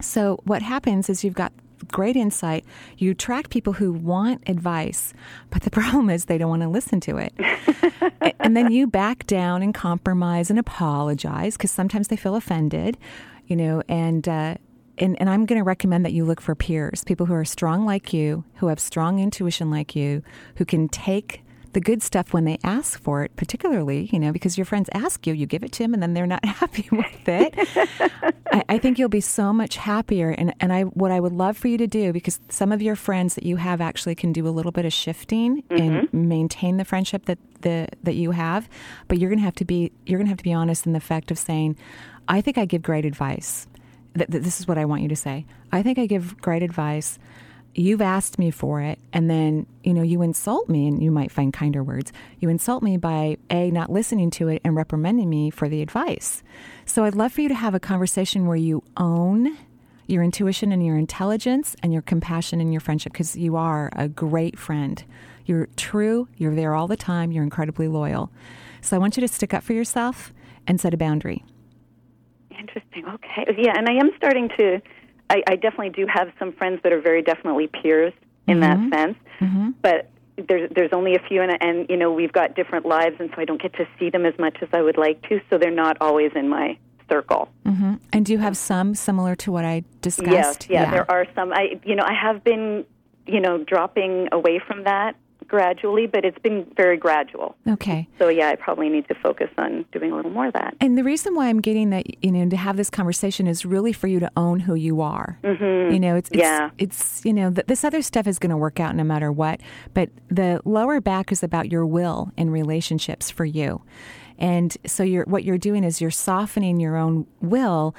So, 0.00 0.40
what 0.44 0.62
happens 0.62 1.08
is 1.08 1.22
you've 1.22 1.34
got 1.34 1.52
great 1.84 2.16
insight. 2.16 2.64
You 2.98 3.12
attract 3.12 3.50
people 3.50 3.72
who 3.72 3.92
want 3.92 4.42
advice, 4.48 5.14
but 5.50 5.62
the 5.62 5.70
problem 5.78 6.10
is 6.10 6.24
they 6.24 6.38
don't 6.38 6.50
want 6.50 6.62
to 6.62 6.68
listen 6.68 7.00
to 7.00 7.18
it. 7.18 7.32
And 8.44 8.54
then 8.54 8.70
you 8.70 8.86
back 8.86 9.26
down 9.26 9.62
and 9.62 9.72
compromise 9.74 10.50
and 10.50 10.58
apologize 10.58 11.56
because 11.56 11.70
sometimes 11.70 12.08
they 12.08 12.16
feel 12.16 12.36
offended, 12.36 12.98
you 13.46 13.56
know, 13.56 13.82
and, 13.88 14.28
uh, 14.28 14.56
and, 14.98 15.18
and 15.18 15.30
I'm 15.30 15.46
going 15.46 15.58
to 15.58 15.64
recommend 15.64 16.04
that 16.04 16.12
you 16.12 16.24
look 16.24 16.42
for 16.42 16.54
peers, 16.54 17.04
people 17.04 17.24
who 17.24 17.34
are 17.34 17.44
strong 17.44 17.86
like 17.86 18.12
you, 18.12 18.44
who 18.56 18.66
have 18.66 18.78
strong 18.78 19.18
intuition 19.18 19.70
like 19.70 19.96
you, 19.96 20.22
who 20.56 20.64
can 20.64 20.88
take 20.88 21.43
the 21.74 21.80
good 21.80 22.02
stuff 22.02 22.32
when 22.32 22.44
they 22.44 22.58
ask 22.64 23.00
for 23.00 23.24
it, 23.24 23.34
particularly, 23.36 24.08
you 24.12 24.18
know, 24.18 24.32
because 24.32 24.56
your 24.56 24.64
friends 24.64 24.88
ask 24.92 25.26
you, 25.26 25.34
you 25.34 25.44
give 25.44 25.64
it 25.64 25.72
to 25.72 25.82
them, 25.82 25.92
and 25.92 26.02
then 26.02 26.14
they're 26.14 26.26
not 26.26 26.44
happy 26.44 26.88
with 26.90 27.28
it. 27.28 27.54
I, 28.52 28.64
I 28.68 28.78
think 28.78 28.98
you'll 28.98 29.08
be 29.08 29.20
so 29.20 29.52
much 29.52 29.76
happier. 29.76 30.30
And, 30.30 30.54
and 30.60 30.72
I, 30.72 30.82
what 30.82 31.10
I 31.10 31.20
would 31.20 31.32
love 31.32 31.56
for 31.56 31.68
you 31.68 31.76
to 31.78 31.86
do, 31.86 32.12
because 32.12 32.40
some 32.48 32.72
of 32.72 32.80
your 32.80 32.96
friends 32.96 33.34
that 33.34 33.44
you 33.44 33.56
have 33.56 33.80
actually 33.80 34.14
can 34.14 34.32
do 34.32 34.46
a 34.46 34.50
little 34.50 34.72
bit 34.72 34.84
of 34.84 34.92
shifting 34.92 35.64
and 35.68 36.08
mm-hmm. 36.08 36.28
maintain 36.28 36.76
the 36.76 36.84
friendship 36.84 37.26
that 37.26 37.38
the 37.62 37.88
that 38.02 38.14
you 38.14 38.30
have, 38.30 38.68
but 39.08 39.18
you're 39.18 39.30
gonna 39.30 39.42
have 39.42 39.54
to 39.56 39.64
be 39.64 39.90
you're 40.06 40.18
gonna 40.18 40.28
have 40.28 40.38
to 40.38 40.44
be 40.44 40.52
honest 40.52 40.86
in 40.86 40.92
the 40.92 41.00
fact 41.00 41.30
of 41.30 41.38
saying, 41.38 41.76
I 42.28 42.40
think 42.40 42.58
I 42.58 42.66
give 42.66 42.82
great 42.82 43.04
advice. 43.04 43.66
Th- 44.16 44.30
th- 44.30 44.44
this 44.44 44.60
is 44.60 44.68
what 44.68 44.78
I 44.78 44.84
want 44.84 45.02
you 45.02 45.08
to 45.08 45.16
say. 45.16 45.46
I 45.72 45.82
think 45.82 45.98
I 45.98 46.06
give 46.06 46.40
great 46.40 46.62
advice 46.62 47.18
you've 47.74 48.00
asked 48.00 48.38
me 48.38 48.50
for 48.50 48.80
it 48.80 48.98
and 49.12 49.28
then 49.28 49.66
you 49.82 49.92
know 49.92 50.02
you 50.02 50.22
insult 50.22 50.68
me 50.68 50.86
and 50.86 51.02
you 51.02 51.10
might 51.10 51.30
find 51.30 51.52
kinder 51.52 51.82
words 51.82 52.12
you 52.38 52.48
insult 52.48 52.82
me 52.82 52.96
by 52.96 53.36
a 53.50 53.70
not 53.70 53.90
listening 53.90 54.30
to 54.30 54.48
it 54.48 54.60
and 54.64 54.76
reprimanding 54.76 55.28
me 55.28 55.50
for 55.50 55.68
the 55.68 55.82
advice 55.82 56.42
so 56.86 57.04
i'd 57.04 57.14
love 57.14 57.32
for 57.32 57.40
you 57.40 57.48
to 57.48 57.54
have 57.54 57.74
a 57.74 57.80
conversation 57.80 58.46
where 58.46 58.56
you 58.56 58.82
own 58.96 59.56
your 60.06 60.22
intuition 60.22 60.70
and 60.70 60.84
your 60.84 60.96
intelligence 60.96 61.74
and 61.82 61.92
your 61.92 62.02
compassion 62.02 62.60
and 62.60 62.72
your 62.72 62.80
friendship 62.80 63.12
because 63.12 63.36
you 63.36 63.56
are 63.56 63.90
a 63.96 64.08
great 64.08 64.58
friend 64.58 65.04
you're 65.46 65.66
true 65.76 66.28
you're 66.36 66.54
there 66.54 66.74
all 66.74 66.86
the 66.86 66.96
time 66.96 67.32
you're 67.32 67.44
incredibly 67.44 67.88
loyal 67.88 68.30
so 68.80 68.96
i 68.96 68.98
want 68.98 69.16
you 69.16 69.20
to 69.20 69.28
stick 69.28 69.52
up 69.52 69.62
for 69.64 69.72
yourself 69.72 70.32
and 70.66 70.80
set 70.80 70.94
a 70.94 70.96
boundary 70.96 71.42
Interesting. 72.58 73.04
Okay. 73.06 73.44
Yeah, 73.58 73.72
and 73.76 73.88
I 73.88 73.94
am 73.94 74.10
starting 74.16 74.48
to. 74.58 74.80
I, 75.30 75.42
I 75.46 75.56
definitely 75.56 75.90
do 75.90 76.06
have 76.06 76.32
some 76.38 76.52
friends 76.52 76.80
that 76.82 76.92
are 76.92 77.00
very 77.00 77.22
definitely 77.22 77.66
peers 77.68 78.12
in 78.46 78.60
that 78.60 78.78
sense, 78.94 79.16
but 79.82 80.10
there's 80.48 80.70
there's 80.74 80.92
only 80.92 81.14
a 81.14 81.20
few, 81.28 81.40
and, 81.42 81.56
and 81.62 81.88
you 81.88 81.96
know 81.96 82.12
we've 82.12 82.32
got 82.32 82.54
different 82.54 82.84
lives, 82.86 83.16
and 83.20 83.30
so 83.34 83.40
I 83.40 83.44
don't 83.44 83.60
get 83.62 83.72
to 83.74 83.86
see 83.98 84.10
them 84.10 84.26
as 84.26 84.36
much 84.38 84.58
as 84.62 84.68
I 84.72 84.82
would 84.82 84.98
like 84.98 85.22
to. 85.28 85.40
So 85.48 85.58
they're 85.58 85.70
not 85.70 85.96
always 86.00 86.32
in 86.34 86.48
my 86.48 86.76
circle. 87.08 87.48
hmm 87.66 87.94
and 88.12 88.24
do 88.24 88.32
you 88.32 88.38
have 88.38 88.56
some 88.56 88.94
similar 88.94 89.34
to 89.36 89.52
what 89.52 89.62
i 89.64 89.84
discussed 90.00 90.30
Yes, 90.30 90.66
yeah, 90.70 90.90
there 90.90 91.10
are 91.10 91.26
some. 91.34 91.52
I, 91.52 91.78
you 91.84 91.94
know, 91.94 92.04
I 92.04 92.14
have 92.14 92.42
been 92.42 92.86
you 93.26 93.40
know, 93.40 93.58
dropping 93.58 94.28
away 94.32 94.60
from 94.66 94.84
that 94.84 95.16
gradually, 95.48 96.06
but 96.06 96.24
it's 96.24 96.38
been 96.38 96.66
very 96.76 96.96
gradual. 96.96 97.56
Okay. 97.68 98.08
So 98.18 98.28
yeah, 98.28 98.48
I 98.48 98.56
probably 98.56 98.88
need 98.88 99.06
to 99.08 99.14
focus 99.14 99.48
on 99.58 99.84
doing 99.92 100.12
a 100.12 100.16
little 100.16 100.30
more 100.30 100.46
of 100.46 100.52
that. 100.54 100.74
And 100.80 100.96
the 100.98 101.04
reason 101.04 101.34
why 101.34 101.48
I'm 101.48 101.60
getting 101.60 101.90
that, 101.90 102.22
you 102.24 102.32
know, 102.32 102.48
to 102.48 102.56
have 102.56 102.76
this 102.76 102.90
conversation 102.90 103.46
is 103.46 103.64
really 103.64 103.92
for 103.92 104.06
you 104.06 104.20
to 104.20 104.30
own 104.36 104.60
who 104.60 104.74
you 104.74 105.00
are. 105.00 105.38
Mm-hmm. 105.42 105.92
You 105.92 106.00
know, 106.00 106.16
it's, 106.16 106.30
it's 106.30 106.38
Yeah. 106.40 106.70
it's 106.78 107.24
you 107.24 107.32
know, 107.32 107.50
th- 107.50 107.66
this 107.66 107.84
other 107.84 108.02
stuff 108.02 108.26
is 108.26 108.38
going 108.38 108.50
to 108.50 108.56
work 108.56 108.80
out 108.80 108.94
no 108.94 109.04
matter 109.04 109.30
what. 109.32 109.60
But 109.92 110.10
the 110.28 110.60
lower 110.64 111.00
back 111.00 111.32
is 111.32 111.42
about 111.42 111.70
your 111.70 111.86
will 111.86 112.32
in 112.36 112.50
relationships 112.50 113.30
for 113.30 113.44
you, 113.44 113.82
and 114.38 114.76
so 114.86 115.02
you're 115.02 115.24
what 115.24 115.44
you're 115.44 115.58
doing 115.58 115.84
is 115.84 116.00
you're 116.00 116.10
softening 116.10 116.80
your 116.80 116.96
own 116.96 117.26
will. 117.40 117.94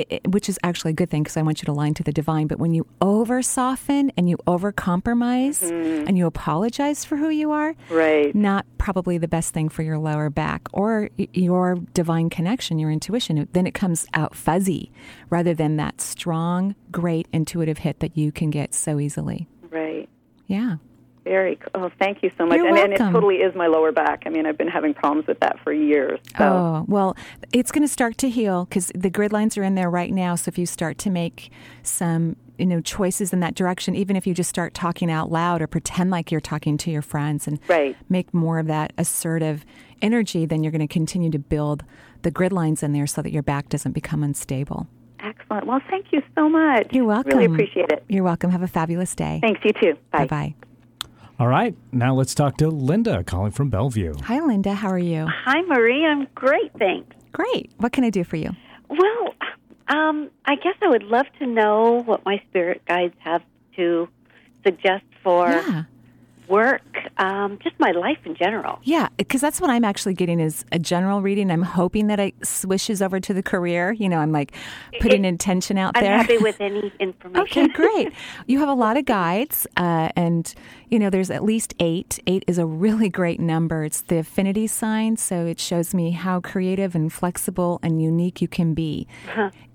I- 0.00 0.06
i- 0.16 0.20
Which 0.28 0.48
is 0.48 0.58
actually 0.64 0.90
a 0.92 0.94
good 0.94 1.10
thing 1.10 1.22
because 1.22 1.36
I 1.36 1.42
want 1.42 1.60
you 1.62 1.66
to 1.66 1.72
align 1.72 1.94
to 1.94 2.02
the 2.02 2.12
divine. 2.12 2.46
But 2.46 2.58
when 2.58 2.74
you 2.74 2.86
over 3.00 3.42
soften 3.42 4.10
and 4.16 4.28
you 4.28 4.36
over 4.46 4.72
compromise 4.72 5.60
mm-hmm. 5.60 6.06
and 6.08 6.16
you 6.18 6.26
apologize 6.26 7.04
for 7.04 7.16
who 7.16 7.28
you 7.28 7.50
are, 7.52 7.74
Right. 7.90 8.34
not 8.34 8.66
probably 8.78 9.18
the 9.18 9.28
best 9.28 9.52
thing 9.54 9.68
for 9.68 9.82
your 9.82 9.98
lower 9.98 10.30
back 10.30 10.68
or 10.72 11.10
your 11.16 11.76
divine 11.94 12.30
connection, 12.30 12.78
your 12.78 12.90
intuition. 12.90 13.46
Then 13.52 13.66
it 13.66 13.74
comes 13.74 14.06
out 14.14 14.34
fuzzy 14.34 14.90
rather 15.28 15.54
than 15.54 15.76
that 15.76 16.00
strong, 16.00 16.74
great 16.90 17.28
intuitive 17.32 17.78
hit 17.78 18.00
that 18.00 18.16
you 18.16 18.32
can 18.32 18.50
get 18.50 18.74
so 18.74 18.98
easily. 18.98 19.48
Right. 19.70 20.08
Yeah. 20.46 20.76
Very 21.24 21.56
cool. 21.56 21.70
Oh, 21.74 21.90
thank 21.98 22.22
you 22.22 22.30
so 22.38 22.46
much. 22.46 22.56
You're 22.56 22.68
and, 22.68 22.78
and 22.78 22.92
it 22.94 22.98
totally 22.98 23.36
is 23.36 23.54
my 23.54 23.66
lower 23.66 23.92
back. 23.92 24.22
I 24.26 24.30
mean, 24.30 24.46
I've 24.46 24.56
been 24.56 24.68
having 24.68 24.94
problems 24.94 25.26
with 25.26 25.38
that 25.40 25.58
for 25.62 25.72
years. 25.72 26.18
So. 26.38 26.44
Oh, 26.44 26.84
well, 26.88 27.16
it's 27.52 27.70
going 27.70 27.82
to 27.82 27.92
start 27.92 28.16
to 28.18 28.30
heal 28.30 28.64
because 28.64 28.90
the 28.94 29.10
grid 29.10 29.32
lines 29.32 29.58
are 29.58 29.62
in 29.62 29.74
there 29.74 29.90
right 29.90 30.12
now. 30.12 30.34
So 30.34 30.48
if 30.48 30.56
you 30.58 30.66
start 30.66 30.96
to 30.98 31.10
make 31.10 31.50
some, 31.82 32.36
you 32.58 32.66
know, 32.66 32.80
choices 32.80 33.32
in 33.32 33.40
that 33.40 33.54
direction, 33.54 33.94
even 33.94 34.16
if 34.16 34.26
you 34.26 34.32
just 34.34 34.48
start 34.50 34.72
talking 34.72 35.10
out 35.10 35.30
loud 35.30 35.60
or 35.60 35.66
pretend 35.66 36.10
like 36.10 36.30
you're 36.30 36.40
talking 36.40 36.78
to 36.78 36.90
your 36.90 37.02
friends 37.02 37.46
and 37.46 37.58
Right. 37.68 37.96
make 38.08 38.32
more 38.32 38.58
of 38.58 38.66
that 38.68 38.92
assertive 38.96 39.64
energy, 40.00 40.46
then 40.46 40.62
you're 40.62 40.72
going 40.72 40.86
to 40.86 40.92
continue 40.92 41.30
to 41.30 41.38
build 41.38 41.84
the 42.22 42.30
grid 42.30 42.52
lines 42.52 42.82
in 42.82 42.92
there 42.92 43.06
so 43.06 43.20
that 43.22 43.32
your 43.32 43.42
back 43.42 43.68
doesn't 43.68 43.92
become 43.92 44.22
unstable. 44.22 44.86
Excellent. 45.22 45.66
Well, 45.66 45.80
thank 45.90 46.06
you 46.12 46.22
so 46.34 46.48
much. 46.48 46.88
You're 46.92 47.04
welcome. 47.04 47.38
Really 47.38 47.44
appreciate 47.52 47.92
it. 47.92 48.04
You're 48.08 48.24
welcome. 48.24 48.50
Have 48.50 48.62
a 48.62 48.68
fabulous 48.68 49.14
day. 49.14 49.38
Thanks. 49.42 49.60
You 49.64 49.72
too. 49.72 49.98
Bye 50.12 50.26
Bye. 50.26 50.54
Bye. 51.40 51.44
All 51.44 51.48
right, 51.50 51.74
now 51.92 52.14
let's 52.14 52.34
talk 52.34 52.56
to 52.58 52.68
Linda 52.68 53.24
calling 53.24 53.50
from 53.52 53.70
Bellevue. 53.70 54.14
Hi, 54.24 54.40
Linda. 54.40 54.74
How 54.74 54.88
are 54.88 54.98
you? 54.98 55.26
Hi, 55.28 55.62
Marie. 55.62 56.04
I'm 56.04 56.28
great, 56.34 56.72
thanks. 56.78 57.16
Great. 57.32 57.72
What 57.78 57.92
can 57.92 58.04
I 58.04 58.10
do 58.10 58.24
for 58.24 58.36
you? 58.36 58.50
Well, 58.88 59.34
um, 59.88 60.30
I 60.44 60.56
guess 60.56 60.74
I 60.82 60.88
would 60.88 61.04
love 61.04 61.26
to 61.38 61.46
know 61.46 62.02
what 62.04 62.24
my 62.24 62.42
spirit 62.48 62.82
guides 62.86 63.14
have 63.18 63.42
to 63.76 64.08
suggest 64.64 65.04
for 65.22 65.48
Yeah. 65.48 65.84
Work, 66.50 66.82
um, 67.18 67.58
just 67.62 67.78
my 67.78 67.92
life 67.92 68.18
in 68.24 68.34
general. 68.34 68.80
Yeah, 68.82 69.08
because 69.16 69.40
that's 69.40 69.60
what 69.60 69.70
I'm 69.70 69.84
actually 69.84 70.14
getting 70.14 70.40
is 70.40 70.64
a 70.72 70.78
general 70.80 71.22
reading. 71.22 71.50
I'm 71.50 71.62
hoping 71.62 72.08
that 72.08 72.18
it 72.18 72.34
swishes 72.44 73.00
over 73.00 73.20
to 73.20 73.32
the 73.32 73.42
career. 73.42 73.92
You 73.92 74.08
know, 74.08 74.18
I'm 74.18 74.32
like 74.32 74.52
putting 75.00 75.24
It- 75.24 75.28
intention 75.28 75.78
out 75.78 75.94
there. 75.94 76.12
I'm 76.12 76.20
happy 76.20 76.38
with 76.38 76.60
any 76.60 76.92
information. 76.98 77.42
Okay, 77.42 77.68
great. 77.68 78.12
You 78.46 78.58
have 78.58 78.68
a 78.68 78.74
lot 78.74 78.96
of 78.96 79.04
guides, 79.04 79.66
uh, 79.76 80.08
and 80.16 80.52
you 80.88 80.98
know 80.98 81.08
there's 81.08 81.30
at 81.30 81.44
least 81.44 81.72
eight. 81.78 82.18
Eight 82.26 82.42
is 82.48 82.58
a 82.58 82.66
really 82.66 83.08
great 83.08 83.38
number. 83.38 83.84
It's 83.84 84.00
the 84.00 84.16
infinity 84.16 84.66
sign, 84.66 85.16
so 85.16 85.46
it 85.46 85.60
shows 85.60 85.94
me 85.94 86.10
how 86.10 86.40
creative 86.40 86.94
and 86.96 87.12
flexible 87.12 87.78
and 87.82 88.02
unique 88.02 88.42
you 88.42 88.48
can 88.48 88.74
be. 88.74 89.06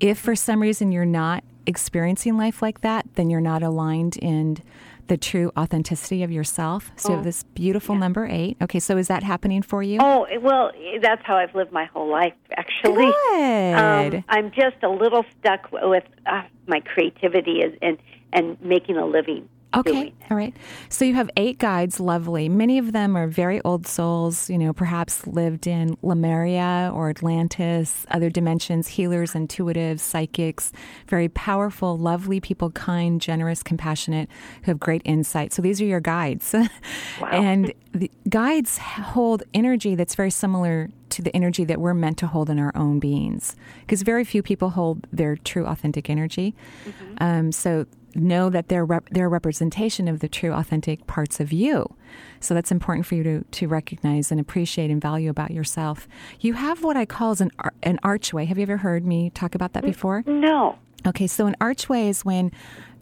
If 0.01 0.19
for 0.19 0.35
some 0.35 0.61
reason 0.61 0.91
you're 0.91 1.05
not 1.05 1.43
experiencing 1.65 2.37
life 2.37 2.61
like 2.61 2.81
that, 2.81 3.05
then 3.15 3.29
you're 3.29 3.41
not 3.41 3.63
aligned 3.63 4.17
in 4.17 4.57
the 5.07 5.17
true 5.17 5.51
authenticity 5.57 6.23
of 6.23 6.31
yourself. 6.31 6.91
So 6.95 7.09
you 7.09 7.15
have 7.15 7.23
this 7.23 7.43
beautiful 7.43 7.95
number 7.95 8.25
eight. 8.25 8.57
Okay, 8.61 8.79
so 8.79 8.97
is 8.97 9.07
that 9.07 9.23
happening 9.23 9.61
for 9.61 9.83
you? 9.83 9.99
Oh, 10.01 10.27
well, 10.41 10.71
that's 11.01 11.21
how 11.25 11.35
I've 11.35 11.53
lived 11.53 11.71
my 11.71 11.85
whole 11.85 12.09
life, 12.09 12.33
actually. 12.55 13.11
Good. 13.31 14.15
Um, 14.15 14.23
I'm 14.29 14.51
just 14.51 14.77
a 14.83 14.89
little 14.89 15.25
stuck 15.39 15.71
with 15.71 16.03
uh, 16.25 16.43
my 16.67 16.79
creativity 16.79 17.61
and, 17.81 17.97
and 18.33 18.61
making 18.61 18.97
a 18.97 19.05
living. 19.05 19.47
Okay. 19.75 20.13
All 20.29 20.37
right. 20.37 20.55
So 20.89 21.05
you 21.05 21.13
have 21.15 21.29
eight 21.37 21.59
guides, 21.59 21.99
lovely. 21.99 22.49
Many 22.49 22.77
of 22.77 22.93
them 22.93 23.15
are 23.15 23.27
very 23.27 23.61
old 23.61 23.85
souls, 23.85 24.49
you 24.49 24.57
know, 24.57 24.73
perhaps 24.73 25.27
lived 25.27 25.67
in 25.67 25.97
Lemuria 26.01 26.91
or 26.93 27.09
Atlantis, 27.09 28.05
other 28.09 28.29
dimensions, 28.29 28.87
healers, 28.87 29.33
intuitives, 29.33 29.99
psychics, 29.99 30.71
very 31.07 31.29
powerful, 31.29 31.97
lovely 31.97 32.39
people, 32.39 32.71
kind, 32.71 33.21
generous, 33.21 33.61
compassionate, 33.61 34.29
who 34.63 34.71
have 34.71 34.79
great 34.79 35.01
insight. 35.05 35.53
So 35.53 35.61
these 35.61 35.81
are 35.81 35.85
your 35.85 35.99
guides. 35.99 36.55
and 37.31 37.73
the 37.93 38.09
guides 38.29 38.77
hold 38.77 39.43
energy 39.53 39.95
that's 39.95 40.15
very 40.15 40.31
similar 40.31 40.89
to 41.09 41.21
the 41.21 41.33
energy 41.35 41.63
that 41.65 41.79
we're 41.79 41.93
meant 41.93 42.17
to 42.17 42.27
hold 42.27 42.49
in 42.49 42.59
our 42.59 42.71
own 42.75 42.99
beings 42.99 43.55
because 43.81 44.01
very 44.01 44.23
few 44.23 44.41
people 44.41 44.71
hold 44.71 45.07
their 45.13 45.35
true 45.37 45.65
authentic 45.65 46.09
energy. 46.09 46.55
Um, 47.19 47.51
so 47.51 47.85
know 48.15 48.49
that 48.49 48.69
they're 48.69 48.85
rep- 48.85 49.09
they're 49.09 49.25
a 49.25 49.29
representation 49.29 50.07
of 50.07 50.19
the 50.19 50.27
true 50.27 50.53
authentic 50.53 51.05
parts 51.07 51.39
of 51.39 51.51
you. 51.51 51.95
So 52.39 52.53
that's 52.53 52.71
important 52.71 53.05
for 53.05 53.15
you 53.15 53.23
to 53.23 53.43
to 53.43 53.67
recognize 53.67 54.31
and 54.31 54.39
appreciate 54.39 54.89
and 54.89 55.01
value 55.01 55.29
about 55.29 55.51
yourself. 55.51 56.07
You 56.39 56.53
have 56.53 56.83
what 56.83 56.97
I 56.97 57.05
call 57.05 57.31
as 57.31 57.41
an 57.41 57.51
ar- 57.59 57.73
an 57.83 57.99
archway. 58.03 58.45
Have 58.45 58.57
you 58.57 58.63
ever 58.63 58.77
heard 58.77 59.05
me 59.05 59.29
talk 59.29 59.55
about 59.55 59.73
that 59.73 59.83
before? 59.83 60.23
No. 60.25 60.77
Okay, 61.05 61.27
so 61.27 61.45
an 61.45 61.55
archway 61.61 62.07
is 62.09 62.25
when 62.25 62.51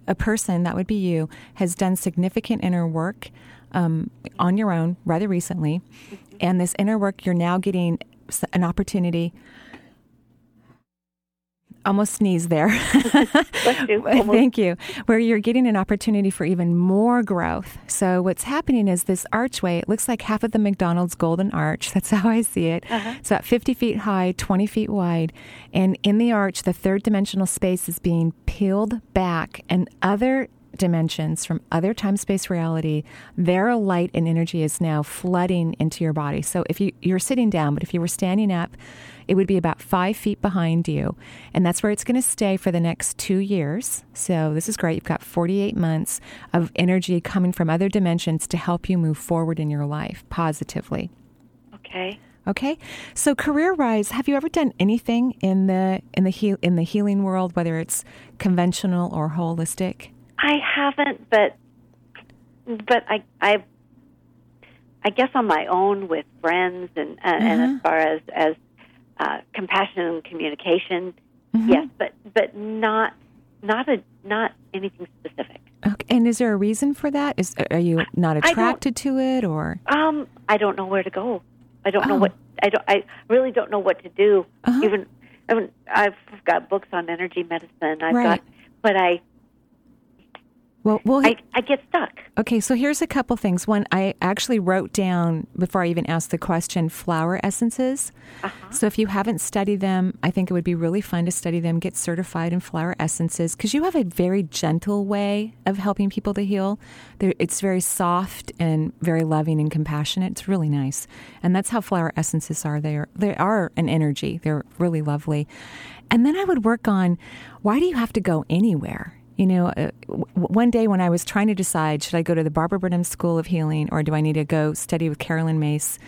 a 0.07 0.15
person, 0.15 0.63
that 0.63 0.75
would 0.75 0.87
be 0.87 0.95
you, 0.95 1.29
has 1.55 1.75
done 1.75 1.95
significant 1.95 2.63
inner 2.63 2.85
work 2.85 3.29
um, 3.71 4.09
on 4.39 4.57
your 4.57 4.71
own 4.71 4.97
rather 5.05 5.27
recently. 5.27 5.81
And 6.41 6.59
this 6.59 6.75
inner 6.77 6.97
work, 6.97 7.25
you're 7.25 7.35
now 7.35 7.57
getting 7.57 7.99
an 8.51 8.63
opportunity. 8.63 9.33
Almost 11.85 12.13
sneeze 12.13 12.47
there. 12.47 12.69
Thank 14.23 14.57
you. 14.57 14.77
Where 15.05 15.19
you're 15.19 15.39
getting 15.39 15.67
an 15.67 15.75
opportunity 15.75 16.29
for 16.29 16.45
even 16.45 16.77
more 16.77 17.23
growth. 17.23 17.77
So, 17.87 18.21
what's 18.21 18.43
happening 18.43 18.87
is 18.87 19.03
this 19.03 19.25
archway, 19.33 19.79
it 19.79 19.89
looks 19.89 20.07
like 20.07 20.21
half 20.21 20.43
of 20.43 20.51
the 20.51 20.59
McDonald's 20.59 21.15
Golden 21.15 21.51
Arch. 21.51 21.91
That's 21.93 22.09
how 22.09 22.29
I 22.29 22.41
see 22.41 22.67
it. 22.67 22.85
Uh-huh. 22.89 23.15
It's 23.19 23.31
about 23.31 23.45
50 23.45 23.73
feet 23.73 23.97
high, 23.99 24.33
20 24.37 24.65
feet 24.67 24.89
wide. 24.89 25.33
And 25.73 25.97
in 26.03 26.17
the 26.17 26.31
arch, 26.31 26.63
the 26.63 26.73
third 26.73 27.03
dimensional 27.03 27.45
space 27.45 27.89
is 27.89 27.99
being 27.99 28.31
peeled 28.45 29.01
back, 29.13 29.61
and 29.69 29.89
other 30.01 30.47
dimensions 30.77 31.45
from 31.45 31.61
other 31.71 31.93
time 31.93 32.17
space 32.17 32.49
reality 32.49 33.03
their 33.37 33.75
light 33.75 34.09
and 34.13 34.27
energy 34.27 34.63
is 34.63 34.81
now 34.81 35.03
flooding 35.03 35.75
into 35.79 36.03
your 36.03 36.13
body 36.13 36.41
so 36.41 36.63
if 36.69 36.81
you 36.81 36.91
you're 37.01 37.19
sitting 37.19 37.49
down 37.49 37.75
but 37.75 37.83
if 37.83 37.93
you 37.93 38.01
were 38.01 38.07
standing 38.07 38.51
up 38.51 38.75
it 39.27 39.35
would 39.35 39.47
be 39.47 39.57
about 39.57 39.81
five 39.81 40.15
feet 40.15 40.41
behind 40.41 40.87
you 40.87 41.15
and 41.53 41.65
that's 41.65 41.81
where 41.83 41.91
it's 41.91 42.03
going 42.03 42.15
to 42.15 42.21
stay 42.21 42.57
for 42.57 42.71
the 42.71 42.79
next 42.79 43.17
two 43.17 43.37
years 43.37 44.03
so 44.13 44.53
this 44.53 44.67
is 44.69 44.77
great 44.77 44.95
you've 44.95 45.03
got 45.03 45.23
48 45.23 45.75
months 45.75 46.19
of 46.53 46.71
energy 46.75 47.19
coming 47.21 47.51
from 47.51 47.69
other 47.69 47.89
dimensions 47.89 48.47
to 48.47 48.57
help 48.57 48.89
you 48.89 48.97
move 48.97 49.17
forward 49.17 49.59
in 49.59 49.69
your 49.69 49.85
life 49.85 50.23
positively 50.29 51.09
okay. 51.75 52.19
Okay, 52.45 52.77
so 53.13 53.35
career 53.35 53.71
rise. 53.73 54.11
Have 54.11 54.27
you 54.27 54.35
ever 54.35 54.49
done 54.49 54.73
anything 54.77 55.31
in 55.39 55.67
the 55.67 56.01
in 56.13 56.25
the 56.25 56.29
heal, 56.29 56.57
in 56.61 56.75
the 56.75 56.83
healing 56.83 57.23
world, 57.23 57.55
whether 57.55 57.79
it's 57.79 58.03
conventional 58.37 59.13
or 59.15 59.29
holistic? 59.29 60.09
I 60.37 60.57
haven't, 60.75 61.29
but 61.29 61.55
but 62.65 63.05
I 63.07 63.23
I 63.39 63.63
I 65.05 65.09
guess 65.11 65.29
on 65.35 65.45
my 65.47 65.67
own 65.67 66.09
with 66.09 66.25
friends 66.41 66.89
and 66.97 67.17
uh, 67.19 67.21
and 67.23 67.61
Uh-huh. 67.61 67.75
as 67.75 67.81
far 67.81 67.97
as 67.97 68.21
as 68.35 68.55
uh, 69.19 69.39
compassion 69.53 70.01
and 70.01 70.23
communication, 70.23 71.13
Mm-hmm. 71.55 71.69
yes, 71.69 71.87
but 71.99 72.13
but 72.33 72.55
not 72.55 73.13
not 73.61 73.87
a 73.87 74.01
not 74.23 74.53
anything 74.73 75.07
specific. 75.19 75.61
Okay. 75.85 76.05
And 76.09 76.27
is 76.27 76.39
there 76.39 76.51
a 76.51 76.55
reason 76.57 76.95
for 76.95 77.11
that? 77.11 77.35
Is 77.37 77.53
are 77.69 77.77
you 77.77 78.03
not 78.15 78.37
attracted 78.37 78.95
to 78.97 79.19
it, 79.19 79.43
or 79.45 79.79
Um, 79.85 80.25
I 80.49 80.57
don't 80.57 80.75
know 80.75 80.87
where 80.87 81.03
to 81.03 81.11
go. 81.11 81.43
I 81.85 81.91
don't 81.91 82.07
know 82.07 82.15
Oh. 82.15 82.19
what 82.19 82.33
I 82.63 82.69
don't. 82.69 82.83
I 82.87 83.03
really 83.29 83.51
don't 83.51 83.69
know 83.69 83.77
what 83.77 84.01
to 84.01 84.09
do. 84.09 84.47
Uh-huh. 84.63 84.81
Even 84.83 85.05
I 85.47 85.53
mean, 85.53 85.69
I've 85.93 86.15
got 86.45 86.69
books 86.69 86.87
on 86.91 87.07
energy 87.07 87.43
medicine. 87.43 88.01
I've 88.01 88.15
Right. 88.15 88.41
got, 88.41 88.41
but 88.81 88.95
I 88.97 89.21
well, 90.83 90.99
well, 91.05 91.25
I 91.25 91.37
I 91.53 91.61
get 91.61 91.81
stuck. 91.87 92.11
Okay, 92.37 92.59
so 92.59 92.75
here's 92.75 93.01
a 93.01 93.07
couple 93.07 93.37
things. 93.37 93.65
One, 93.67 93.85
I 93.91 94.15
actually 94.21 94.59
wrote 94.59 94.91
down 94.91 95.47
before 95.57 95.83
I 95.83 95.87
even 95.87 96.05
asked 96.07 96.31
the 96.31 96.37
question 96.37 96.89
flower 96.89 97.39
essences. 97.43 98.11
So 98.71 98.87
if 98.87 98.97
you 98.97 99.07
haven't 99.07 99.39
studied 99.39 99.79
them, 99.79 100.17
I 100.23 100.31
think 100.31 100.49
it 100.49 100.53
would 100.53 100.63
be 100.63 100.75
really 100.75 100.99
fun 100.99 101.25
to 101.25 101.31
study 101.31 101.59
them, 101.59 101.79
get 101.79 101.95
certified 101.95 102.51
in 102.51 102.59
flower 102.59 102.95
essences, 102.99 103.55
because 103.55 103.73
you 103.73 103.83
have 103.83 103.95
a 103.95 104.03
very 104.03 104.43
gentle 104.43 105.05
way 105.05 105.53
of 105.65 105.77
helping 105.77 106.09
people 106.09 106.33
to 106.33 106.43
heal. 106.43 106.79
They're, 107.19 107.35
it's 107.39 107.61
very 107.61 107.79
soft 107.79 108.51
and 108.59 108.91
very 108.99 109.23
loving 109.23 109.61
and 109.61 109.71
compassionate. 109.71 110.31
It's 110.31 110.47
really 110.47 110.69
nice, 110.69 111.07
and 111.43 111.55
that's 111.55 111.69
how 111.69 111.79
flower 111.79 112.11
essences 112.17 112.65
are. 112.65 112.81
They 112.81 112.97
are 112.97 113.07
they 113.15 113.35
are 113.35 113.71
an 113.77 113.87
energy. 113.87 114.39
They're 114.43 114.65
really 114.79 115.01
lovely. 115.01 115.47
And 116.11 116.25
then 116.25 116.35
I 116.35 116.43
would 116.43 116.65
work 116.65 116.87
on 116.87 117.17
why 117.61 117.79
do 117.79 117.85
you 117.85 117.95
have 117.95 118.11
to 118.13 118.21
go 118.21 118.43
anywhere? 118.49 119.19
You 119.37 119.43
you 119.43 119.49
know, 119.49 119.67
uh, 119.67 119.91
w- 120.13 120.25
one 120.35 120.71
day 120.71 120.87
when 120.87 121.01
I 121.01 121.09
was 121.09 121.25
trying 121.25 121.47
to 121.47 121.55
decide, 121.55 122.03
should 122.03 122.15
I 122.15 122.21
go 122.21 122.33
to 122.33 122.43
the 122.43 122.51
Barbara 122.51 122.79
Brennan 122.79 123.03
School 123.03 123.37
of 123.37 123.47
Healing 123.47 123.89
or 123.91 124.03
do 124.03 124.13
I 124.13 124.21
need 124.21 124.33
to 124.33 124.45
go 124.45 124.73
study 124.73 125.09
with 125.09 125.19
Caroline 125.19 125.59
Myss? 125.59 125.99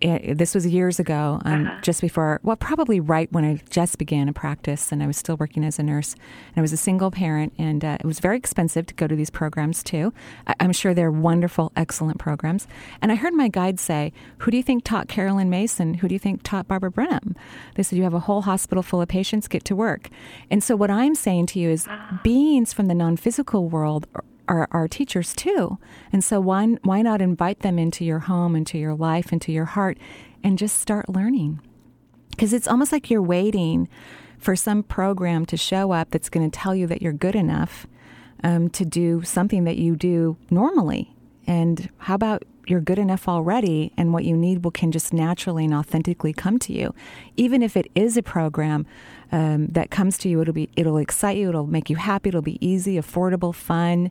This 0.00 0.54
was 0.54 0.64
years 0.66 1.00
ago, 1.00 1.40
um, 1.44 1.66
uh-huh. 1.66 1.80
just 1.82 2.00
before, 2.00 2.40
well, 2.44 2.54
probably 2.56 3.00
right 3.00 3.30
when 3.32 3.44
I 3.44 3.60
just 3.68 3.98
began 3.98 4.28
a 4.28 4.32
practice 4.32 4.92
and 4.92 5.02
I 5.02 5.08
was 5.08 5.16
still 5.16 5.36
working 5.36 5.64
as 5.64 5.78
a 5.80 5.82
nurse. 5.82 6.14
And 6.14 6.58
I 6.58 6.60
was 6.60 6.72
a 6.72 6.76
single 6.76 7.10
parent, 7.10 7.52
and 7.58 7.84
uh, 7.84 7.98
it 7.98 8.06
was 8.06 8.20
very 8.20 8.36
expensive 8.36 8.86
to 8.86 8.94
go 8.94 9.08
to 9.08 9.16
these 9.16 9.30
programs 9.30 9.82
too. 9.82 10.12
I- 10.46 10.54
I'm 10.60 10.72
sure 10.72 10.94
they're 10.94 11.10
wonderful, 11.10 11.72
excellent 11.74 12.18
programs. 12.20 12.68
And 13.00 13.10
I 13.10 13.16
heard 13.16 13.34
my 13.34 13.48
guide 13.48 13.80
say, 13.80 14.12
Who 14.38 14.52
do 14.52 14.56
you 14.56 14.62
think 14.62 14.84
taught 14.84 15.08
Carolyn 15.08 15.50
Mason? 15.50 15.94
Who 15.94 16.06
do 16.06 16.14
you 16.14 16.20
think 16.20 16.44
taught 16.44 16.68
Barbara 16.68 16.92
Brennan? 16.92 17.36
They 17.74 17.82
said, 17.82 17.96
You 17.96 18.04
have 18.04 18.14
a 18.14 18.20
whole 18.20 18.42
hospital 18.42 18.84
full 18.84 19.02
of 19.02 19.08
patients, 19.08 19.48
get 19.48 19.64
to 19.64 19.74
work. 19.74 20.10
And 20.48 20.62
so, 20.62 20.76
what 20.76 20.90
I'm 20.90 21.16
saying 21.16 21.46
to 21.46 21.58
you 21.58 21.70
is, 21.70 21.86
ah. 21.90 22.20
beings 22.22 22.72
from 22.72 22.86
the 22.86 22.94
non 22.94 23.16
physical 23.16 23.41
world 23.50 24.06
are, 24.48 24.68
are 24.70 24.88
teachers 24.88 25.34
too. 25.34 25.78
And 26.12 26.22
so 26.22 26.40
why, 26.40 26.66
why 26.82 27.02
not 27.02 27.22
invite 27.22 27.60
them 27.60 27.78
into 27.78 28.04
your 28.04 28.20
home, 28.20 28.54
into 28.56 28.78
your 28.78 28.94
life, 28.94 29.32
into 29.32 29.52
your 29.52 29.64
heart, 29.64 29.98
and 30.42 30.58
just 30.58 30.80
start 30.80 31.08
learning? 31.08 31.60
Because 32.30 32.52
it's 32.52 32.68
almost 32.68 32.92
like 32.92 33.10
you're 33.10 33.22
waiting 33.22 33.88
for 34.38 34.56
some 34.56 34.82
program 34.82 35.46
to 35.46 35.56
show 35.56 35.92
up 35.92 36.10
that's 36.10 36.28
going 36.28 36.48
to 36.48 36.58
tell 36.58 36.74
you 36.74 36.86
that 36.88 37.00
you're 37.00 37.12
good 37.12 37.36
enough 37.36 37.86
um, 38.42 38.68
to 38.70 38.84
do 38.84 39.22
something 39.22 39.64
that 39.64 39.76
you 39.76 39.94
do 39.94 40.36
normally. 40.50 41.14
And 41.46 41.88
how 41.98 42.14
about 42.14 42.42
you're 42.66 42.80
good 42.80 42.98
enough 42.98 43.28
already 43.28 43.92
and 43.96 44.12
what 44.12 44.24
you 44.24 44.36
need 44.36 44.64
will 44.64 44.70
can 44.70 44.92
just 44.92 45.12
naturally 45.12 45.64
and 45.64 45.74
authentically 45.74 46.32
come 46.32 46.58
to 46.58 46.72
you 46.72 46.94
even 47.36 47.62
if 47.62 47.76
it 47.76 47.90
is 47.94 48.16
a 48.16 48.22
program 48.22 48.86
um, 49.32 49.66
that 49.68 49.90
comes 49.90 50.16
to 50.18 50.28
you 50.28 50.40
it'll 50.40 50.54
be 50.54 50.68
it'll 50.76 50.98
excite 50.98 51.36
you 51.36 51.48
it'll 51.48 51.66
make 51.66 51.90
you 51.90 51.96
happy 51.96 52.28
it'll 52.28 52.42
be 52.42 52.64
easy 52.64 52.96
affordable 52.96 53.54
fun 53.54 54.10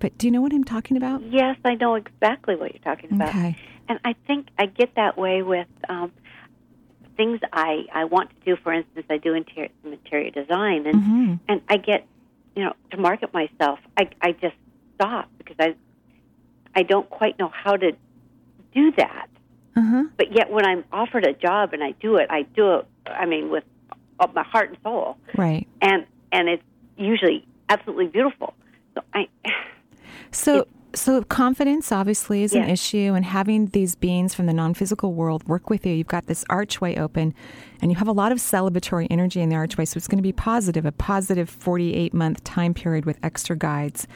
but 0.00 0.16
do 0.18 0.26
you 0.26 0.30
know 0.30 0.40
what 0.40 0.52
I'm 0.52 0.64
talking 0.64 0.96
about? 0.96 1.22
Yes, 1.22 1.56
I 1.64 1.74
know 1.74 1.94
exactly 1.94 2.54
what 2.56 2.72
you're 2.72 2.82
talking 2.82 3.12
about. 3.12 3.30
Okay. 3.30 3.56
And 3.88 3.98
I 4.04 4.14
think 4.26 4.48
I 4.58 4.66
get 4.66 4.94
that 4.96 5.16
way 5.16 5.42
with 5.42 5.66
um, 5.88 6.12
things 7.16 7.40
I, 7.52 7.86
I 7.92 8.04
want 8.04 8.30
to 8.30 8.36
do. 8.44 8.60
For 8.62 8.72
instance, 8.72 9.06
I 9.10 9.18
do 9.18 9.34
interior, 9.34 9.70
interior 9.84 10.30
design, 10.30 10.86
and 10.86 10.94
mm-hmm. 10.94 11.34
and 11.48 11.62
I 11.68 11.78
get, 11.78 12.06
you 12.54 12.64
know, 12.64 12.74
to 12.90 12.96
market 12.96 13.32
myself. 13.32 13.78
I 13.96 14.10
I 14.20 14.32
just 14.32 14.54
stop 14.94 15.30
because 15.38 15.56
I 15.58 15.74
I 16.74 16.82
don't 16.82 17.08
quite 17.08 17.38
know 17.38 17.48
how 17.48 17.76
to 17.76 17.92
do 18.74 18.92
that. 18.96 19.28
Uh-huh. 19.76 20.04
But 20.16 20.34
yet, 20.34 20.50
when 20.50 20.66
I'm 20.66 20.84
offered 20.92 21.24
a 21.24 21.32
job 21.32 21.72
and 21.72 21.82
I 21.84 21.92
do 21.92 22.16
it, 22.16 22.26
I 22.30 22.42
do 22.42 22.76
it. 22.76 22.86
I 23.06 23.26
mean, 23.26 23.50
with 23.50 23.64
my 24.34 24.42
heart 24.42 24.70
and 24.70 24.78
soul. 24.82 25.16
Right. 25.36 25.66
And 25.80 26.06
and 26.32 26.48
it's 26.48 26.62
usually 26.96 27.46
absolutely 27.68 28.08
beautiful. 28.08 28.54
So 28.94 29.02
I 29.14 29.28
so, 30.32 30.66
so 30.94 31.22
confidence 31.22 31.92
obviously 31.92 32.42
is 32.42 32.54
an 32.54 32.68
issue, 32.68 33.12
and 33.14 33.24
having 33.24 33.66
these 33.66 33.94
beings 33.94 34.34
from 34.34 34.46
the 34.46 34.52
non-physical 34.52 35.12
world 35.12 35.46
work 35.46 35.68
with 35.68 35.84
you. 35.84 35.92
You've 35.92 36.06
got 36.06 36.26
this 36.26 36.44
archway 36.48 36.96
open, 36.96 37.34
and 37.82 37.90
you 37.90 37.96
have 37.96 38.08
a 38.08 38.12
lot 38.12 38.32
of 38.32 38.38
celebratory 38.38 39.06
energy 39.10 39.40
in 39.40 39.48
the 39.48 39.56
archway, 39.56 39.84
so 39.84 39.98
it's 39.98 40.08
going 40.08 40.18
to 40.18 40.22
be 40.22 40.32
positive, 40.32 40.86
a 40.86 40.92
positive 40.92 41.50
48 41.50 42.14
month 42.14 42.44
time 42.44 42.74
period 42.74 43.04
with 43.04 43.18
extra 43.22 43.56
guides. 43.56 44.06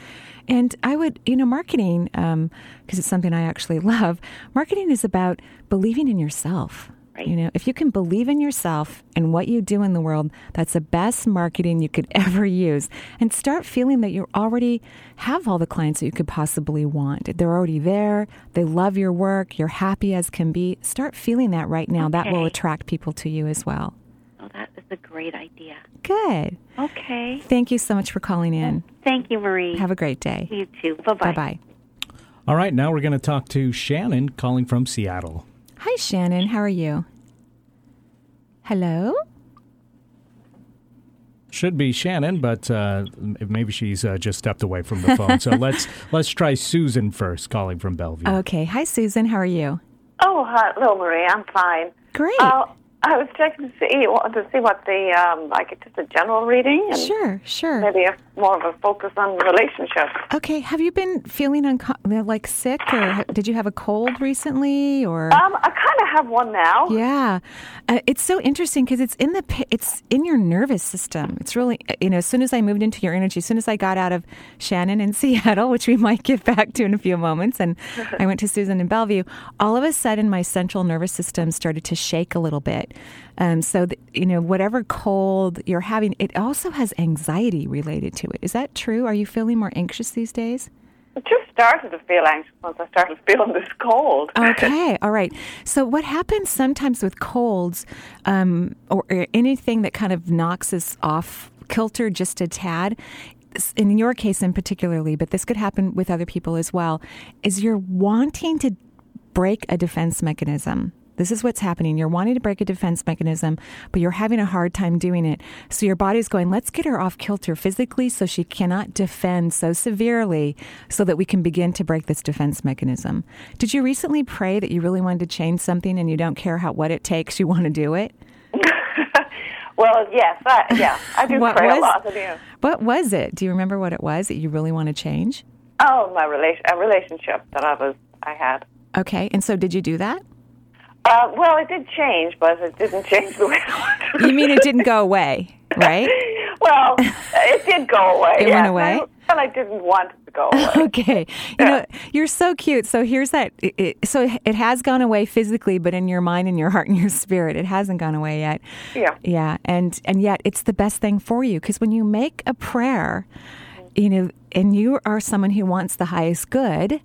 And 0.47 0.75
I 0.83 0.95
would, 0.95 1.19
you 1.25 1.35
know, 1.35 1.45
marketing, 1.45 2.05
because 2.05 2.33
um, 2.33 2.51
it's 2.87 3.05
something 3.05 3.33
I 3.33 3.41
actually 3.41 3.79
love, 3.95 4.19
marketing 4.53 4.89
is 4.89 5.03
about 5.03 5.41
believing 5.69 6.07
in 6.07 6.17
yourself. 6.17 6.91
Right. 7.15 7.27
You 7.27 7.35
know, 7.35 7.51
if 7.53 7.67
you 7.67 7.73
can 7.75 7.91
believe 7.91 8.27
in 8.27 8.41
yourself 8.41 9.03
and 9.15 9.31
what 9.31 9.47
you 9.47 9.61
do 9.61 9.83
in 9.83 9.93
the 9.93 10.01
world, 10.01 10.31
that's 10.53 10.73
the 10.73 10.81
best 10.81 11.27
marketing 11.27 11.79
you 11.79 11.89
could 11.89 12.07
ever 12.11 12.45
use. 12.45 12.89
And 13.19 13.31
start 13.31 13.65
feeling 13.65 14.01
that 14.01 14.09
you 14.09 14.27
already 14.33 14.81
have 15.17 15.47
all 15.47 15.59
the 15.59 15.67
clients 15.67 15.99
that 15.99 16.07
you 16.07 16.11
could 16.11 16.27
possibly 16.27 16.85
want. 16.85 17.37
They're 17.37 17.55
already 17.55 17.77
there. 17.77 18.27
They 18.53 18.63
love 18.63 18.97
your 18.97 19.13
work. 19.13 19.59
You're 19.59 19.67
happy 19.67 20.15
as 20.15 20.29
can 20.31 20.51
be. 20.51 20.79
Start 20.81 21.15
feeling 21.15 21.51
that 21.51 21.69
right 21.69 21.89
now. 21.89 22.05
Okay. 22.05 22.11
That 22.11 22.31
will 22.31 22.45
attract 22.45 22.87
people 22.87 23.13
to 23.13 23.29
you 23.29 23.45
as 23.45 23.65
well. 23.65 23.93
Oh, 24.39 24.49
that 24.53 24.69
is 24.75 24.83
a 24.89 24.95
great 24.95 25.35
idea. 25.35 25.75
Good. 26.01 26.57
Okay. 26.79 27.39
Thank 27.43 27.69
you 27.69 27.77
so 27.77 27.93
much 27.93 28.11
for 28.11 28.19
calling 28.19 28.55
in. 28.55 28.83
Thank 29.03 29.29
you, 29.29 29.39
Marie. 29.39 29.77
Have 29.77 29.91
a 29.91 29.95
great 29.95 30.19
day. 30.19 30.47
You 30.51 30.67
too. 30.81 30.95
Bye 31.05 31.13
bye. 31.13 31.31
Bye 31.31 31.33
bye. 31.33 31.59
All 32.45 32.55
right, 32.57 32.73
now 32.73 32.91
we're 32.91 32.99
going 32.99 33.13
to 33.13 33.19
talk 33.19 33.47
to 33.49 33.71
Shannon 33.71 34.29
calling 34.29 34.65
from 34.65 34.85
Seattle. 34.85 35.45
Hi, 35.85 35.97
Shannon. 35.97 36.47
How 36.47 36.59
are 36.59 36.69
you? 36.69 37.03
Hello? 38.61 39.13
Should 41.51 41.77
be 41.77 41.91
Shannon, 41.91 42.39
but 42.39 42.71
uh, 42.71 43.03
maybe 43.17 43.73
she's 43.73 44.05
uh, 44.05 44.17
just 44.17 44.39
stepped 44.39 44.63
away 44.63 44.81
from 44.81 45.01
the 45.01 45.17
phone. 45.17 45.41
so 45.41 45.51
let's 45.59 45.89
let's 46.13 46.29
try 46.29 46.53
Susan 46.53 47.11
first, 47.11 47.49
calling 47.49 47.79
from 47.79 47.97
Bellevue. 47.97 48.25
Okay. 48.25 48.63
Hi, 48.63 48.85
Susan. 48.85 49.25
How 49.25 49.35
are 49.35 49.45
you? 49.45 49.81
Oh, 50.21 50.47
hello, 50.47 50.97
Marie. 50.97 51.25
I'm 51.25 51.43
fine. 51.53 51.91
Great. 52.13 52.39
Uh, 52.39 52.63
I 53.05 53.17
was 53.17 53.27
checking 53.35 53.69
to 53.69 53.79
see 53.79 53.87
to 53.89 54.47
see 54.51 54.59
what 54.59 54.83
the 54.85 55.11
um, 55.11 55.49
like 55.49 55.77
just 55.83 55.97
a 55.97 56.05
general 56.05 56.45
reading. 56.45 56.87
And 56.89 56.99
sure, 56.99 57.41
sure. 57.43 57.81
Maybe 57.81 58.05
a, 58.05 58.15
more 58.39 58.57
of 58.57 58.73
a 58.73 58.77
focus 58.79 59.11
on 59.17 59.37
relationships. 59.39 60.13
Okay. 60.33 60.61
Have 60.61 60.79
you 60.79 60.91
been 60.91 61.21
feeling 61.23 61.65
unco- 61.65 61.95
like 62.05 62.47
sick, 62.47 62.81
or 62.93 63.25
did 63.33 63.45
you 63.45 63.53
have 63.55 63.67
a 63.67 63.71
cold 63.71 64.21
recently, 64.21 65.05
or? 65.05 65.33
Um, 65.33 65.53
I 65.55 65.69
kind 65.69 66.01
of 66.01 66.07
have 66.15 66.29
one 66.29 66.53
now. 66.53 66.87
Yeah, 66.89 67.39
uh, 67.89 67.99
it's 68.07 68.23
so 68.23 68.39
interesting 68.39 68.85
because 68.85 69.01
it's 69.01 69.15
in 69.15 69.33
the 69.33 69.65
it's 69.69 70.01
in 70.09 70.23
your 70.23 70.37
nervous 70.37 70.81
system. 70.81 71.37
It's 71.41 71.57
really 71.57 71.79
you 71.99 72.09
know 72.09 72.17
as 72.17 72.25
soon 72.25 72.41
as 72.41 72.53
I 72.53 72.61
moved 72.61 72.81
into 72.81 73.01
your 73.01 73.13
energy, 73.13 73.39
as 73.39 73.45
soon 73.45 73.57
as 73.57 73.67
I 73.67 73.75
got 73.75 73.97
out 73.97 74.13
of 74.13 74.25
Shannon 74.59 75.01
in 75.01 75.11
Seattle, 75.23 75.69
which 75.69 75.87
we 75.87 75.97
might 75.97 76.23
get 76.23 76.45
back 76.45 76.71
to 76.73 76.85
in 76.85 76.93
a 76.93 76.97
few 76.97 77.17
moments, 77.17 77.59
and 77.59 77.75
I 78.19 78.25
went 78.25 78.39
to 78.39 78.47
Susan 78.47 78.79
in 78.79 78.87
Bellevue. 78.87 79.23
All 79.59 79.75
of 79.75 79.83
a 79.83 79.91
sudden, 79.91 80.29
my 80.29 80.41
central 80.41 80.85
nervous 80.85 81.11
system 81.11 81.51
started 81.51 81.83
to 81.83 81.95
shake 81.95 82.33
a 82.33 82.39
little 82.39 82.61
bit. 82.61 82.92
Um, 83.37 83.61
so, 83.61 83.87
you 84.13 84.25
know, 84.25 84.41
whatever 84.41 84.83
cold 84.83 85.59
you're 85.65 85.81
having, 85.81 86.15
it 86.19 86.35
also 86.35 86.71
has 86.71 86.93
anxiety 86.97 87.67
related 87.67 88.15
to 88.17 88.27
it. 88.27 88.39
Is 88.41 88.51
that 88.51 88.75
true? 88.75 89.05
Are 89.05 89.13
you 89.13 89.25
feeling 89.25 89.57
more 89.57 89.71
anxious 89.75 90.11
these 90.11 90.31
days? 90.31 90.69
I 91.15 91.19
just 91.21 91.51
started 91.51 91.89
to 91.91 91.99
feel 91.99 92.23
anxious 92.25 92.53
once 92.63 92.77
I 92.79 92.87
started 92.87 93.17
feeling 93.27 93.53
this 93.53 93.67
cold. 93.79 94.31
Okay, 94.37 94.97
all 95.01 95.11
right. 95.11 95.33
So, 95.63 95.85
what 95.85 96.03
happens 96.03 96.49
sometimes 96.49 97.01
with 97.01 97.19
colds 97.19 97.85
um, 98.25 98.75
or, 98.89 99.03
or 99.09 99.27
anything 99.33 99.81
that 99.83 99.93
kind 99.93 100.13
of 100.13 100.29
knocks 100.29 100.73
us 100.73 100.97
off 101.01 101.51
kilter 101.69 102.09
just 102.09 102.41
a 102.41 102.47
tad 102.47 102.97
in 103.75 103.97
your 103.97 104.13
case 104.13 104.41
in 104.41 104.53
particularly, 104.53 105.15
but 105.15 105.29
this 105.29 105.45
could 105.45 105.57
happen 105.57 105.93
with 105.93 106.09
other 106.09 106.25
people 106.25 106.55
as 106.55 106.73
well, 106.73 107.01
is 107.43 107.63
you're 107.63 107.77
wanting 107.77 108.59
to 108.59 108.75
break 109.33 109.65
a 109.69 109.77
defense 109.77 110.21
mechanism. 110.21 110.93
This 111.15 111.31
is 111.31 111.43
what's 111.43 111.59
happening. 111.59 111.97
You're 111.97 112.07
wanting 112.07 112.33
to 112.33 112.39
break 112.39 112.61
a 112.61 112.65
defense 112.65 113.03
mechanism, 113.05 113.57
but 113.91 114.01
you're 114.01 114.11
having 114.11 114.39
a 114.39 114.45
hard 114.45 114.73
time 114.73 114.97
doing 114.97 115.25
it. 115.25 115.41
So 115.69 115.85
your 115.85 115.95
body's 115.95 116.27
going, 116.27 116.49
let's 116.49 116.69
get 116.69 116.85
her 116.85 116.99
off 116.99 117.17
kilter 117.17 117.55
physically 117.55 118.09
so 118.09 118.25
she 118.25 118.43
cannot 118.43 118.93
defend 118.93 119.53
so 119.53 119.73
severely 119.73 120.55
so 120.89 121.03
that 121.03 121.17
we 121.17 121.25
can 121.25 121.41
begin 121.41 121.73
to 121.73 121.83
break 121.83 122.07
this 122.07 122.23
defense 122.23 122.63
mechanism. 122.63 123.23
Did 123.57 123.73
you 123.73 123.83
recently 123.83 124.23
pray 124.23 124.59
that 124.59 124.71
you 124.71 124.81
really 124.81 125.01
wanted 125.01 125.19
to 125.19 125.27
change 125.27 125.59
something 125.59 125.99
and 125.99 126.09
you 126.09 126.17
don't 126.17 126.35
care 126.35 126.57
how 126.57 126.71
what 126.71 126.91
it 126.91 127.03
takes, 127.03 127.39
you 127.39 127.47
want 127.47 127.65
to 127.65 127.69
do 127.69 127.93
it? 127.93 128.13
well, 129.77 130.07
yes, 130.11 130.41
I, 130.45 130.65
yeah, 130.77 130.99
I 131.17 131.27
do 131.27 131.39
what 131.39 131.55
pray 131.55 131.67
was, 131.67 131.77
a 131.77 131.81
lot. 131.81 132.07
I 132.07 132.11
do. 132.11 132.39
What 132.61 132.81
was 132.81 133.13
it? 133.13 133.35
Do 133.35 133.45
you 133.45 133.51
remember 133.51 133.77
what 133.77 133.93
it 133.93 134.01
was 134.01 134.27
that 134.29 134.35
you 134.35 134.49
really 134.49 134.71
want 134.71 134.87
to 134.87 134.93
change? 134.93 135.45
Oh, 135.79 136.11
my 136.15 136.25
relation, 136.25 136.63
a 136.71 136.77
relationship 136.77 137.43
that 137.51 137.63
I 137.63 137.73
was, 137.75 137.95
I 138.23 138.33
had. 138.33 138.65
Okay, 138.97 139.29
and 139.31 139.43
so 139.43 139.55
did 139.55 139.73
you 139.73 139.81
do 139.81 139.97
that? 139.97 140.21
Uh, 141.05 141.31
well, 141.35 141.57
it 141.57 141.67
did 141.67 141.87
change, 141.89 142.35
but 142.39 142.59
it 142.61 142.77
didn't 142.77 143.05
change 143.05 143.37
the 143.37 143.47
way 143.47 143.59
I. 143.67 144.17
You 144.21 144.31
mean 144.31 144.49
it 144.49 144.61
didn't 144.61 144.83
go 144.83 145.01
away, 145.01 145.57
right? 145.75 146.09
well, 146.61 146.95
it 146.97 147.65
did 147.65 147.89
go 147.89 148.17
away. 148.17 148.35
It 148.39 148.47
yes. 148.47 148.55
went 148.55 148.67
away. 148.67 149.01
And 149.29 149.39
I 149.39 149.47
didn't 149.47 149.83
want 149.83 150.11
it 150.11 150.25
to 150.25 150.31
go 150.31 150.49
away. 150.51 150.71
okay, 150.85 151.25
you 151.59 151.65
know 151.65 151.85
you're 152.13 152.27
so 152.27 152.55
cute. 152.55 152.85
So 152.85 153.03
here's 153.03 153.31
that. 153.31 153.51
It, 153.61 153.97
so 154.05 154.29
it 154.45 154.55
has 154.55 154.81
gone 154.81 155.01
away 155.01 155.25
physically, 155.25 155.77
but 155.77 155.93
in 155.93 156.07
your 156.07 156.21
mind 156.21 156.47
and 156.47 156.57
your 156.57 156.69
heart 156.69 156.87
and 156.87 156.97
your 156.97 157.09
spirit, 157.09 157.57
it 157.57 157.65
hasn't 157.65 157.99
gone 157.99 158.15
away 158.15 158.39
yet. 158.39 158.61
Yeah. 158.95 159.17
Yeah, 159.23 159.57
and 159.65 159.99
and 160.05 160.21
yet 160.21 160.41
it's 160.45 160.61
the 160.61 160.73
best 160.73 161.01
thing 161.01 161.19
for 161.19 161.43
you 161.43 161.59
because 161.59 161.81
when 161.81 161.91
you 161.91 162.05
make 162.05 162.43
a 162.45 162.53
prayer, 162.53 163.27
you 163.95 164.09
know, 164.09 164.29
and 164.53 164.73
you 164.73 164.99
are 165.05 165.19
someone 165.19 165.51
who 165.51 165.65
wants 165.65 165.97
the 165.97 166.05
highest 166.05 166.49
good 166.49 167.01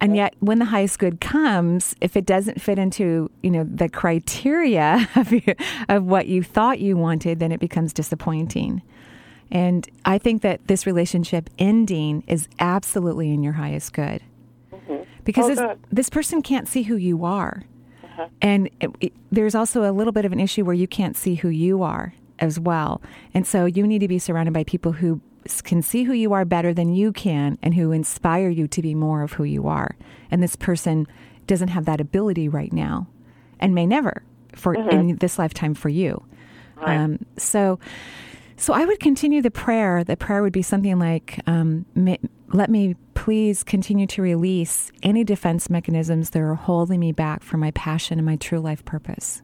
and 0.00 0.16
yet, 0.16 0.34
when 0.40 0.58
the 0.58 0.64
highest 0.66 0.98
good 0.98 1.20
comes, 1.20 1.94
if 2.00 2.16
it 2.16 2.26
doesn't 2.26 2.60
fit 2.60 2.78
into 2.78 3.30
you 3.42 3.50
know 3.50 3.64
the 3.64 3.88
criteria 3.88 5.08
of, 5.16 5.32
you, 5.32 5.42
of 5.88 6.04
what 6.04 6.26
you 6.26 6.42
thought 6.42 6.80
you 6.80 6.96
wanted, 6.96 7.38
then 7.38 7.52
it 7.52 7.60
becomes 7.60 7.92
disappointing. 7.92 8.82
And 9.50 9.86
I 10.06 10.16
think 10.16 10.40
that 10.42 10.66
this 10.66 10.86
relationship 10.86 11.50
ending 11.58 12.24
is 12.26 12.48
absolutely 12.58 13.32
in 13.32 13.42
your 13.42 13.52
highest 13.52 13.92
good. 13.92 14.22
Mm-hmm. 14.72 15.02
Because 15.24 15.44
oh, 15.44 15.54
this, 15.54 15.78
this 15.90 16.10
person 16.10 16.40
can't 16.40 16.66
see 16.66 16.84
who 16.84 16.96
you 16.96 17.24
are. 17.26 17.62
Uh-huh. 18.02 18.28
And 18.40 18.70
it, 18.80 18.90
it, 19.00 19.12
there's 19.30 19.54
also 19.54 19.88
a 19.88 19.92
little 19.92 20.12
bit 20.12 20.24
of 20.24 20.32
an 20.32 20.40
issue 20.40 20.64
where 20.64 20.74
you 20.74 20.88
can't 20.88 21.16
see 21.16 21.34
who 21.34 21.48
you 21.48 21.82
are 21.82 22.14
as 22.38 22.58
well. 22.58 23.02
And 23.34 23.46
so 23.46 23.66
you 23.66 23.86
need 23.86 24.00
to 24.00 24.08
be 24.08 24.18
surrounded 24.18 24.54
by 24.54 24.64
people 24.64 24.92
who 24.92 25.20
can 25.64 25.82
see 25.82 26.04
who 26.04 26.12
you 26.12 26.32
are 26.32 26.44
better 26.44 26.72
than 26.72 26.94
you 26.94 27.12
can 27.12 27.58
and 27.62 27.74
who 27.74 27.92
inspire 27.92 28.48
you 28.48 28.68
to 28.68 28.82
be 28.82 28.94
more 28.94 29.22
of 29.22 29.32
who 29.32 29.44
you 29.44 29.68
are. 29.68 29.96
And 30.30 30.42
this 30.42 30.56
person 30.56 31.06
doesn't 31.46 31.68
have 31.68 31.84
that 31.86 32.00
ability 32.00 32.48
right 32.48 32.72
now 32.72 33.06
and 33.60 33.74
may 33.74 33.86
never 33.86 34.22
for 34.54 34.74
mm-hmm. 34.74 34.90
in 34.90 35.16
this 35.16 35.38
lifetime 35.38 35.74
for 35.74 35.88
you. 35.88 36.22
Right. 36.76 36.96
Um, 36.96 37.24
so, 37.36 37.78
so 38.56 38.72
I 38.72 38.84
would 38.84 39.00
continue 39.00 39.42
the 39.42 39.50
prayer. 39.50 40.04
The 40.04 40.16
prayer 40.16 40.42
would 40.42 40.52
be 40.52 40.62
something 40.62 40.98
like, 40.98 41.40
um, 41.46 41.86
"Let 42.48 42.70
me 42.70 42.96
please 43.14 43.62
continue 43.62 44.06
to 44.08 44.22
release 44.22 44.90
any 45.02 45.24
defense 45.24 45.70
mechanisms 45.70 46.30
that 46.30 46.40
are 46.40 46.54
holding 46.54 47.00
me 47.00 47.12
back 47.12 47.42
from 47.42 47.60
my 47.60 47.70
passion 47.72 48.18
and 48.18 48.26
my 48.26 48.36
true 48.36 48.60
life 48.60 48.84
purpose." 48.84 49.42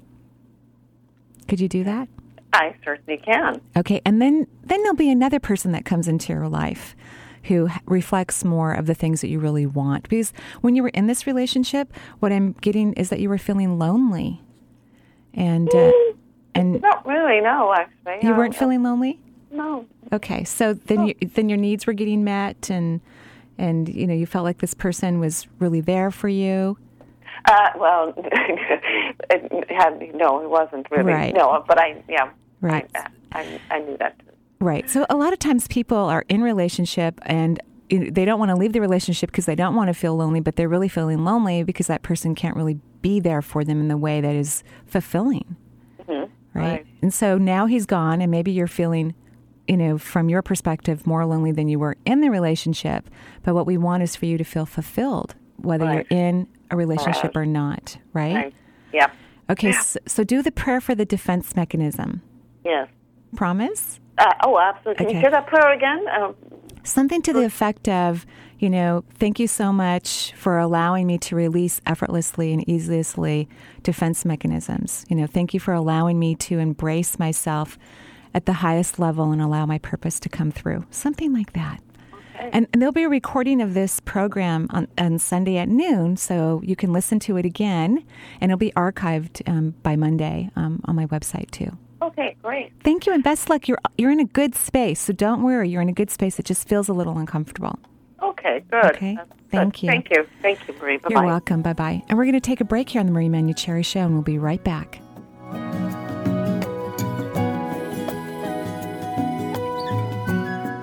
Could 1.46 1.60
you 1.60 1.68
do 1.68 1.84
that? 1.84 2.08
I 2.52 2.74
certainly 2.84 3.18
can. 3.18 3.60
Okay, 3.76 4.00
and 4.04 4.20
then 4.22 4.46
then 4.64 4.82
there'll 4.82 4.96
be 4.96 5.10
another 5.10 5.38
person 5.38 5.72
that 5.72 5.84
comes 5.84 6.08
into 6.08 6.32
your 6.32 6.48
life 6.48 6.96
who 7.44 7.68
reflects 7.86 8.44
more 8.44 8.72
of 8.72 8.86
the 8.86 8.94
things 8.94 9.20
that 9.20 9.28
you 9.28 9.38
really 9.38 9.66
want. 9.66 10.08
Because 10.08 10.32
when 10.60 10.74
you 10.74 10.82
were 10.82 10.90
in 10.90 11.06
this 11.06 11.26
relationship, 11.26 11.92
what 12.18 12.32
I'm 12.32 12.52
getting 12.60 12.92
is 12.94 13.10
that 13.10 13.20
you 13.20 13.28
were 13.28 13.38
feeling 13.38 13.78
lonely, 13.78 14.42
and 15.34 15.72
uh, 15.74 15.92
and 16.54 16.80
not 16.80 17.06
really. 17.06 17.40
No, 17.40 17.74
actually, 17.74 18.26
you 18.26 18.34
weren't 18.34 18.54
feeling 18.54 18.82
lonely. 18.82 19.20
No. 19.50 19.86
Okay, 20.12 20.44
so 20.44 20.74
then 20.74 21.08
you, 21.08 21.14
then 21.20 21.48
your 21.48 21.58
needs 21.58 21.86
were 21.86 21.92
getting 21.92 22.24
met, 22.24 22.70
and 22.70 23.00
and 23.56 23.88
you 23.88 24.06
know 24.06 24.14
you 24.14 24.26
felt 24.26 24.44
like 24.44 24.58
this 24.58 24.74
person 24.74 25.20
was 25.20 25.46
really 25.58 25.80
there 25.80 26.10
for 26.10 26.28
you. 26.28 26.78
Uh, 27.44 27.70
well, 27.78 28.14
it 28.16 29.70
had, 29.70 30.14
no, 30.14 30.40
it 30.42 30.50
wasn't 30.50 30.86
really. 30.90 31.12
Right. 31.12 31.34
No, 31.34 31.64
but 31.66 31.78
I, 31.78 32.02
yeah, 32.08 32.30
right. 32.60 32.90
I, 32.94 33.08
I, 33.32 33.60
I 33.70 33.78
knew 33.80 33.96
that. 33.98 34.20
Right. 34.60 34.88
So 34.90 35.06
a 35.08 35.16
lot 35.16 35.32
of 35.32 35.38
times 35.38 35.68
people 35.68 35.96
are 35.96 36.24
in 36.28 36.42
relationship 36.42 37.20
and 37.22 37.60
they 37.88 38.24
don't 38.24 38.38
want 38.38 38.50
to 38.50 38.56
leave 38.56 38.72
the 38.72 38.80
relationship 38.80 39.30
because 39.30 39.46
they 39.46 39.54
don't 39.54 39.74
want 39.74 39.88
to 39.88 39.94
feel 39.94 40.16
lonely, 40.16 40.40
but 40.40 40.56
they're 40.56 40.68
really 40.68 40.88
feeling 40.88 41.24
lonely 41.24 41.62
because 41.62 41.86
that 41.86 42.02
person 42.02 42.34
can't 42.34 42.56
really 42.56 42.78
be 43.00 43.20
there 43.20 43.40
for 43.40 43.64
them 43.64 43.80
in 43.80 43.88
the 43.88 43.96
way 43.96 44.20
that 44.20 44.34
is 44.34 44.62
fulfilling. 44.86 45.56
Mm-hmm. 46.00 46.58
Right? 46.58 46.72
right. 46.72 46.86
And 47.00 47.14
so 47.14 47.38
now 47.38 47.66
he's 47.66 47.86
gone, 47.86 48.20
and 48.20 48.30
maybe 48.30 48.50
you're 48.50 48.66
feeling, 48.66 49.14
you 49.66 49.76
know, 49.76 49.96
from 49.96 50.28
your 50.28 50.42
perspective, 50.42 51.06
more 51.06 51.24
lonely 51.24 51.52
than 51.52 51.68
you 51.68 51.78
were 51.78 51.96
in 52.04 52.20
the 52.20 52.30
relationship. 52.30 53.08
But 53.42 53.54
what 53.54 53.66
we 53.66 53.78
want 53.78 54.02
is 54.02 54.16
for 54.16 54.26
you 54.26 54.36
to 54.36 54.44
feel 54.44 54.66
fulfilled, 54.66 55.34
whether 55.58 55.84
right. 55.84 56.06
you're 56.10 56.18
in 56.18 56.48
a 56.70 56.76
relationship 56.76 57.34
right. 57.34 57.36
or 57.36 57.46
not. 57.46 57.98
Right? 58.12 58.34
right. 58.34 58.54
Yeah. 58.92 59.10
Okay. 59.50 59.72
So, 59.72 59.98
so 60.06 60.24
do 60.24 60.42
the 60.42 60.52
prayer 60.52 60.80
for 60.80 60.94
the 60.94 61.04
defense 61.04 61.56
mechanism. 61.56 62.22
Yes. 62.64 62.88
Promise? 63.36 64.00
Uh, 64.18 64.32
oh, 64.44 64.58
absolutely. 64.58 65.06
Okay. 65.06 65.14
Can 65.14 65.22
you 65.22 65.26
say 65.26 65.30
that 65.30 65.46
prayer 65.46 65.72
again? 65.72 66.04
Um, 66.08 66.34
Something 66.82 67.22
to 67.22 67.32
the 67.32 67.44
effect 67.44 67.88
of, 67.88 68.24
you 68.58 68.70
know, 68.70 69.04
thank 69.14 69.38
you 69.38 69.46
so 69.46 69.72
much 69.72 70.32
for 70.36 70.58
allowing 70.58 71.06
me 71.06 71.18
to 71.18 71.36
release 71.36 71.80
effortlessly 71.86 72.52
and 72.52 72.66
easily 72.68 73.48
defense 73.82 74.24
mechanisms. 74.24 75.04
You 75.08 75.16
know, 75.16 75.26
thank 75.26 75.52
you 75.54 75.60
for 75.60 75.74
allowing 75.74 76.18
me 76.18 76.34
to 76.36 76.58
embrace 76.58 77.18
myself 77.18 77.78
at 78.34 78.46
the 78.46 78.54
highest 78.54 78.98
level 78.98 79.32
and 79.32 79.42
allow 79.42 79.66
my 79.66 79.78
purpose 79.78 80.18
to 80.20 80.28
come 80.28 80.50
through. 80.50 80.86
Something 80.90 81.32
like 81.32 81.52
that. 81.52 81.82
And, 82.38 82.68
and, 82.72 82.80
there'll 82.80 82.92
be 82.92 83.02
a 83.02 83.08
recording 83.08 83.60
of 83.60 83.74
this 83.74 84.00
program 84.00 84.68
on, 84.70 84.88
on, 84.96 85.18
Sunday 85.18 85.56
at 85.56 85.68
noon, 85.68 86.16
so 86.16 86.60
you 86.64 86.76
can 86.76 86.92
listen 86.92 87.18
to 87.20 87.36
it 87.36 87.44
again, 87.44 88.04
and 88.40 88.50
it'll 88.50 88.58
be 88.58 88.72
archived 88.72 89.46
um, 89.48 89.74
by 89.82 89.96
Monday 89.96 90.50
um, 90.56 90.80
on 90.84 90.94
my 90.94 91.06
website 91.06 91.50
too. 91.50 91.76
Okay, 92.00 92.36
great. 92.42 92.72
Thank 92.84 93.06
you, 93.06 93.12
and 93.12 93.22
best 93.22 93.50
luck. 93.50 93.66
You're 93.66 93.78
you're 93.96 94.10
in 94.10 94.20
a 94.20 94.24
good 94.24 94.54
space, 94.54 95.00
so 95.00 95.12
don't 95.12 95.42
worry. 95.42 95.68
You're 95.68 95.82
in 95.82 95.88
a 95.88 95.92
good 95.92 96.10
space. 96.10 96.38
It 96.38 96.44
just 96.44 96.68
feels 96.68 96.88
a 96.88 96.92
little 96.92 97.18
uncomfortable. 97.18 97.78
Okay, 98.22 98.62
good. 98.70 98.96
Okay, 98.96 99.16
That's 99.16 99.30
thank 99.50 99.74
good. 99.74 99.82
you. 99.82 99.90
Thank 99.90 100.10
you. 100.10 100.26
Thank 100.40 100.68
you, 100.68 100.74
Marie. 100.80 100.98
Bye 100.98 101.08
You're 101.10 101.24
welcome. 101.24 101.62
Bye 101.62 101.72
bye. 101.72 102.02
And 102.08 102.16
we're 102.16 102.24
going 102.24 102.34
to 102.34 102.40
take 102.40 102.60
a 102.60 102.64
break 102.64 102.90
here 102.90 103.00
on 103.00 103.06
the 103.06 103.12
Marie 103.12 103.28
Manuchehri 103.28 103.84
Show, 103.84 104.00
and 104.00 104.14
we'll 104.14 104.22
be 104.22 104.38
right 104.38 104.62
back. 104.62 105.00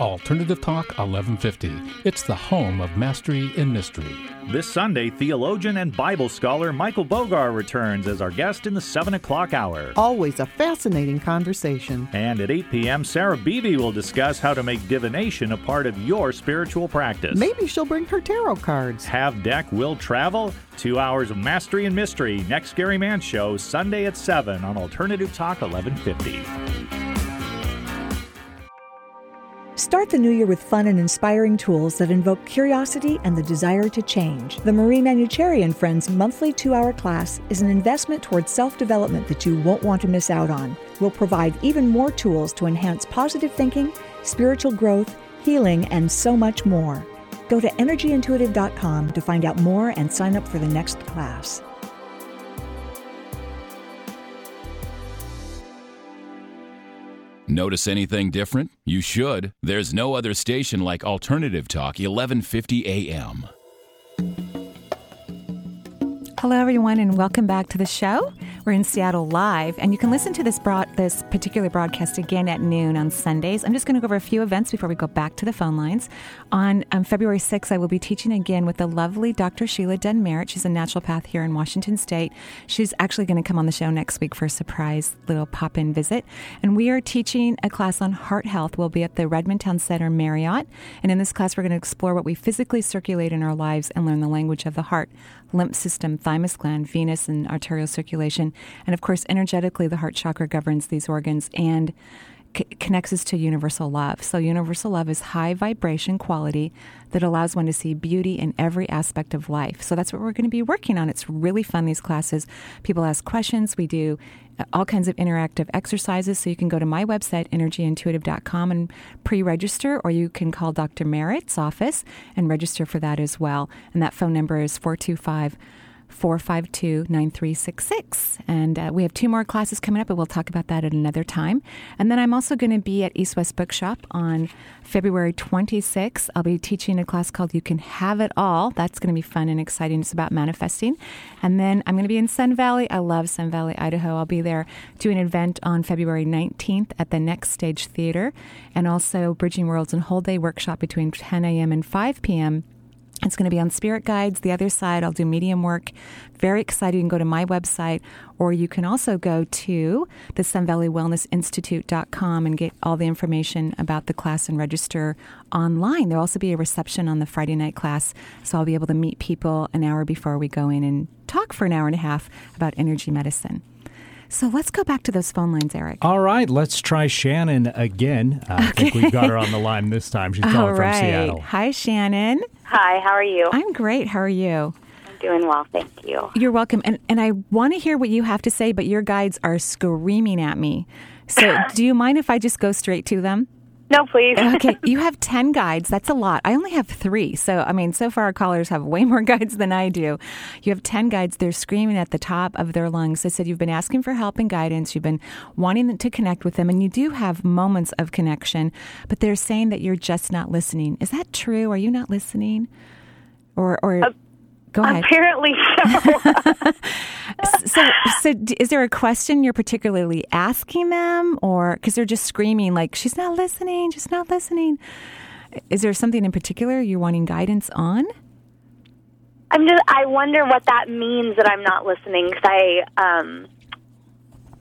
Alternative 0.00 0.60
Talk 0.60 0.86
1150. 0.98 1.72
It's 2.04 2.22
the 2.22 2.34
home 2.34 2.80
of 2.80 2.96
mastery 2.96 3.50
in 3.56 3.72
mystery. 3.72 4.14
This 4.48 4.72
Sunday, 4.72 5.10
theologian 5.10 5.78
and 5.78 5.96
Bible 5.96 6.28
scholar 6.28 6.72
Michael 6.72 7.04
Bogar 7.04 7.52
returns 7.52 8.06
as 8.06 8.22
our 8.22 8.30
guest 8.30 8.66
in 8.66 8.74
the 8.74 8.80
7 8.80 9.14
o'clock 9.14 9.54
hour. 9.54 9.92
Always 9.96 10.38
a 10.38 10.46
fascinating 10.46 11.18
conversation. 11.18 12.08
And 12.12 12.40
at 12.40 12.50
8 12.50 12.70
p.m., 12.70 13.04
Sarah 13.04 13.36
Beebe 13.36 13.76
will 13.76 13.92
discuss 13.92 14.38
how 14.38 14.54
to 14.54 14.62
make 14.62 14.86
divination 14.86 15.52
a 15.52 15.56
part 15.56 15.86
of 15.86 15.98
your 16.06 16.32
spiritual 16.32 16.86
practice. 16.86 17.36
Maybe 17.36 17.66
she'll 17.66 17.84
bring 17.84 18.06
her 18.06 18.20
tarot 18.20 18.56
cards. 18.56 19.04
Have 19.04 19.42
Deck 19.42 19.70
will 19.72 19.96
travel. 19.96 20.54
Two 20.76 21.00
hours 21.00 21.32
of 21.32 21.36
mastery 21.36 21.86
and 21.86 21.94
mystery. 21.96 22.44
Next 22.48 22.76
Gary 22.76 22.98
Mann 22.98 23.20
Show, 23.20 23.56
Sunday 23.56 24.06
at 24.06 24.16
7 24.16 24.64
on 24.64 24.76
Alternative 24.76 25.32
Talk 25.34 25.60
1150. 25.60 27.07
Start 29.78 30.10
the 30.10 30.18
new 30.18 30.32
year 30.32 30.44
with 30.44 30.60
fun 30.60 30.88
and 30.88 30.98
inspiring 30.98 31.56
tools 31.56 31.98
that 31.98 32.10
invoke 32.10 32.44
curiosity 32.44 33.20
and 33.22 33.38
the 33.38 33.44
desire 33.44 33.88
to 33.88 34.02
change. 34.02 34.56
The 34.56 34.72
Marie 34.72 34.98
Manuchehri 34.98 35.62
and 35.62 35.74
Friends 35.74 36.10
monthly 36.10 36.52
two 36.52 36.74
hour 36.74 36.92
class 36.92 37.40
is 37.48 37.62
an 37.62 37.70
investment 37.70 38.20
towards 38.20 38.50
self 38.50 38.76
development 38.76 39.28
that 39.28 39.46
you 39.46 39.60
won't 39.60 39.84
want 39.84 40.02
to 40.02 40.08
miss 40.08 40.30
out 40.30 40.50
on. 40.50 40.76
We'll 40.98 41.12
provide 41.12 41.56
even 41.62 41.86
more 41.86 42.10
tools 42.10 42.52
to 42.54 42.66
enhance 42.66 43.04
positive 43.04 43.52
thinking, 43.52 43.92
spiritual 44.24 44.72
growth, 44.72 45.14
healing, 45.44 45.84
and 45.92 46.10
so 46.10 46.36
much 46.36 46.66
more. 46.66 47.06
Go 47.48 47.60
to 47.60 47.68
energyintuitive.com 47.68 49.12
to 49.12 49.20
find 49.20 49.44
out 49.44 49.60
more 49.60 49.90
and 49.90 50.12
sign 50.12 50.34
up 50.34 50.48
for 50.48 50.58
the 50.58 50.66
next 50.66 50.98
class. 51.06 51.62
Notice 57.50 57.86
anything 57.86 58.30
different? 58.30 58.72
You 58.84 59.00
should. 59.00 59.54
There's 59.62 59.94
no 59.94 60.12
other 60.12 60.34
station 60.34 60.80
like 60.80 61.02
Alternative 61.02 61.66
Talk 61.66 61.98
1150 61.98 62.86
AM. 62.86 63.48
Hello, 66.38 66.54
everyone, 66.54 66.98
and 66.98 67.16
welcome 67.16 67.46
back 67.46 67.70
to 67.70 67.78
the 67.78 67.86
show. 67.86 68.34
We're 68.68 68.72
in 68.72 68.84
Seattle 68.84 69.26
live, 69.26 69.78
and 69.78 69.92
you 69.92 69.98
can 69.98 70.10
listen 70.10 70.34
to 70.34 70.42
this 70.42 70.58
broad, 70.58 70.94
this 70.94 71.24
particular 71.30 71.70
broadcast 71.70 72.18
again 72.18 72.50
at 72.50 72.60
noon 72.60 72.98
on 72.98 73.10
Sundays. 73.10 73.64
I'm 73.64 73.72
just 73.72 73.86
going 73.86 73.94
to 73.94 74.00
go 74.02 74.04
over 74.04 74.14
a 74.14 74.20
few 74.20 74.42
events 74.42 74.70
before 74.70 74.90
we 74.90 74.94
go 74.94 75.06
back 75.06 75.36
to 75.36 75.46
the 75.46 75.54
phone 75.54 75.74
lines. 75.74 76.10
On 76.52 76.84
um, 76.92 77.02
February 77.02 77.38
6th, 77.38 77.72
I 77.72 77.78
will 77.78 77.88
be 77.88 77.98
teaching 77.98 78.30
again 78.30 78.66
with 78.66 78.76
the 78.76 78.86
lovely 78.86 79.32
Dr. 79.32 79.66
Sheila 79.66 79.96
Den 79.96 80.22
Merritt. 80.22 80.50
She's 80.50 80.66
a 80.66 80.68
naturopath 80.68 81.24
here 81.24 81.44
in 81.44 81.54
Washington 81.54 81.96
State. 81.96 82.30
She's 82.66 82.92
actually 82.98 83.24
going 83.24 83.42
to 83.42 83.46
come 83.48 83.58
on 83.58 83.64
the 83.64 83.72
show 83.72 83.88
next 83.88 84.20
week 84.20 84.34
for 84.34 84.44
a 84.44 84.50
surprise 84.50 85.16
little 85.28 85.46
pop-in 85.46 85.94
visit. 85.94 86.26
And 86.62 86.76
we 86.76 86.90
are 86.90 87.00
teaching 87.00 87.56
a 87.62 87.70
class 87.70 88.02
on 88.02 88.12
heart 88.12 88.44
health. 88.44 88.76
We'll 88.76 88.90
be 88.90 89.02
at 89.02 89.16
the 89.16 89.28
Redmond 89.28 89.62
Town 89.62 89.78
Center 89.78 90.10
Marriott, 90.10 90.66
and 91.02 91.10
in 91.10 91.16
this 91.16 91.32
class, 91.32 91.56
we're 91.56 91.62
going 91.62 91.70
to 91.70 91.76
explore 91.76 92.14
what 92.14 92.26
we 92.26 92.34
physically 92.34 92.82
circulate 92.82 93.32
in 93.32 93.42
our 93.42 93.54
lives 93.54 93.90
and 93.92 94.04
learn 94.04 94.20
the 94.20 94.28
language 94.28 94.66
of 94.66 94.74
the 94.74 94.82
heart 94.82 95.08
lymph 95.52 95.74
system, 95.74 96.18
thymus 96.18 96.56
gland, 96.56 96.86
venous 96.86 97.28
and 97.28 97.48
arterial 97.48 97.86
circulation. 97.86 98.52
And 98.86 98.94
of 98.94 99.00
course, 99.00 99.24
energetically, 99.28 99.86
the 99.86 99.96
heart 99.96 100.14
chakra 100.14 100.48
governs 100.48 100.88
these 100.88 101.08
organs 101.08 101.50
and 101.54 101.92
c- 102.56 102.64
connects 102.78 103.12
us 103.12 103.24
to 103.24 103.36
universal 103.36 103.90
love. 103.90 104.22
So, 104.22 104.38
universal 104.38 104.90
love 104.90 105.08
is 105.08 105.20
high 105.20 105.54
vibration 105.54 106.18
quality 106.18 106.72
that 107.10 107.22
allows 107.22 107.56
one 107.56 107.66
to 107.66 107.72
see 107.72 107.94
beauty 107.94 108.34
in 108.34 108.54
every 108.58 108.88
aspect 108.88 109.34
of 109.34 109.48
life. 109.48 109.82
So, 109.82 109.94
that's 109.94 110.12
what 110.12 110.20
we're 110.20 110.32
going 110.32 110.44
to 110.44 110.50
be 110.50 110.62
working 110.62 110.98
on. 110.98 111.08
It's 111.08 111.28
really 111.28 111.62
fun, 111.62 111.84
these 111.84 112.00
classes. 112.00 112.46
People 112.82 113.04
ask 113.04 113.24
questions. 113.24 113.76
We 113.76 113.86
do 113.86 114.18
uh, 114.58 114.64
all 114.72 114.84
kinds 114.84 115.08
of 115.08 115.16
interactive 115.16 115.68
exercises. 115.72 116.38
So, 116.38 116.50
you 116.50 116.56
can 116.56 116.68
go 116.68 116.78
to 116.78 116.86
my 116.86 117.04
website, 117.04 117.48
energyintuitive.com, 117.48 118.70
and 118.70 118.92
pre 119.24 119.42
register, 119.42 120.00
or 120.04 120.10
you 120.10 120.28
can 120.28 120.52
call 120.52 120.72
Dr. 120.72 121.04
Merritt's 121.04 121.58
office 121.58 122.04
and 122.36 122.48
register 122.48 122.86
for 122.86 122.98
that 123.00 123.20
as 123.20 123.38
well. 123.38 123.70
And 123.92 124.02
that 124.02 124.14
phone 124.14 124.32
number 124.32 124.60
is 124.60 124.78
425 124.78 125.56
452 126.08 127.06
9366. 127.08 128.38
And 128.48 128.78
uh, 128.78 128.90
we 128.92 129.02
have 129.02 129.14
two 129.14 129.28
more 129.28 129.44
classes 129.44 129.78
coming 129.80 130.00
up, 130.00 130.08
but 130.08 130.16
we'll 130.16 130.26
talk 130.26 130.48
about 130.48 130.66
that 130.68 130.84
at 130.84 130.92
another 130.92 131.22
time. 131.22 131.62
And 131.98 132.10
then 132.10 132.18
I'm 132.18 132.34
also 132.34 132.56
going 132.56 132.70
to 132.72 132.78
be 132.78 133.04
at 133.04 133.12
East 133.14 133.36
West 133.36 133.56
Bookshop 133.56 134.06
on 134.10 134.48
February 134.82 135.32
26th. 135.32 136.30
I'll 136.34 136.42
be 136.42 136.58
teaching 136.58 136.98
a 136.98 137.04
class 137.04 137.30
called 137.30 137.54
You 137.54 137.60
Can 137.60 137.78
Have 137.78 138.20
It 138.20 138.32
All. 138.36 138.70
That's 138.70 138.98
going 138.98 139.14
to 139.14 139.14
be 139.14 139.22
fun 139.22 139.48
and 139.48 139.60
exciting. 139.60 140.00
It's 140.00 140.12
about 140.12 140.32
manifesting. 140.32 140.96
And 141.42 141.60
then 141.60 141.82
I'm 141.86 141.94
going 141.94 142.04
to 142.04 142.08
be 142.08 142.16
in 142.16 142.28
Sun 142.28 142.54
Valley. 142.56 142.90
I 142.90 142.98
love 142.98 143.28
Sun 143.28 143.50
Valley, 143.50 143.76
Idaho. 143.78 144.16
I'll 144.16 144.26
be 144.26 144.40
there 144.40 144.66
doing 144.98 145.18
an 145.18 145.26
event 145.26 145.60
on 145.62 145.82
February 145.82 146.24
19th 146.24 146.92
at 146.98 147.10
the 147.10 147.20
Next 147.20 147.50
Stage 147.50 147.86
Theater 147.86 148.32
and 148.74 148.88
also 148.88 149.34
Bridging 149.34 149.66
Worlds 149.66 149.92
and 149.92 150.02
Whole 150.02 150.20
Day 150.20 150.38
Workshop 150.38 150.78
between 150.78 151.10
10 151.10 151.44
a.m. 151.44 151.72
and 151.72 151.84
5 151.84 152.22
p.m. 152.22 152.64
It's 153.24 153.34
going 153.34 153.44
to 153.44 153.54
be 153.54 153.58
on 153.58 153.70
Spirit 153.70 154.04
Guides. 154.04 154.40
The 154.40 154.52
other 154.52 154.68
side, 154.68 155.02
I'll 155.02 155.10
do 155.10 155.26
medium 155.26 155.62
work. 155.64 155.90
Very 156.38 156.60
excited. 156.60 156.96
You 156.96 157.02
can 157.02 157.08
go 157.08 157.18
to 157.18 157.24
my 157.24 157.44
website, 157.44 158.00
or 158.38 158.52
you 158.52 158.68
can 158.68 158.84
also 158.84 159.18
go 159.18 159.44
to 159.44 160.06
the 160.36 160.44
Sun 160.44 160.66
Valley 160.66 160.88
Wellness 160.88 161.26
Institute.com 161.32 162.46
and 162.46 162.56
get 162.56 162.72
all 162.82 162.96
the 162.96 163.06
information 163.06 163.74
about 163.76 164.06
the 164.06 164.14
class 164.14 164.48
and 164.48 164.56
register 164.56 165.16
online. 165.52 166.08
There'll 166.08 166.22
also 166.22 166.38
be 166.38 166.52
a 166.52 166.56
reception 166.56 167.08
on 167.08 167.18
the 167.18 167.26
Friday 167.26 167.56
night 167.56 167.74
class, 167.74 168.14
so 168.44 168.58
I'll 168.58 168.64
be 168.64 168.74
able 168.74 168.86
to 168.86 168.94
meet 168.94 169.18
people 169.18 169.68
an 169.72 169.82
hour 169.82 170.04
before 170.04 170.38
we 170.38 170.46
go 170.46 170.68
in 170.68 170.84
and 170.84 171.08
talk 171.26 171.52
for 171.52 171.66
an 171.66 171.72
hour 171.72 171.86
and 171.86 171.96
a 171.96 171.98
half 171.98 172.30
about 172.54 172.74
energy 172.76 173.10
medicine. 173.10 173.62
So 174.28 174.48
let's 174.48 174.70
go 174.70 174.84
back 174.84 175.02
to 175.04 175.12
those 175.12 175.32
phone 175.32 175.52
lines, 175.52 175.74
Eric. 175.74 175.98
All 176.02 176.20
right, 176.20 176.48
let's 176.50 176.80
try 176.80 177.06
Shannon 177.06 177.68
again. 177.74 178.42
Uh, 178.48 178.56
I 178.58 178.70
think 178.72 178.94
we've 178.94 179.12
got 179.12 179.28
her 179.28 179.38
on 179.38 179.50
the 179.50 179.58
line 179.58 179.90
this 179.90 180.10
time. 180.10 180.32
She's 180.32 180.44
calling 180.44 180.70
All 180.70 180.76
from. 180.76 180.92
Seattle. 180.92 181.40
Hi, 181.40 181.70
Shannon. 181.70 182.42
Hi, 182.64 183.00
how 183.00 183.12
are 183.12 183.24
you? 183.24 183.48
I'm 183.52 183.72
great. 183.72 184.08
How 184.08 184.20
are 184.20 184.28
you? 184.28 184.74
I'm 185.06 185.18
doing 185.20 185.48
well, 185.48 185.66
thank 185.72 185.90
you. 186.04 186.30
You're 186.34 186.52
welcome. 186.52 186.82
And 186.84 186.98
and 187.08 187.20
I 187.20 187.32
want 187.50 187.72
to 187.72 187.78
hear 187.78 187.96
what 187.96 188.10
you 188.10 188.22
have 188.24 188.42
to 188.42 188.50
say, 188.50 188.72
but 188.72 188.86
your 188.86 189.02
guides 189.02 189.38
are 189.42 189.58
screaming 189.58 190.40
at 190.40 190.58
me. 190.58 190.86
So, 191.26 191.58
do 191.74 191.84
you 191.84 191.94
mind 191.94 192.18
if 192.18 192.28
I 192.28 192.38
just 192.38 192.58
go 192.60 192.72
straight 192.72 193.06
to 193.06 193.20
them? 193.22 193.48
No, 193.90 194.04
please. 194.06 194.38
okay, 194.38 194.76
you 194.84 194.98
have 194.98 195.18
10 195.20 195.52
guides. 195.52 195.88
That's 195.88 196.10
a 196.10 196.14
lot. 196.14 196.42
I 196.44 196.54
only 196.54 196.72
have 196.72 196.86
three. 196.86 197.34
So, 197.36 197.64
I 197.66 197.72
mean, 197.72 197.92
so 197.92 198.10
far 198.10 198.24
our 198.24 198.32
callers 198.32 198.68
have 198.68 198.84
way 198.84 199.04
more 199.04 199.20
guides 199.32 199.56
than 199.56 199.72
I 199.72 199.88
do. 199.88 200.18
You 200.62 200.72
have 200.72 200.82
10 200.82 201.08
guides. 201.08 201.38
They're 201.38 201.52
screaming 201.52 201.96
at 201.96 202.10
the 202.10 202.18
top 202.18 202.54
of 202.58 202.74
their 202.74 202.90
lungs. 202.90 203.22
They 203.22 203.28
said 203.30 203.46
you've 203.46 203.58
been 203.58 203.70
asking 203.70 204.02
for 204.02 204.12
help 204.12 204.38
and 204.38 204.50
guidance. 204.50 204.94
You've 204.94 205.02
been 205.04 205.20
wanting 205.56 205.96
to 205.96 206.10
connect 206.10 206.44
with 206.44 206.54
them, 206.54 206.68
and 206.68 206.82
you 206.82 206.88
do 206.88 207.10
have 207.10 207.44
moments 207.44 207.92
of 207.98 208.12
connection, 208.12 208.72
but 209.08 209.20
they're 209.20 209.36
saying 209.36 209.70
that 209.70 209.80
you're 209.80 209.96
just 209.96 210.30
not 210.32 210.50
listening. 210.50 210.98
Is 211.00 211.10
that 211.10 211.32
true? 211.32 211.70
Are 211.70 211.76
you 211.76 211.90
not 211.90 212.10
listening? 212.10 212.68
Or, 213.56 213.78
or 213.82 214.04
Uh, 214.04 214.12
go 214.72 214.82
ahead. 214.82 215.04
Apparently 215.04 215.52
so. 217.66 217.66
so, 217.66 217.90
so 218.20 218.34
is 218.58 218.68
there 218.68 218.82
a 218.82 218.88
question 218.88 219.44
you're 219.44 219.52
particularly 219.52 220.24
asking 220.32 220.90
them, 220.90 221.38
or 221.42 221.74
because 221.74 221.94
they're 221.94 222.04
just 222.04 222.24
screaming 222.24 222.74
like 222.74 222.94
she's 222.94 223.16
not 223.16 223.36
listening, 223.36 223.90
just 223.90 224.10
not 224.10 224.28
listening? 224.28 224.78
Is 225.70 225.82
there 225.82 225.92
something 225.94 226.24
in 226.24 226.32
particular 226.32 226.80
you're 226.80 226.98
wanting 226.98 227.24
guidance 227.24 227.70
on? 227.74 228.04
I'm 229.50 229.66
just. 229.66 229.82
I 229.88 230.06
wonder 230.06 230.44
what 230.44 230.64
that 230.66 230.88
means 230.88 231.36
that 231.36 231.48
I'm 231.48 231.62
not 231.62 231.86
listening 231.86 232.28
because 232.28 232.44
I, 232.44 232.82
um, 232.96 233.46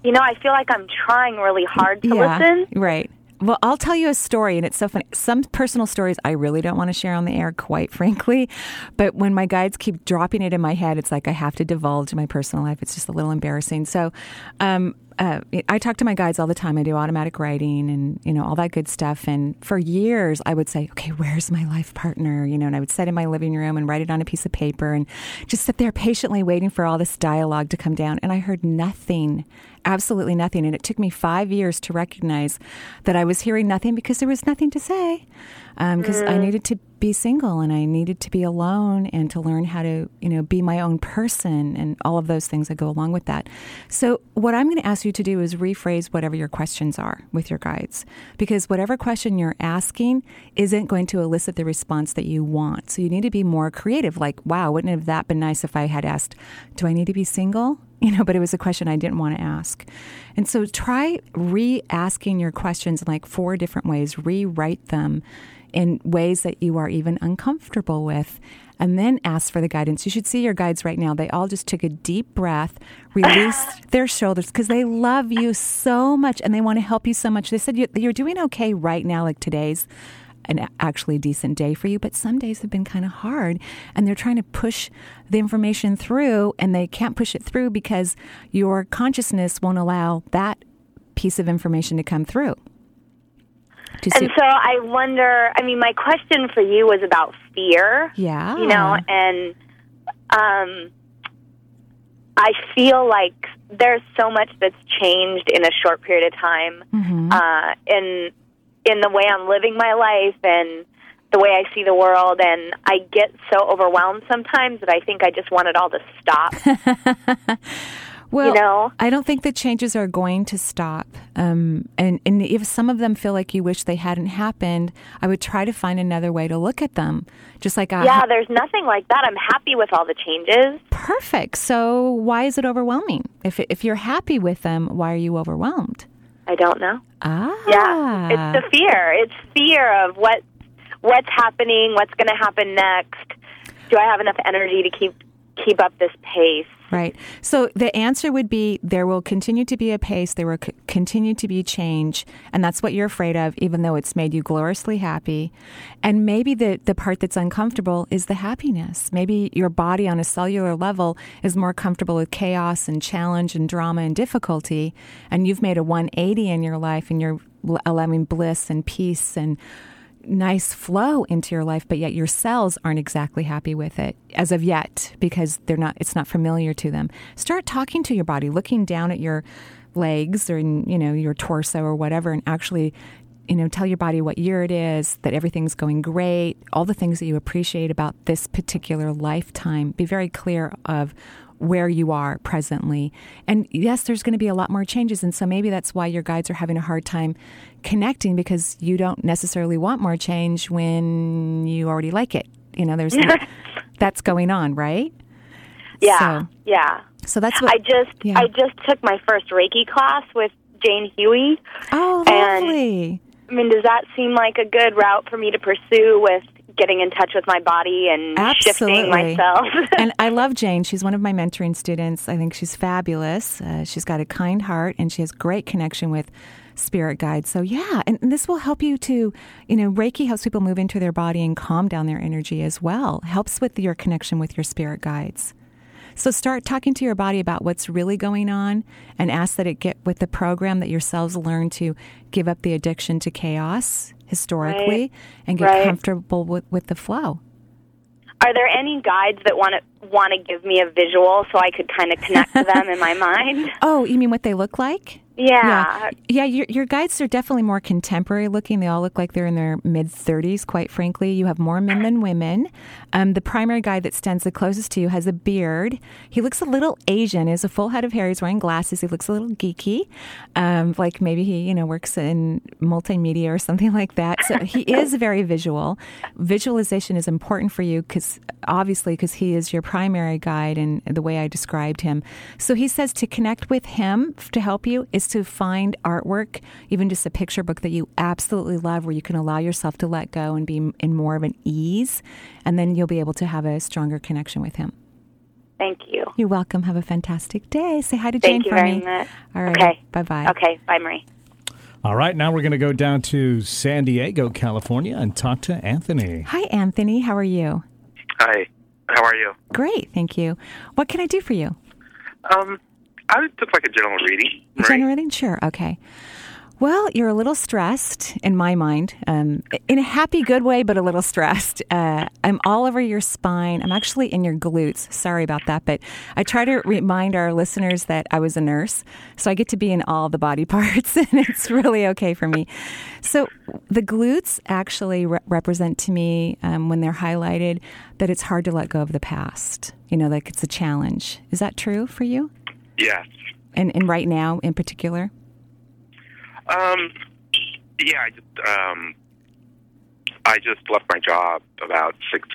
you 0.04 0.12
know, 0.12 0.22
I 0.22 0.39
feel 0.41 0.52
like 0.52 0.67
I'm 0.70 0.88
trying 1.06 1.36
really 1.36 1.65
hard 1.65 2.02
to 2.04 2.10
listen. 2.10 2.67
right. 2.80 3.12
Well, 3.39 3.60
I'll 3.62 3.78
tell 3.78 3.95
you 3.95 4.10
a 4.10 4.13
story, 4.13 4.58
and 4.58 4.65
it's 4.65 4.78
so 4.78 4.88
funny. 4.88 5.06
Some 5.13 5.43
personal 5.43 5.86
stories 5.86 6.17
I 6.26 6.32
really 6.32 6.62
don't 6.62 6.78
want 6.78 6.89
to 6.89 6.93
share 6.93 7.13
on 7.13 7.26
the 7.26 7.34
air, 7.34 7.52
quite 7.52 7.91
frankly. 7.93 8.50
But 8.95 9.15
when 9.15 9.34
my 9.34 9.45
guides 9.45 9.78
keep 9.78 10.06
dropping 10.06 10.41
it 10.41 10.54
in 10.54 10.62
my 10.62 10.73
head, 10.73 10.97
it's 10.97 11.12
like 11.12 11.28
I 11.28 11.32
have 11.32 11.56
to 11.58 11.65
divulge 11.65 12.13
my 12.13 12.26
personal 12.26 12.63
life. 12.65 12.82
It's 12.82 12.95
just 12.95 13.10
a 13.10 13.12
little 13.12 13.32
embarrassing. 13.32 13.86
So, 13.86 14.12
um, 14.60 14.95
uh, 15.19 15.41
I 15.67 15.80
talk 15.80 15.97
to 15.97 16.06
my 16.06 16.13
guides 16.13 16.39
all 16.39 16.47
the 16.47 16.53
time. 16.56 16.77
I 16.77 16.84
do 16.84 16.95
automatic 16.95 17.39
writing 17.39 17.89
and 17.89 18.19
you 18.23 18.34
know 18.34 18.43
all 18.43 18.56
that 18.56 18.71
good 18.71 18.88
stuff. 18.88 19.27
And 19.27 19.56
for 19.63 19.77
years, 19.77 20.41
I 20.45 20.53
would 20.53 20.69
say, 20.69 20.88
"Okay, 20.91 21.10
where's 21.12 21.49
my 21.51 21.65
life 21.65 21.93
partner?" 21.93 22.45
You 22.45 22.58
know, 22.58 22.67
and 22.67 22.75
I 22.75 22.80
would 22.80 22.91
sit 22.91 23.08
in 23.08 23.15
my 23.15 23.25
living 23.25 23.56
room 23.56 23.77
and 23.77 23.88
write 23.88 24.01
it 24.01 24.10
on 24.12 24.21
a 24.21 24.25
piece 24.25 24.45
of 24.45 24.51
paper 24.51 24.93
and 24.93 25.06
just 25.47 25.63
sit 25.65 25.77
there 25.77 25.91
patiently 25.91 26.43
waiting 26.43 26.69
for 26.69 26.86
all 26.86 26.97
this 26.97 27.17
dialogue 27.17 27.69
to 27.69 27.77
come 27.77 27.95
down. 27.95 28.19
And 28.21 28.32
I 28.32 28.39
heard 28.39 28.63
nothing, 28.63 29.45
absolutely 29.86 30.36
nothing. 30.36 30.65
And 30.65 30.75
it 30.75 30.84
took 30.84 30.99
me 30.99 31.10
five 31.10 31.51
years 31.51 31.80
to 31.82 31.93
recognize 31.93 32.60
that 33.06 33.15
I 33.15 33.23
was 33.25 33.41
hearing 33.41 33.67
nothing 33.67 33.95
because 33.95 34.19
there 34.19 34.30
was 34.30 34.45
nothing 34.45 34.69
to 34.71 34.80
say. 34.80 35.25
Because 35.77 36.23
I 36.25 36.34
Mm. 36.38 36.39
needed 36.39 36.63
to 36.65 36.80
be 37.00 37.14
single 37.14 37.60
and 37.60 37.72
I 37.72 37.86
needed 37.86 38.20
to 38.22 38.32
be 38.32 38.44
alone 38.44 39.08
and 39.08 39.30
to 39.32 39.40
learn 39.40 39.66
how 39.66 39.84
to, 39.84 40.10
you 40.22 40.30
know, 40.30 40.42
be 40.42 40.62
my 40.62 40.80
own 40.80 41.00
person 41.00 41.76
and 41.76 41.98
all 42.04 42.18
of 42.18 42.28
those 42.28 42.48
things 42.48 42.68
that 42.68 42.76
go 42.76 42.90
along 42.90 43.12
with 43.12 43.26
that. 43.26 43.48
So, 43.88 44.22
what 44.34 44.56
I'm 44.56 44.68
going 44.68 44.82
to 44.82 44.86
ask 44.86 45.06
you 45.06 45.12
to 45.12 45.24
do 45.24 45.40
is 45.40 45.56
rephrase 45.56 46.08
whatever 46.08 46.36
your 46.36 46.48
questions 46.48 46.98
are 46.98 47.22
with 47.32 47.50
your 47.50 47.60
guides 47.60 48.06
because 48.38 48.70
whatever 48.70 48.98
question 48.98 49.38
you're 49.38 49.56
asking 49.60 50.24
isn't 50.56 50.86
going 50.86 51.06
to 51.08 51.22
elicit 51.22 51.56
the 51.56 51.66
response 51.66 52.14
that 52.14 52.26
you 52.26 52.44
want. 52.44 52.90
So, 52.90 53.02
you 53.02 53.10
need 53.10 53.22
to 53.22 53.32
be 53.32 53.44
more 53.44 53.70
creative 53.72 54.18
like, 54.18 54.44
wow, 54.46 54.72
wouldn't 54.72 54.92
have 54.92 55.06
that 55.06 55.28
been 55.28 55.40
nice 55.40 55.64
if 55.64 55.76
I 55.76 55.88
had 55.88 56.06
asked, 56.06 56.36
do 56.76 56.88
I 56.88 56.94
need 56.94 57.06
to 57.06 57.14
be 57.14 57.24
single? 57.24 57.80
You 58.00 58.16
know, 58.16 58.24
but 58.24 58.36
it 58.36 58.40
was 58.40 58.54
a 58.54 58.60
question 58.60 58.88
I 58.88 58.96
didn't 58.96 59.18
want 59.18 59.36
to 59.36 59.42
ask. 59.42 59.84
And 60.36 60.48
so 60.48 60.68
try 60.68 61.18
re 61.34 61.82
asking 61.90 62.40
your 62.40 62.52
questions 62.52 63.02
in 63.02 63.12
like 63.12 63.26
four 63.26 63.58
different 63.58 63.88
ways, 63.88 64.20
rewrite 64.20 64.90
them 64.90 65.24
in 65.73 65.99
ways 66.03 66.43
that 66.43 66.62
you 66.62 66.77
are 66.77 66.89
even 66.89 67.17
uncomfortable 67.21 68.03
with, 68.06 68.39
and 68.80 68.97
then 68.97 69.19
ask 69.23 69.51
for 69.51 69.60
the 69.62 69.67
guidance. 69.67 70.06
You 70.06 70.12
should 70.12 70.27
see 70.27 70.43
your 70.43 70.53
guides 70.53 70.86
right 70.86 70.99
now. 70.99 71.13
They 71.13 71.30
all 71.30 71.47
just 71.47 71.67
took 71.67 71.84
a 71.84 71.89
deep 71.89 72.34
breath, 72.36 72.77
released 73.13 73.89
their 73.91 74.08
shoulders 74.08 74.47
because 74.47 74.67
they 74.67 74.84
love 74.84 75.32
you 75.32 75.53
so 75.53 76.15
much 76.15 76.41
and 76.43 76.53
they 76.53 76.62
want 76.62 76.77
to 76.77 76.82
help 76.82 77.08
you 77.08 77.13
so 77.13 77.30
much. 77.30 77.49
They 77.49 77.58
said 77.58 77.77
"You- 77.77 77.88
you're 77.95 78.13
doing 78.13 78.38
okay 78.39 78.73
right 78.73 79.06
now, 79.06 79.23
like 79.23 79.39
today's 79.39 79.88
an 80.49 80.65
actually 80.80 81.17
decent 81.17 81.58
day 81.58 81.73
for 81.73 81.88
you, 81.88 81.99
but 81.99 82.15
some 82.15 82.39
days 82.39 82.62
have 82.62 82.69
been 82.69 82.86
kind 82.86 83.03
of 83.03 83.12
hard 83.12 83.60
and 83.93 84.08
they're 84.08 84.15
trying 84.15 84.38
to 84.38 84.43
push 84.43 84.89
the 85.30 85.39
information 85.39 85.97
through 85.97 86.53
and 86.58 86.73
they 86.73 86.88
can't 86.88 87.17
push 87.17 87.36
it 87.36 87.43
through 87.43 87.69
because 87.69 88.15
your 88.51 88.86
consciousness 88.86 89.62
won't 89.62 89.77
allow 89.77 90.23
that 90.32 90.63
piece 91.15 91.38
of 91.39 91.49
information 91.49 91.97
to 91.97 92.03
come 92.03 92.23
through. 92.23 92.56
And 94.16 94.32
so 94.38 94.44
I 94.44 94.80
wonder. 94.82 95.52
I 95.56 95.62
mean, 95.64 95.80
my 95.80 95.94
question 95.94 96.50
for 96.54 96.62
you 96.62 96.86
was 96.86 97.02
about 97.04 97.34
fear. 97.54 98.12
yeah. 98.16 98.56
You 98.58 98.68
know, 98.68 98.98
and 99.08 99.56
um, 100.30 100.92
I 102.38 102.52
feel 102.76 103.08
like 103.08 103.34
there's 103.70 104.02
so 104.20 104.30
much 104.32 104.50
that's 104.60 104.76
changed 105.02 105.50
in 105.52 105.66
a 105.66 105.72
short 105.84 106.02
period 106.02 106.32
of 106.34 106.40
time. 106.40 106.84
Mhm. 106.94 107.34
uh, 107.34 107.76
in 107.88 108.32
in 108.86 109.02
the 109.02 109.10
way 109.10 109.24
I'm 109.30 109.50
living 109.50 109.76
my 109.76 109.94
life 109.94 110.36
and 110.44 110.86
the 111.34 111.40
way 111.40 111.50
I 111.50 111.64
see 111.76 111.84
the 111.84 111.94
world, 111.94 112.40
and 112.42 112.74
I 112.86 113.00
get 113.12 113.34
so 113.52 113.60
overwhelmed 113.70 114.24
sometimes 114.32 114.80
that 114.80 114.90
I 114.90 115.02
think 115.02 115.24
I 115.24 115.32
just 115.32 115.52
want 115.52 115.68
it 115.68 115.76
all 115.76 115.90
to 115.90 116.00
stop. 116.22 116.54
Well, 118.32 118.48
you 118.48 118.54
know? 118.56 118.92
I 119.00 119.10
don't 119.10 119.26
think 119.26 119.44
the 119.44 119.52
changes 119.52 119.96
are 119.96 120.08
going 120.08 120.46
to 120.46 120.58
stop. 120.58 121.08
Um, 121.36 121.88
and, 121.98 122.20
and 122.26 122.42
if 122.42 122.66
some 122.66 122.90
of 122.90 122.98
them 122.98 123.16
feel 123.16 123.34
like 123.34 123.54
you 123.54 123.63
wish 123.63 123.84
they 123.84 123.96
hadn't 123.96 124.28
happened, 124.28 124.92
I 125.22 125.28
would 125.28 125.40
try 125.42 125.66
to 125.66 125.72
find 125.72 126.00
another 126.00 126.32
way 126.32 126.48
to 126.48 126.58
look 126.58 126.82
at 126.82 126.96
them. 126.96 127.26
Just 127.62 127.78
like, 127.78 127.94
I, 127.94 128.04
yeah, 128.04 128.26
there's 128.28 128.50
nothing 128.50 128.86
like 128.86 129.08
that. 129.08 129.24
I'm 129.26 129.36
happy 129.36 129.76
with 129.76 129.92
all 129.94 130.06
the 130.06 130.16
changes. 130.16 130.80
perfect. 130.90 131.58
So 131.58 132.12
why 132.12 132.44
is 132.44 132.58
it 132.58 132.66
overwhelming? 132.66 133.30
If, 133.44 133.60
if 133.62 133.84
you're 133.84 133.96
happy 133.96 134.40
with 134.40 134.62
them, 134.62 134.88
why 134.98 135.13
are 135.13 135.18
you 135.18 135.38
overwhelmed? 135.38 136.06
I 136.48 136.56
don't 136.56 136.80
know. 136.80 137.00
Ah. 137.22 137.56
Yeah, 137.68 138.30
it's 138.54 138.63
the 138.66 138.70
fear. 138.78 139.13
It's 139.13 139.34
fear 139.54 140.06
of 140.06 140.16
what 140.16 140.44
what's 141.02 141.28
happening, 141.30 141.94
what's 141.94 142.13
going 142.13 142.28
to 142.28 142.36
happen 142.36 142.74
next. 142.76 143.34
Do 143.90 143.98
I 143.98 144.06
have 144.06 144.20
enough 144.22 144.38
energy 144.46 144.84
to 144.84 144.90
keep 144.98 145.13
keep 145.66 145.82
up 145.82 145.98
this 146.00 146.12
pace? 146.22 146.66
Right. 146.89 147.17
So 147.41 147.69
the 147.76 147.93
answer 147.95 148.32
would 148.32 148.47
be 148.47 148.80
there 148.82 149.06
will 149.06 149.21
continue 149.21 149.65
to 149.65 149.76
be 149.76 149.91
a 149.91 150.00
pace, 150.00 150.34
there 150.34 150.47
will 150.47 150.58
c- 150.63 150.71
continue 150.88 151.34
to 151.34 151.47
be 151.47 151.62
change, 151.62 152.26
and 152.54 152.63
that's 152.63 152.82
what 152.82 152.93
you're 152.93 153.08
afraid 153.08 153.36
of, 153.36 153.58
even 153.58 153.82
though 153.82 153.95
it's 153.95 154.15
made 154.15 154.34
you 154.34 154.41
gloriously 154.41 154.97
happy. 155.00 155.52
And 156.02 156.26
maybe 156.26 156.54
the, 156.54 156.80
the 156.86 156.95
part 156.95 157.19
that's 157.19 157.36
uncomfortable 157.36 158.08
is 158.10 158.28
the 158.28 158.36
happiness. 158.36 159.12
Maybe 159.12 159.50
your 159.54 159.67
body 159.67 160.08
on 160.08 160.17
a 160.17 160.23
cellular 160.23 160.76
level 160.76 161.17
is 161.43 161.58
more 161.58 161.73
comfortable 161.73 162.15
with 162.15 162.32
chaos 162.32 162.88
and 162.88 163.02
challenge 163.02 163.54
and 163.54 163.67
drama 163.67 164.04
and 164.04 164.15
difficulty, 164.15 164.93
and 165.30 165.45
you've 165.45 165.62
made 165.62 165.78
a 165.78 165.84
180 165.84 166.50
in 166.50 166.63
your 166.63 166.78
life 166.78 167.12
and 167.12 167.19
you're 167.19 167.39
allowing 167.86 168.23
bliss 168.23 168.69
and 168.69 168.86
peace 168.86 169.36
and 169.36 169.58
nice 170.28 170.74
flow 170.74 171.24
into 171.26 171.56
your 171.56 171.63
life 171.63 171.88
but 171.88 171.98
yet 171.98 172.13
your 172.13 172.28
cells 172.28 172.78
aren't 172.84 173.00
exactly 173.00 173.44
happy 173.44 173.74
with 173.74 173.98
it 173.98 174.16
as 174.36 174.52
of 174.52 174.63
yet 174.63 175.16
because 175.20 175.60
they're 175.66 175.78
not 175.78 175.95
it's 175.99 176.16
not 176.16 176.28
familiar 176.28 176.74
to 176.74 176.91
them. 176.91 177.10
Start 177.36 177.66
talking 177.66 178.04
to 178.04 178.16
your 178.16 178.26
body 178.26 178.49
looking 178.49 178.86
down 178.86 179.12
at 179.12 179.20
your 179.20 179.43
legs 179.95 180.49
or 180.49 180.60
you 180.60 180.97
know 180.97 181.14
your 181.14 181.34
torso 181.34 181.82
or 181.82 181.95
whatever 181.95 182.32
and 182.32 182.43
actually 182.45 182.93
you 183.48 183.56
know, 183.56 183.68
tell 183.68 183.86
your 183.86 183.98
body 183.98 184.22
what 184.22 184.38
year 184.38 184.64
it 184.64 184.72
is, 184.72 185.18
that 185.22 185.34
everything's 185.34 185.76
going 185.76 186.02
great, 186.02 186.58
all 186.74 186.86
the 186.86 186.93
things 186.93 187.20
that 187.20 187.26
you 187.26 187.36
appreciate 187.36 187.91
about 187.91 188.16
this 188.26 188.48
particular 188.48 189.14
lifetime. 189.14 189.91
Be 189.91 190.06
very 190.06 190.30
clear 190.30 190.74
of 190.86 191.14
where 191.60 191.89
you 191.89 192.12
are 192.12 192.38
presently. 192.39 193.12
And 193.48 193.68
yes, 193.72 194.04
there's 194.04 194.24
going 194.24 194.34
to 194.34 194.39
be 194.39 194.48
a 194.48 194.54
lot 194.54 194.70
more 194.70 194.86
changes. 194.86 195.24
And 195.24 195.34
so 195.34 195.45
maybe 195.45 195.70
that's 195.70 195.95
why 195.95 196.08
your 196.08 196.22
guides 196.22 196.50
are 196.50 196.56
having 196.56 196.78
a 196.78 196.82
hard 196.82 197.06
time 197.06 197.36
connecting 197.84 198.36
because 198.36 198.78
you 198.80 198.98
don't 198.98 199.24
necessarily 199.24 199.78
want 199.78 200.02
more 200.02 200.18
change 200.18 200.70
when 200.70 201.66
you 201.66 201.89
already 201.89 202.12
like 202.12 202.36
it. 202.36 202.48
You 202.76 202.86
know, 202.86 202.95
there's 202.95 203.16
that's 204.00 204.22
going 204.22 204.52
on, 204.52 204.76
right? 204.76 205.14
Yeah. 206.00 206.41
So, 206.41 206.48
yeah. 206.66 207.02
So 207.26 207.39
that's 207.39 207.62
what 207.62 207.72
I 207.74 207.78
just 207.80 208.24
yeah. 208.24 208.39
I 208.39 208.48
just 208.48 208.78
took 208.88 209.02
my 209.04 209.20
first 209.28 209.50
Reiki 209.50 209.86
class 209.88 210.24
with 210.36 210.52
Jane 210.86 211.12
Huey. 211.18 211.60
Oh, 211.91 212.24
lovely. 212.28 213.22
I 213.50 213.54
mean, 213.54 213.70
does 213.70 213.84
that 213.84 214.04
seem 214.16 214.34
like 214.34 214.58
a 214.58 214.66
good 214.66 214.95
route 214.95 215.30
for 215.30 215.38
me 215.38 215.52
to 215.52 215.60
pursue 215.60 216.20
with 216.22 216.43
getting 216.78 217.02
in 217.02 217.10
touch 217.10 217.32
with 217.34 217.45
my 217.48 217.60
body 217.60 218.08
and 218.10 218.38
shifting 218.62 219.10
myself? 219.10 219.66
and 219.98 220.14
I 220.20 220.30
love 220.30 220.54
Jane. 220.54 220.84
She's 220.84 221.04
one 221.04 221.14
of 221.14 221.22
my 221.22 221.34
mentoring 221.34 221.76
students. 221.76 222.30
I 222.30 222.38
think 222.38 222.54
she's 222.54 222.76
fabulous. 222.76 223.62
Uh, 223.62 223.84
she's 223.84 224.06
got 224.06 224.20
a 224.20 224.26
kind 224.26 224.62
heart 224.62 224.95
and 225.00 225.12
she 225.12 225.22
has 225.22 225.32
great 225.32 225.66
connection 225.66 226.10
with 226.10 226.30
spirit 226.76 227.18
guides. 227.18 227.50
So 227.50 227.62
yeah, 227.62 228.04
and, 228.06 228.20
and 228.22 228.32
this 228.32 228.48
will 228.48 228.58
help 228.58 228.84
you 228.84 228.98
to, 229.00 229.34
you 229.68 229.76
know, 229.76 229.91
Reiki 229.91 230.28
helps 230.28 230.43
people 230.43 230.62
move 230.62 230.78
into 230.78 231.00
their 231.00 231.12
body 231.12 231.43
and 231.43 231.56
calm 231.56 231.88
down 231.88 232.06
their 232.06 232.20
energy 232.20 232.62
as 232.64 232.82
well. 232.82 233.22
Helps 233.26 233.60
with 233.60 233.80
your 233.80 233.95
connection 233.95 234.39
with 234.39 234.56
your 234.56 234.64
spirit 234.64 235.02
guides. 235.02 235.54
So 236.18 236.32
start 236.32 236.65
talking 236.65 236.95
to 236.95 237.05
your 237.05 237.13
body 237.13 237.39
about 237.39 237.63
what's 237.63 237.88
really 237.89 238.18
going 238.18 238.49
on 238.49 238.84
and 239.20 239.30
ask 239.30 239.55
that 239.57 239.68
it 239.68 239.76
get 239.76 239.97
with 240.03 240.18
the 240.18 240.26
program 240.26 240.80
that 240.80 240.89
yourselves 240.89 241.38
learn 241.38 241.70
to 241.72 241.95
give 242.32 242.47
up 242.47 242.63
the 242.63 242.74
addiction 242.74 243.20
to 243.20 243.30
chaos 243.30 244.13
historically 244.26 244.99
Right. 245.01 245.11
and 245.45 245.57
get 245.59 245.65
Right. 245.65 245.84
comfortable 245.86 246.43
with, 246.43 246.65
with 246.72 246.88
the 246.88 246.95
flow. 246.95 247.39
Are 248.43 248.51
there 248.53 248.68
any 248.68 248.99
guides 249.01 249.39
that 249.45 249.57
want 249.57 249.76
to 249.76 250.07
want 250.07 250.32
to 250.34 250.39
give 250.39 250.63
me 250.65 250.82
a 250.82 250.89
visual 250.89 251.45
so 251.51 251.59
I 251.59 251.70
could 251.70 251.89
kind 251.95 252.11
of 252.11 252.20
connect 252.22 252.53
to 252.55 252.63
them 252.63 252.89
in 252.89 252.99
my 252.99 253.13
mind? 253.13 253.70
Oh, 253.84 254.03
you 254.05 254.18
mean 254.18 254.30
what 254.32 254.41
they 254.43 254.53
look 254.55 254.80
like? 254.80 255.22
Yeah. 255.38 256.10
Yeah, 256.10 256.10
yeah 256.28 256.44
your, 256.46 256.66
your 256.68 256.86
guides 256.86 257.22
are 257.22 257.28
definitely 257.28 257.64
more 257.64 257.80
contemporary 257.80 258.48
looking. 258.48 258.80
They 258.80 258.88
all 258.88 259.02
look 259.02 259.18
like 259.18 259.34
they're 259.34 259.46
in 259.46 259.56
their 259.56 259.78
mid 259.84 260.08
30s, 260.08 260.66
quite 260.66 260.92
frankly. 260.92 261.32
You 261.32 261.46
have 261.46 261.60
more 261.60 261.80
men 261.80 262.02
than 262.02 262.22
women. 262.22 262.68
Um, 263.14 263.34
the 263.34 263.42
primary 263.42 263.82
guide 263.82 264.04
that 264.04 264.14
stands 264.14 264.44
the 264.44 264.52
closest 264.52 264.92
to 264.94 265.00
you 265.00 265.10
has 265.10 265.28
a 265.28 265.34
beard. 265.34 266.00
He 266.30 266.42
looks 266.42 266.60
a 266.62 266.66
little 266.66 266.98
Asian. 267.08 267.48
He 267.48 267.52
has 267.52 267.64
a 267.64 267.70
full 267.70 267.90
head 267.90 268.04
of 268.04 268.14
hair. 268.14 268.28
He's 268.28 268.42
wearing 268.42 268.60
glasses. 268.60 269.02
He 269.02 269.08
looks 269.08 269.28
a 269.28 269.32
little 269.32 269.50
geeky, 269.50 270.08
um, 270.56 270.96
like 270.98 271.22
maybe 271.22 271.44
he, 271.44 271.62
you 271.62 271.76
know, 271.76 271.86
works 271.86 272.18
in 272.18 272.62
multimedia 272.82 273.50
or 273.50 273.60
something 273.60 273.94
like 274.02 274.16
that. 274.16 274.44
So 274.46 274.58
he 274.60 274.82
is 274.82 275.14
very 275.14 275.44
visual. 275.44 276.00
Visualization 276.38 277.16
is 277.16 277.28
important 277.28 277.72
for 277.72 277.84
you 277.84 278.02
because 278.02 278.40
obviously 278.68 279.14
because 279.14 279.34
he 279.34 279.54
is 279.54 279.72
your 279.72 279.82
primary 279.82 280.38
guide 280.40 280.78
and 280.78 281.02
the 281.06 281.22
way 281.22 281.38
I 281.38 281.48
described 281.48 282.02
him. 282.02 282.24
So 282.58 282.74
he 282.74 282.88
says 282.88 283.14
to 283.14 283.28
connect 283.28 283.70
with 283.70 283.86
him 283.86 284.34
to 284.52 284.60
help 284.60 284.88
you 284.88 285.08
is 285.14 285.26
to 285.28 285.43
find 285.43 285.95
artwork, 286.03 286.61
even 286.89 287.09
just 287.09 287.25
a 287.25 287.30
picture 287.30 287.63
book 287.63 287.82
that 287.82 287.89
you 287.89 288.07
absolutely 288.17 288.78
love 288.78 289.05
where 289.05 289.13
you 289.13 289.21
can 289.21 289.36
allow 289.36 289.57
yourself 289.57 289.97
to 289.99 290.07
let 290.07 290.32
go 290.32 290.55
and 290.55 290.65
be 290.65 290.91
in 290.99 291.13
more 291.15 291.36
of 291.36 291.43
an 291.43 291.53
ease 291.63 292.21
and 292.65 292.78
then 292.78 292.95
you'll 292.95 293.07
be 293.07 293.19
able 293.19 293.34
to 293.34 293.45
have 293.45 293.65
a 293.65 293.80
stronger 293.80 294.19
connection 294.19 294.61
with 294.61 294.78
him. 294.78 294.93
Thank 295.78 295.99
you. 296.07 296.25
You're 296.38 296.47
welcome. 296.47 296.84
Have 296.84 296.95
a 296.95 297.01
fantastic 297.01 297.69
day. 297.69 298.01
Say 298.01 298.17
hi 298.17 298.32
to 298.32 298.39
Jane 298.39 298.63
Thank 298.63 298.65
you 298.65 298.71
for 298.71 298.78
very 298.78 298.95
me. 298.95 299.05
much. 299.05 299.28
All 299.55 299.63
right. 299.63 299.78
Okay. 299.78 300.01
Bye-bye. 300.11 300.47
Okay. 300.49 300.80
Bye, 300.88 300.97
Marie. 300.97 301.25
All 302.03 302.15
right, 302.15 302.36
now 302.36 302.51
we're 302.51 302.61
going 302.61 302.71
to 302.71 302.78
go 302.78 302.93
down 302.93 303.21
to 303.23 303.59
San 303.61 304.05
Diego, 304.05 304.49
California, 304.49 305.17
and 305.17 305.36
talk 305.36 305.61
to 305.61 305.73
Anthony. 305.84 306.43
Hi 306.43 306.61
Anthony, 306.71 307.19
how 307.19 307.36
are 307.36 307.43
you? 307.43 307.84
Hi, 308.39 308.67
how 309.09 309.23
are 309.23 309.36
you? 309.36 309.53
Great, 309.73 310.09
thank 310.13 310.38
you. 310.38 310.57
What 310.95 311.09
can 311.09 311.19
I 311.19 311.25
do 311.25 311.41
for 311.41 311.53
you? 311.53 311.75
Um, 312.55 312.80
I 313.30 313.47
took 313.57 313.73
like 313.73 313.86
a 313.86 313.91
general 313.91 314.17
reading. 314.25 314.63
General 314.88 315.09
reading? 315.09 315.30
Sure. 315.30 315.59
Okay. 315.63 315.97
Well, 316.80 317.09
you're 317.15 317.28
a 317.28 317.34
little 317.34 317.55
stressed 317.55 318.38
in 318.43 318.55
my 318.55 318.75
mind, 318.75 319.15
um, 319.25 319.63
in 319.88 319.97
a 319.97 320.03
happy, 320.03 320.43
good 320.43 320.61
way, 320.61 320.84
but 320.84 320.95
a 320.95 321.01
little 321.01 321.23
stressed. 321.23 321.82
Uh, 321.89 322.28
I'm 322.43 322.59
all 322.65 322.86
over 322.86 323.01
your 323.01 323.19
spine. 323.19 323.82
I'm 323.82 323.91
actually 323.91 324.32
in 324.32 324.43
your 324.43 324.53
glutes. 324.53 325.11
Sorry 325.11 325.43
about 325.43 325.65
that, 325.65 325.86
but 325.86 326.01
I 326.36 326.43
try 326.43 326.65
to 326.65 326.84
remind 326.86 327.36
our 327.36 327.51
listeners 327.51 328.05
that 328.05 328.28
I 328.30 328.39
was 328.39 328.57
a 328.57 328.61
nurse, 328.61 329.03
so 329.38 329.49
I 329.49 329.55
get 329.55 329.69
to 329.69 329.78
be 329.78 329.91
in 329.91 330.03
all 330.03 330.30
the 330.30 330.38
body 330.38 330.65
parts, 330.65 331.17
and 331.17 331.28
it's 331.34 331.71
really 331.71 332.05
okay 332.07 332.36
for 332.36 332.47
me. 332.47 332.67
So 333.21 333.47
the 333.89 334.03
glutes 334.03 334.59
actually 334.67 335.25
re- 335.25 335.39
represent 335.47 335.97
to 335.99 336.11
me 336.11 336.59
um, 336.61 336.89
when 336.89 337.01
they're 337.01 337.11
highlighted 337.11 337.80
that 338.19 338.30
it's 338.30 338.43
hard 338.43 338.65
to 338.65 338.71
let 338.71 338.89
go 338.89 339.01
of 339.01 339.13
the 339.13 339.19
past. 339.19 339.93
You 340.09 340.17
know, 340.17 340.28
like 340.28 340.47
it's 340.47 340.61
a 340.61 340.67
challenge. 340.67 341.39
Is 341.49 341.57
that 341.57 341.75
true 341.75 342.05
for 342.05 342.23
you? 342.23 342.51
Yes. 342.98 343.26
And, 343.74 343.95
and 343.95 344.08
right 344.08 344.28
now, 344.28 344.60
in 344.64 344.74
particular? 344.74 345.32
Um, 346.68 347.12
yeah, 348.00 348.22
I 348.22 348.30
just 348.30 348.68
um, 348.68 349.16
I 350.45 350.58
just 350.58 350.82
left 350.89 351.06
my 351.12 351.20
job 351.20 351.62
about 351.84 352.16
six, 352.32 352.48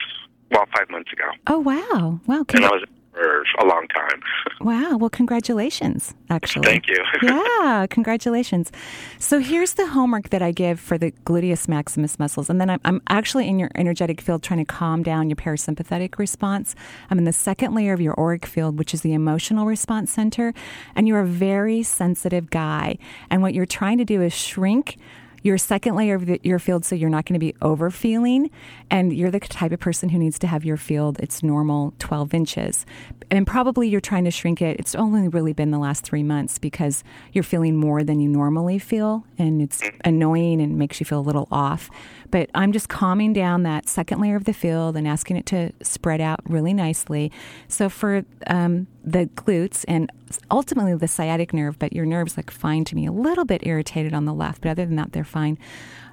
well, 0.50 0.64
five 0.76 0.90
months 0.90 1.12
ago, 1.12 1.24
Oh 1.46 1.58
wow! 1.60 2.20
Wow! 2.26 2.44
and 2.54 2.64
I 2.64 2.68
was 2.68 2.84
for 3.12 3.44
a 3.60 3.66
long 3.66 3.86
time. 3.88 4.20
Wow. 4.60 4.96
Well, 4.96 5.10
congratulations. 5.10 6.14
Actually, 6.30 6.66
Thank 6.66 6.86
you. 6.86 7.02
yeah, 7.22 7.84
congratulations. 7.90 8.70
So 9.18 9.40
here's 9.40 9.74
the 9.74 9.88
homework 9.88 10.30
that 10.30 10.40
I 10.40 10.52
give 10.52 10.78
for 10.78 10.96
the 10.96 11.10
gluteus 11.26 11.66
maximus 11.66 12.16
muscles, 12.16 12.48
and 12.48 12.60
then 12.60 12.70
I'm, 12.70 12.80
I'm 12.84 13.02
actually 13.08 13.48
in 13.48 13.58
your 13.58 13.70
energetic 13.74 14.20
field 14.20 14.44
trying 14.44 14.64
to 14.64 14.64
calm 14.64 15.02
down 15.02 15.28
your 15.28 15.36
parasympathetic 15.36 16.16
response. 16.16 16.76
I'm 17.10 17.18
in 17.18 17.24
the 17.24 17.32
second 17.32 17.74
layer 17.74 17.92
of 17.92 18.00
your 18.00 18.14
auric 18.20 18.46
field, 18.46 18.78
which 18.78 18.94
is 18.94 19.00
the 19.00 19.14
emotional 19.14 19.66
response 19.66 20.12
center, 20.12 20.54
and 20.94 21.08
you're 21.08 21.20
a 21.20 21.26
very 21.26 21.82
sensitive 21.82 22.48
guy. 22.50 22.98
And 23.30 23.42
what 23.42 23.52
you're 23.52 23.66
trying 23.66 23.98
to 23.98 24.04
do 24.04 24.22
is 24.22 24.32
shrink 24.32 24.96
your 25.42 25.58
second 25.58 25.94
layer 25.94 26.14
of 26.14 26.26
the, 26.26 26.40
your 26.42 26.58
field 26.58 26.84
so 26.84 26.94
you're 26.94 27.10
not 27.10 27.24
going 27.26 27.34
to 27.34 27.40
be 27.40 27.54
over 27.62 27.90
feeling 27.90 28.50
and 28.90 29.12
you're 29.12 29.30
the 29.30 29.40
type 29.40 29.72
of 29.72 29.80
person 29.80 30.08
who 30.08 30.18
needs 30.18 30.38
to 30.38 30.46
have 30.46 30.64
your 30.64 30.76
field 30.76 31.18
its 31.20 31.42
normal 31.42 31.94
12 31.98 32.34
inches. 32.34 32.86
And 33.30 33.46
probably 33.46 33.88
you're 33.88 34.00
trying 34.00 34.24
to 34.24 34.30
shrink 34.30 34.62
it 34.62 34.78
it's 34.78 34.94
only 34.94 35.28
really 35.28 35.52
been 35.52 35.70
the 35.70 35.78
last 35.78 36.04
three 36.04 36.22
months 36.22 36.58
because 36.58 37.04
you're 37.32 37.44
feeling 37.44 37.76
more 37.76 38.02
than 38.02 38.20
you 38.20 38.28
normally 38.28 38.78
feel 38.78 39.24
and 39.38 39.60
it's 39.60 39.82
mm. 39.82 39.94
annoying 40.04 40.60
and 40.60 40.78
makes 40.78 41.00
you 41.00 41.06
feel 41.06 41.20
a 41.20 41.20
little 41.20 41.48
off 41.50 41.90
but 42.32 42.50
i'm 42.54 42.72
just 42.72 42.88
calming 42.88 43.32
down 43.32 43.62
that 43.62 43.88
second 43.88 44.20
layer 44.20 44.34
of 44.34 44.44
the 44.44 44.52
field 44.52 44.96
and 44.96 45.06
asking 45.06 45.36
it 45.36 45.46
to 45.46 45.70
spread 45.82 46.20
out 46.20 46.40
really 46.44 46.74
nicely 46.74 47.30
so 47.68 47.88
for 47.88 48.24
um, 48.48 48.88
the 49.04 49.26
glutes 49.36 49.84
and 49.86 50.10
ultimately 50.50 50.94
the 50.94 51.08
sciatic 51.08 51.52
nerve, 51.52 51.78
but 51.78 51.92
your 51.92 52.06
nerves 52.06 52.36
look 52.36 52.50
fine 52.50 52.84
to 52.84 52.94
me, 52.94 53.06
a 53.06 53.12
little 53.12 53.44
bit 53.44 53.66
irritated 53.66 54.14
on 54.14 54.24
the 54.24 54.32
left, 54.32 54.62
but 54.62 54.70
other 54.70 54.86
than 54.86 54.96
that, 54.96 55.12
they're 55.12 55.24
fine, 55.24 55.58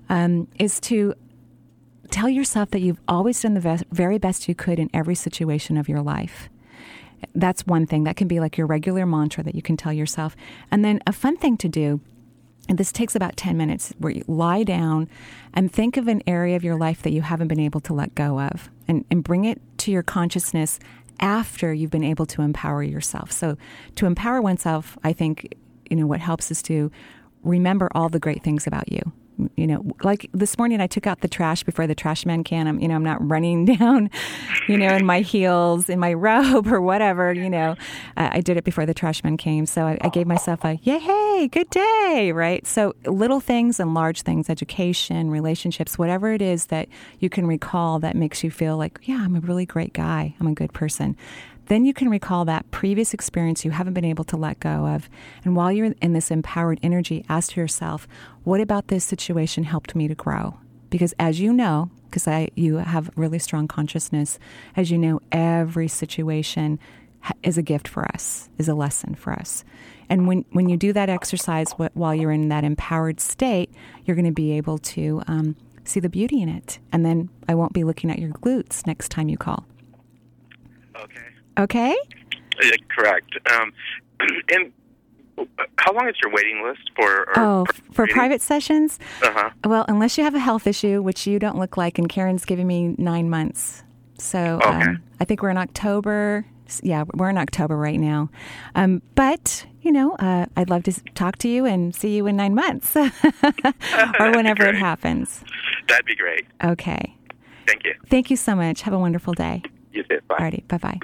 um, 0.10 0.48
is 0.58 0.80
to 0.82 1.14
tell 2.12 2.30
yourself 2.30 2.72
that 2.72 2.82
you've 2.82 3.00
always 3.08 3.42
done 3.42 3.54
the 3.54 3.86
very 3.92 4.18
best 4.18 4.48
you 4.48 4.56
could 4.56 4.80
in 4.80 4.90
every 4.94 5.16
situation 5.16 5.78
of 5.78 5.88
your 5.88 6.02
life. 6.02 6.50
That's 7.36 7.68
one 7.68 7.86
thing. 7.86 8.06
That 8.06 8.16
can 8.16 8.28
be 8.28 8.40
like 8.40 8.58
your 8.58 8.66
regular 8.66 9.06
mantra 9.06 9.44
that 9.44 9.54
you 9.54 9.62
can 9.62 9.78
tell 9.78 9.94
yourself. 9.94 10.36
And 10.72 10.84
then 10.84 11.02
a 11.06 11.12
fun 11.12 11.38
thing 11.38 11.58
to 11.58 11.68
do 11.68 12.02
and 12.70 12.78
this 12.78 12.92
takes 12.92 13.16
about 13.16 13.36
10 13.36 13.58
minutes 13.58 13.94
where 13.98 14.14
you 14.14 14.24
lie 14.28 14.64
down 14.64 15.10
and 15.56 15.72
think 15.72 15.98
of 15.98 16.08
an 16.08 16.22
area 16.28 16.56
of 16.56 16.64
your 16.64 16.78
life 16.78 17.02
that 17.02 17.12
you 17.12 17.24
haven't 17.24 17.48
been 17.48 17.60
able 17.60 17.82
to 17.82 17.94
let 17.94 18.14
go 18.14 18.40
of 18.40 18.70
and, 18.88 19.04
and 19.10 19.24
bring 19.24 19.44
it 19.44 19.60
to 19.80 19.92
your 19.92 20.04
consciousness 20.04 20.80
after 21.20 21.74
you've 21.74 21.90
been 21.90 22.04
able 22.04 22.28
to 22.28 22.44
empower 22.44 22.84
yourself. 22.84 23.32
So 23.32 23.58
to 23.96 24.06
empower 24.06 24.40
oneself, 24.40 25.00
I 25.04 25.14
think, 25.14 25.56
you 25.90 25.98
know, 25.98 26.06
what 26.06 26.20
helps 26.20 26.52
is 26.52 26.62
to 26.64 26.92
remember 27.44 27.90
all 27.96 28.08
the 28.08 28.20
great 28.20 28.44
things 28.44 28.68
about 28.68 28.92
you. 28.92 29.02
You 29.56 29.68
know, 29.68 29.86
like 30.04 30.30
this 30.34 30.58
morning 30.58 30.82
I 30.82 30.88
took 30.88 31.08
out 31.08 31.22
the 31.22 31.28
trash 31.28 31.64
before 31.64 31.88
the 31.88 31.96
trash 31.96 32.26
man 32.26 32.44
can. 32.44 32.68
I'm, 32.68 32.80
you 32.80 32.88
know, 32.88 32.96
I'm 32.96 33.04
not 33.04 33.26
running 33.28 33.66
down, 33.78 34.10
you 34.68 34.78
know, 34.78 34.96
in 34.96 35.06
my 35.06 35.22
heels, 35.22 35.90
in 35.90 36.00
my 36.00 36.14
robe 36.20 36.68
or 36.68 36.82
whatever, 36.82 37.34
you 37.34 37.50
know. 37.50 37.76
Uh, 38.18 38.30
I 38.34 38.42
did 38.42 38.58
it 38.58 38.64
before 38.64 38.86
the 38.86 38.94
trash 38.94 39.24
man 39.24 39.38
came. 39.38 39.66
So 39.66 39.86
I, 39.86 39.98
I 40.02 40.10
gave 40.10 40.28
myself 40.28 40.64
a, 40.64 40.80
yay, 40.84 41.00
hey, 41.00 41.48
good 41.48 41.70
day, 41.70 42.32
right? 42.34 42.66
So 42.68 42.96
little 43.06 43.40
things 43.40 43.80
and 43.80 43.94
large 43.94 44.24
things, 44.24 44.50
education, 44.50 45.30
relationships, 45.30 45.98
whatever 45.98 46.34
it 46.34 46.42
is 46.42 46.68
that 46.68 46.90
you 47.20 47.30
can 47.30 47.48
recall 47.48 48.00
that 48.00 48.16
makes 48.16 48.44
you 48.44 48.52
feel 48.52 48.78
like, 48.78 49.00
yeah, 49.04 49.22
I'm 49.24 49.36
a 49.36 49.40
really 49.40 49.66
great 49.66 49.94
guy. 49.94 50.36
I'm 50.40 50.48
a 50.48 50.54
good 50.54 50.74
person 50.74 51.16
then 51.70 51.86
you 51.86 51.94
can 51.94 52.10
recall 52.10 52.46
that 52.46 52.70
previous 52.72 53.14
experience 53.14 53.64
you 53.64 53.72
haven't 53.72 53.94
been 53.94 54.06
able 54.06 54.26
to 54.26 54.38
let 54.38 54.60
go 54.60 54.88
of. 54.88 55.10
And 55.46 55.56
while 55.56 55.72
you're 55.72 55.94
in 56.02 56.14
this 56.14 56.32
empowered 56.32 56.80
energy, 56.84 57.24
ask 57.30 57.56
yourself, 57.56 58.08
what 58.44 58.60
about 58.60 58.90
this 58.90 59.06
situation 59.06 59.64
helped 59.64 59.96
me 59.96 60.08
to 60.08 60.16
grow? 60.16 60.58
Because 60.90 61.14
as 61.20 61.40
you 61.40 61.54
know, 61.54 61.92
because 62.06 62.28
I 62.28 62.50
you 62.56 62.78
have 62.78 63.12
really 63.16 63.40
strong 63.40 63.68
consciousness, 63.68 64.40
as 64.76 64.90
you 64.90 64.98
know, 64.98 65.22
every 65.32 65.88
situation 65.88 66.80
is 67.44 67.58
a 67.58 67.62
gift 67.62 67.88
for 67.88 68.06
us, 68.14 68.50
is 68.58 68.68
a 68.68 68.74
lesson 68.74 69.14
for 69.14 69.34
us. 69.34 69.64
And 70.10 70.28
when, 70.28 70.46
when 70.52 70.70
you 70.70 70.78
do 70.78 70.92
that 70.94 71.10
exercise 71.10 71.72
while 71.74 72.16
you're 72.16 72.32
in 72.32 72.50
that 72.50 72.64
empowered 72.64 73.20
state, 73.20 73.72
you're 74.06 74.16
going 74.16 74.26
to 74.26 74.32
be 74.32 74.54
able 74.54 74.80
to 74.80 75.22
um, 75.28 75.56
see 75.84 76.00
the 76.00 76.10
beauty 76.10 76.42
in 76.42 76.50
it. 76.50 76.80
And 76.92 77.06
then 77.06 77.30
I 77.48 77.54
won't 77.54 77.74
be 77.74 77.84
looking 77.84 78.10
at 78.10 78.18
your 78.18 78.32
glutes 78.32 78.88
next 78.88 79.10
time 79.10 79.30
you 79.30 79.38
call. 79.38 79.66
Okay. 80.96 81.22
Okay? 81.60 81.96
Yeah, 82.64 82.72
correct. 82.96 83.36
Um, 83.52 83.74
and 84.50 84.72
how 85.78 85.94
long 85.94 86.08
is 86.08 86.16
your 86.22 86.32
waiting 86.32 86.64
list 86.64 86.90
for? 86.96 87.28
oh, 87.38 87.66
for 87.92 88.08
private 88.08 88.42
sessions? 88.42 89.00
Uh 89.22 89.32
huh. 89.32 89.50
Well, 89.66 89.86
unless 89.88 90.18
you 90.18 90.24
have 90.24 90.36
a 90.36 90.40
health 90.40 90.68
issue, 90.68 91.02
which 91.02 91.28
you 91.28 91.40
don't 91.40 91.58
look 91.58 91.78
like, 91.78 91.98
and 91.98 92.10
Karen's 92.10 92.46
giving 92.46 92.68
me 92.68 92.96
nine 92.98 93.30
months. 93.30 93.84
So 94.18 94.60
okay. 94.64 94.68
um, 94.68 95.04
I 95.20 95.26
think 95.26 95.42
we're 95.42 95.50
in 95.50 95.58
October. 95.58 96.46
Yeah, 96.84 97.06
we're 97.14 97.30
in 97.30 97.38
October 97.38 97.76
right 97.76 98.00
now. 98.00 98.30
Um, 98.76 99.02
but, 99.16 99.66
you 99.82 99.92
know, 99.92 100.14
uh, 100.20 100.46
I'd 100.56 100.70
love 100.70 100.84
to 100.84 100.94
talk 101.16 101.38
to 101.40 101.48
you 101.48 101.66
and 101.66 101.96
see 101.96 102.16
you 102.16 102.28
in 102.28 102.36
nine 102.36 102.54
months 102.54 102.96
or 104.20 104.32
whenever 104.32 104.66
it 104.68 104.76
happens. 104.76 105.44
That'd 105.88 106.06
be 106.06 106.16
great. 106.16 106.46
Okay. 106.64 107.16
Thank 107.66 107.86
you. 107.86 107.96
Thank 108.08 108.30
you 108.30 108.36
so 108.36 108.56
much. 108.56 108.82
Have 108.84 108.94
a 108.94 109.00
wonderful 109.00 109.34
day. 109.34 109.64
You 109.94 110.04
too. 110.04 110.20
Bye. 110.28 110.38
Alrighty. 110.38 110.68
Bye 110.68 110.78
bye. 110.78 111.00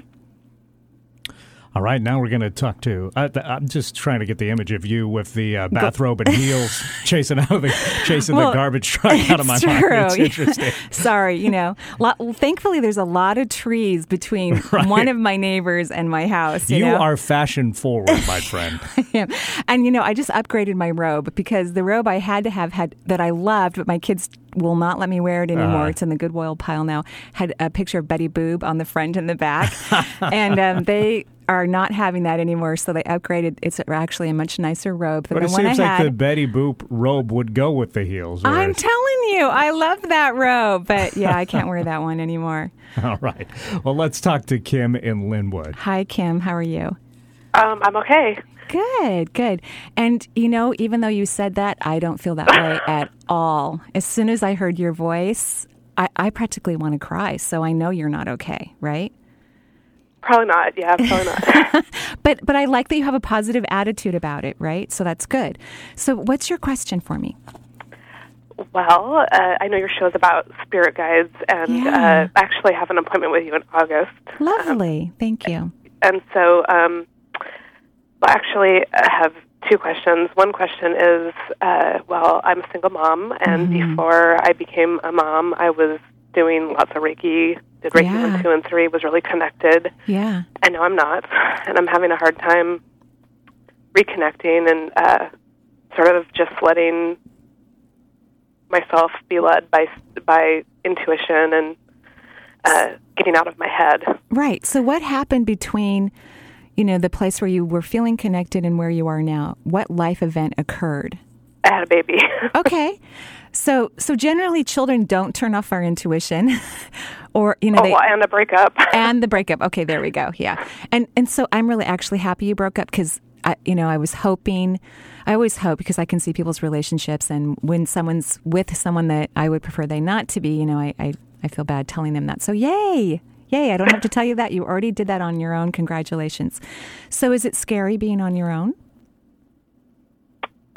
All 1.75 1.81
right, 1.81 2.01
now 2.01 2.21
we're 2.21 2.29
going 2.29 2.39
to 2.39 2.49
talk 2.49 2.79
to. 2.81 3.11
Uh, 3.17 3.27
I'm 3.35 3.67
just 3.67 3.95
trying 3.95 4.21
to 4.21 4.25
get 4.25 4.37
the 4.37 4.49
image 4.49 4.71
of 4.71 4.85
you 4.85 5.09
with 5.09 5.33
the 5.33 5.57
uh, 5.57 5.67
bathrobe 5.67 6.21
and 6.21 6.33
heels, 6.33 6.81
chasing 7.03 7.37
out 7.37 7.51
of 7.51 7.63
the 7.63 7.75
chasing 8.05 8.37
well, 8.37 8.51
the 8.51 8.53
garbage 8.53 8.87
truck 8.87 9.29
out 9.29 9.41
of 9.41 9.45
my 9.45 9.59
true. 9.59 9.73
mind. 9.73 10.05
It's 10.05 10.15
interesting. 10.17 10.71
Sorry, 10.89 11.35
you 11.35 11.49
know. 11.49 11.75
Lot, 11.99 12.17
thankfully, 12.37 12.79
there's 12.79 12.95
a 12.95 13.03
lot 13.03 13.37
of 13.37 13.49
trees 13.49 14.05
between 14.05 14.63
right. 14.71 14.87
one 14.87 15.09
of 15.09 15.17
my 15.17 15.35
neighbors 15.35 15.91
and 15.91 16.09
my 16.09 16.27
house. 16.27 16.69
You, 16.69 16.77
you 16.77 16.85
know? 16.85 16.95
are 16.95 17.17
fashion 17.17 17.73
forward, 17.73 18.07
my 18.25 18.39
friend. 18.39 18.79
and 19.67 19.83
you 19.83 19.91
know, 19.91 20.01
I 20.01 20.13
just 20.13 20.29
upgraded 20.29 20.75
my 20.75 20.91
robe 20.91 21.35
because 21.35 21.73
the 21.73 21.83
robe 21.83 22.07
I 22.07 22.19
had 22.19 22.45
to 22.45 22.51
have 22.51 22.71
had 22.71 22.95
that 23.05 23.19
I 23.19 23.31
loved, 23.31 23.75
but 23.75 23.85
my 23.85 23.99
kids 23.99 24.29
will 24.55 24.77
not 24.77 24.97
let 24.97 25.09
me 25.09 25.19
wear 25.19 25.43
it 25.43 25.51
anymore. 25.51 25.81
Uh-huh. 25.81 25.89
It's 25.89 26.01
in 26.01 26.07
the 26.07 26.15
Goodwill 26.15 26.55
pile 26.55 26.85
now. 26.85 27.03
Had 27.33 27.53
a 27.59 27.69
picture 27.69 27.99
of 27.99 28.07
Betty 28.07 28.29
Boop 28.29 28.63
on 28.63 28.77
the 28.77 28.85
front 28.85 29.17
and 29.17 29.29
the 29.29 29.35
back, 29.35 29.73
and 30.21 30.57
um, 30.57 30.85
they 30.85 31.25
are 31.47 31.67
not 31.67 31.91
having 31.91 32.23
that 32.23 32.39
anymore. 32.39 32.77
So 32.77 32.93
they 32.93 33.03
upgraded. 33.03 33.59
It's 33.61 33.79
actually 33.87 34.29
a 34.29 34.33
much 34.33 34.59
nicer 34.59 34.95
robe 34.95 35.27
than 35.27 35.35
but 35.37 35.41
the 35.41 35.49
it 35.49 35.51
one 35.51 35.65
seems 35.65 35.79
I 35.79 35.83
like 35.83 35.97
had. 35.97 36.05
the 36.07 36.11
Betty 36.11 36.47
Boop 36.47 36.85
robe 36.89 37.31
would 37.31 37.53
go 37.53 37.71
with 37.71 37.93
the 37.93 38.03
heels. 38.03 38.41
I'm 38.43 38.73
telling 38.73 39.23
you, 39.29 39.47
I 39.47 39.71
love 39.71 40.01
that 40.03 40.35
robe, 40.35 40.87
but 40.87 41.15
yeah, 41.17 41.35
I 41.35 41.45
can't 41.45 41.67
wear 41.67 41.83
that 41.83 42.01
one 42.01 42.19
anymore. 42.19 42.71
All 43.03 43.17
right. 43.21 43.47
Well, 43.83 43.95
let's 43.95 44.21
talk 44.21 44.45
to 44.47 44.59
Kim 44.59 44.95
in 44.95 45.29
Lynnwood. 45.29 45.75
Hi, 45.75 46.03
Kim. 46.03 46.39
How 46.39 46.55
are 46.55 46.61
you? 46.61 46.95
Um, 47.53 47.79
I'm 47.83 47.95
okay. 47.97 48.37
Good, 48.67 49.33
good. 49.33 49.61
And 49.95 50.27
you 50.35 50.49
know, 50.49 50.73
even 50.79 51.01
though 51.01 51.07
you 51.07 51.25
said 51.25 51.55
that, 51.55 51.77
I 51.81 51.99
don't 51.99 52.17
feel 52.19 52.35
that 52.35 52.49
way 52.49 52.79
at 52.87 53.09
all. 53.29 53.79
As 53.93 54.05
soon 54.05 54.29
as 54.29 54.41
I 54.43 54.55
heard 54.55 54.79
your 54.79 54.91
voice, 54.91 55.67
I, 55.97 56.09
I 56.15 56.29
practically 56.29 56.75
want 56.75 56.93
to 56.93 56.99
cry. 56.99 57.37
So 57.37 57.63
I 57.63 57.71
know 57.71 57.89
you're 57.89 58.09
not 58.09 58.27
okay, 58.27 58.73
right? 58.81 59.13
Probably 60.25 60.47
not. 60.47 60.73
Yeah, 60.77 60.95
probably 60.97 61.25
not. 61.25 61.85
but 62.23 62.39
but 62.45 62.55
I 62.55 62.65
like 62.65 62.87
that 62.89 62.97
you 62.97 63.03
have 63.03 63.13
a 63.13 63.19
positive 63.19 63.63
attitude 63.69 64.15
about 64.15 64.43
it, 64.43 64.55
right? 64.59 64.91
So 64.91 65.03
that's 65.03 65.25
good. 65.25 65.57
So 65.95 66.15
what's 66.15 66.49
your 66.49 66.59
question 66.59 66.99
for 66.99 67.17
me? 67.19 67.35
well, 68.73 69.25
uh, 69.31 69.55
I 69.59 69.67
know 69.67 69.77
your 69.77 69.89
show 69.89 70.07
is 70.07 70.13
about 70.15 70.49
spirit 70.65 70.95
guides, 70.95 71.33
and 71.49 71.75
Yeah. 71.75 71.89
uh, 71.89 72.27
I 72.35 72.39
actually 72.39 72.73
have 72.73 72.89
an 72.89 72.97
appointment 72.97 73.31
with 73.33 73.45
you 73.45 73.53
in 73.55 73.63
August. 73.73 74.11
Lovely. 74.39 75.11
Thank 75.19 75.47
you. 75.47 75.71
And 76.01 76.21
so, 76.33 76.63
um, 76.69 77.05
well, 78.21 78.29
actually, 78.29 78.85
I 78.93 79.09
have 79.11 79.33
two 79.69 79.77
questions. 79.77 80.29
One 80.35 80.53
question 80.53 80.93
is, 80.93 81.33
uh, 81.61 81.99
well, 82.07 82.39
I'm 82.45 82.61
a 82.61 82.67
single 82.71 82.91
mom, 82.91 83.33
and 83.45 83.67
Mm-hmm. 83.67 83.89
before 83.95 84.37
I 84.41 84.53
became 84.53 84.99
a 85.03 85.11
mom, 85.11 85.53
I 85.57 85.69
was 85.69 85.99
doing 86.35 86.73
lots 86.73 86.91
of 86.91 86.97
Reiki. 87.01 87.57
Did 87.81 87.93
Reiki 87.93 88.03
Yeah. 88.03 88.33
one, 88.33 88.43
two, 88.43 88.51
and 88.51 88.63
three. 88.65 88.87
Was 88.87 89.03
really 89.03 89.21
connected, 89.21 89.91
Yeah. 90.05 90.43
and 90.61 90.73
now 90.73 90.83
I'm 90.83 90.95
not, 90.95 91.25
and 91.67 91.77
I'm 91.77 91.87
having 91.87 92.11
a 92.11 92.15
hard 92.17 92.37
time 92.37 92.81
reconnecting 93.93 94.69
and 94.69 94.91
uh, 94.97 95.29
sort 95.95 96.15
of 96.15 96.25
just 96.33 96.51
letting 96.61 97.17
myself 98.69 99.11
be 99.29 99.39
led 99.39 99.69
by 99.71 99.85
by 100.25 100.63
intuition 100.83 101.53
and 101.53 101.75
uh, 102.65 102.87
getting 103.17 103.35
out 103.35 103.47
of 103.47 103.57
my 103.57 103.67
head. 103.67 104.03
Right. 104.29 104.65
So 104.65 104.81
what 104.81 105.01
happened 105.01 105.45
between 105.45 106.11
you 106.75 106.83
know 106.83 106.97
the 106.97 107.09
place 107.09 107.39
where 107.41 107.47
you 107.47 107.63
were 107.63 107.81
feeling 107.81 108.17
connected 108.17 108.65
and 108.65 108.77
where 108.77 108.89
you 108.89 109.07
are 109.07 109.21
now? 109.21 109.57
What 109.63 109.89
life 109.89 110.21
event 110.21 110.55
occurred? 110.57 111.17
I 111.63 111.73
had 111.73 111.83
a 111.83 111.87
baby. 111.87 112.19
okay. 112.55 112.99
So 113.55 113.91
so 113.97 114.15
generally 114.15 114.63
children 114.63 115.05
don't 115.05 115.33
turn 115.33 115.55
off 115.55 115.71
our 115.71 115.81
intuition 115.81 116.59
or 117.33 117.57
you 117.61 117.71
know 117.71 117.79
oh, 117.79 117.83
they 117.83 117.93
and 117.93 118.23
a 118.23 118.27
breakup. 118.27 118.73
and 118.93 119.23
the 119.23 119.27
breakup. 119.27 119.61
Okay, 119.61 119.83
there 119.83 120.01
we 120.01 120.11
go. 120.11 120.31
Yeah. 120.35 120.63
And 120.91 121.07
and 121.15 121.29
so 121.29 121.47
I'm 121.51 121.69
really 121.69 121.85
actually 121.85 122.17
happy 122.17 122.47
you 122.47 122.55
broke 122.55 122.77
up 122.77 122.91
cuz 122.91 123.21
I 123.43 123.55
you 123.63 123.73
know, 123.73 123.87
I 123.87 123.97
was 123.97 124.15
hoping 124.15 124.79
I 125.25 125.33
always 125.33 125.57
hope 125.57 125.77
because 125.77 125.97
I 125.97 126.05
can 126.05 126.19
see 126.19 126.33
people's 126.33 126.61
relationships 126.61 127.31
and 127.31 127.57
when 127.61 127.85
someone's 127.85 128.39
with 128.43 128.75
someone 128.75 129.07
that 129.07 129.29
I 129.35 129.47
would 129.49 129.63
prefer 129.63 129.85
they 129.85 130.01
not 130.01 130.27
to 130.29 130.41
be, 130.41 130.49
you 130.49 130.65
know, 130.65 130.77
I 130.77 130.93
I, 130.99 131.13
I 131.43 131.47
feel 131.47 131.65
bad 131.65 131.87
telling 131.87 132.13
them 132.13 132.25
that. 132.27 132.41
So 132.41 132.51
yay. 132.51 133.21
Yay, 133.49 133.71
I 133.71 133.77
don't 133.77 133.91
have 133.91 134.01
to 134.01 134.09
tell 134.09 134.23
you 134.23 134.33
that. 134.35 134.53
You 134.53 134.65
already 134.65 134.91
did 134.91 135.05
that 135.05 135.21
on 135.21 135.39
your 135.39 135.53
own. 135.53 135.71
Congratulations. 135.71 136.59
So 137.11 137.31
is 137.31 137.45
it 137.45 137.55
scary 137.55 137.95
being 137.95 138.19
on 138.19 138.35
your 138.35 138.49
own? 138.49 138.73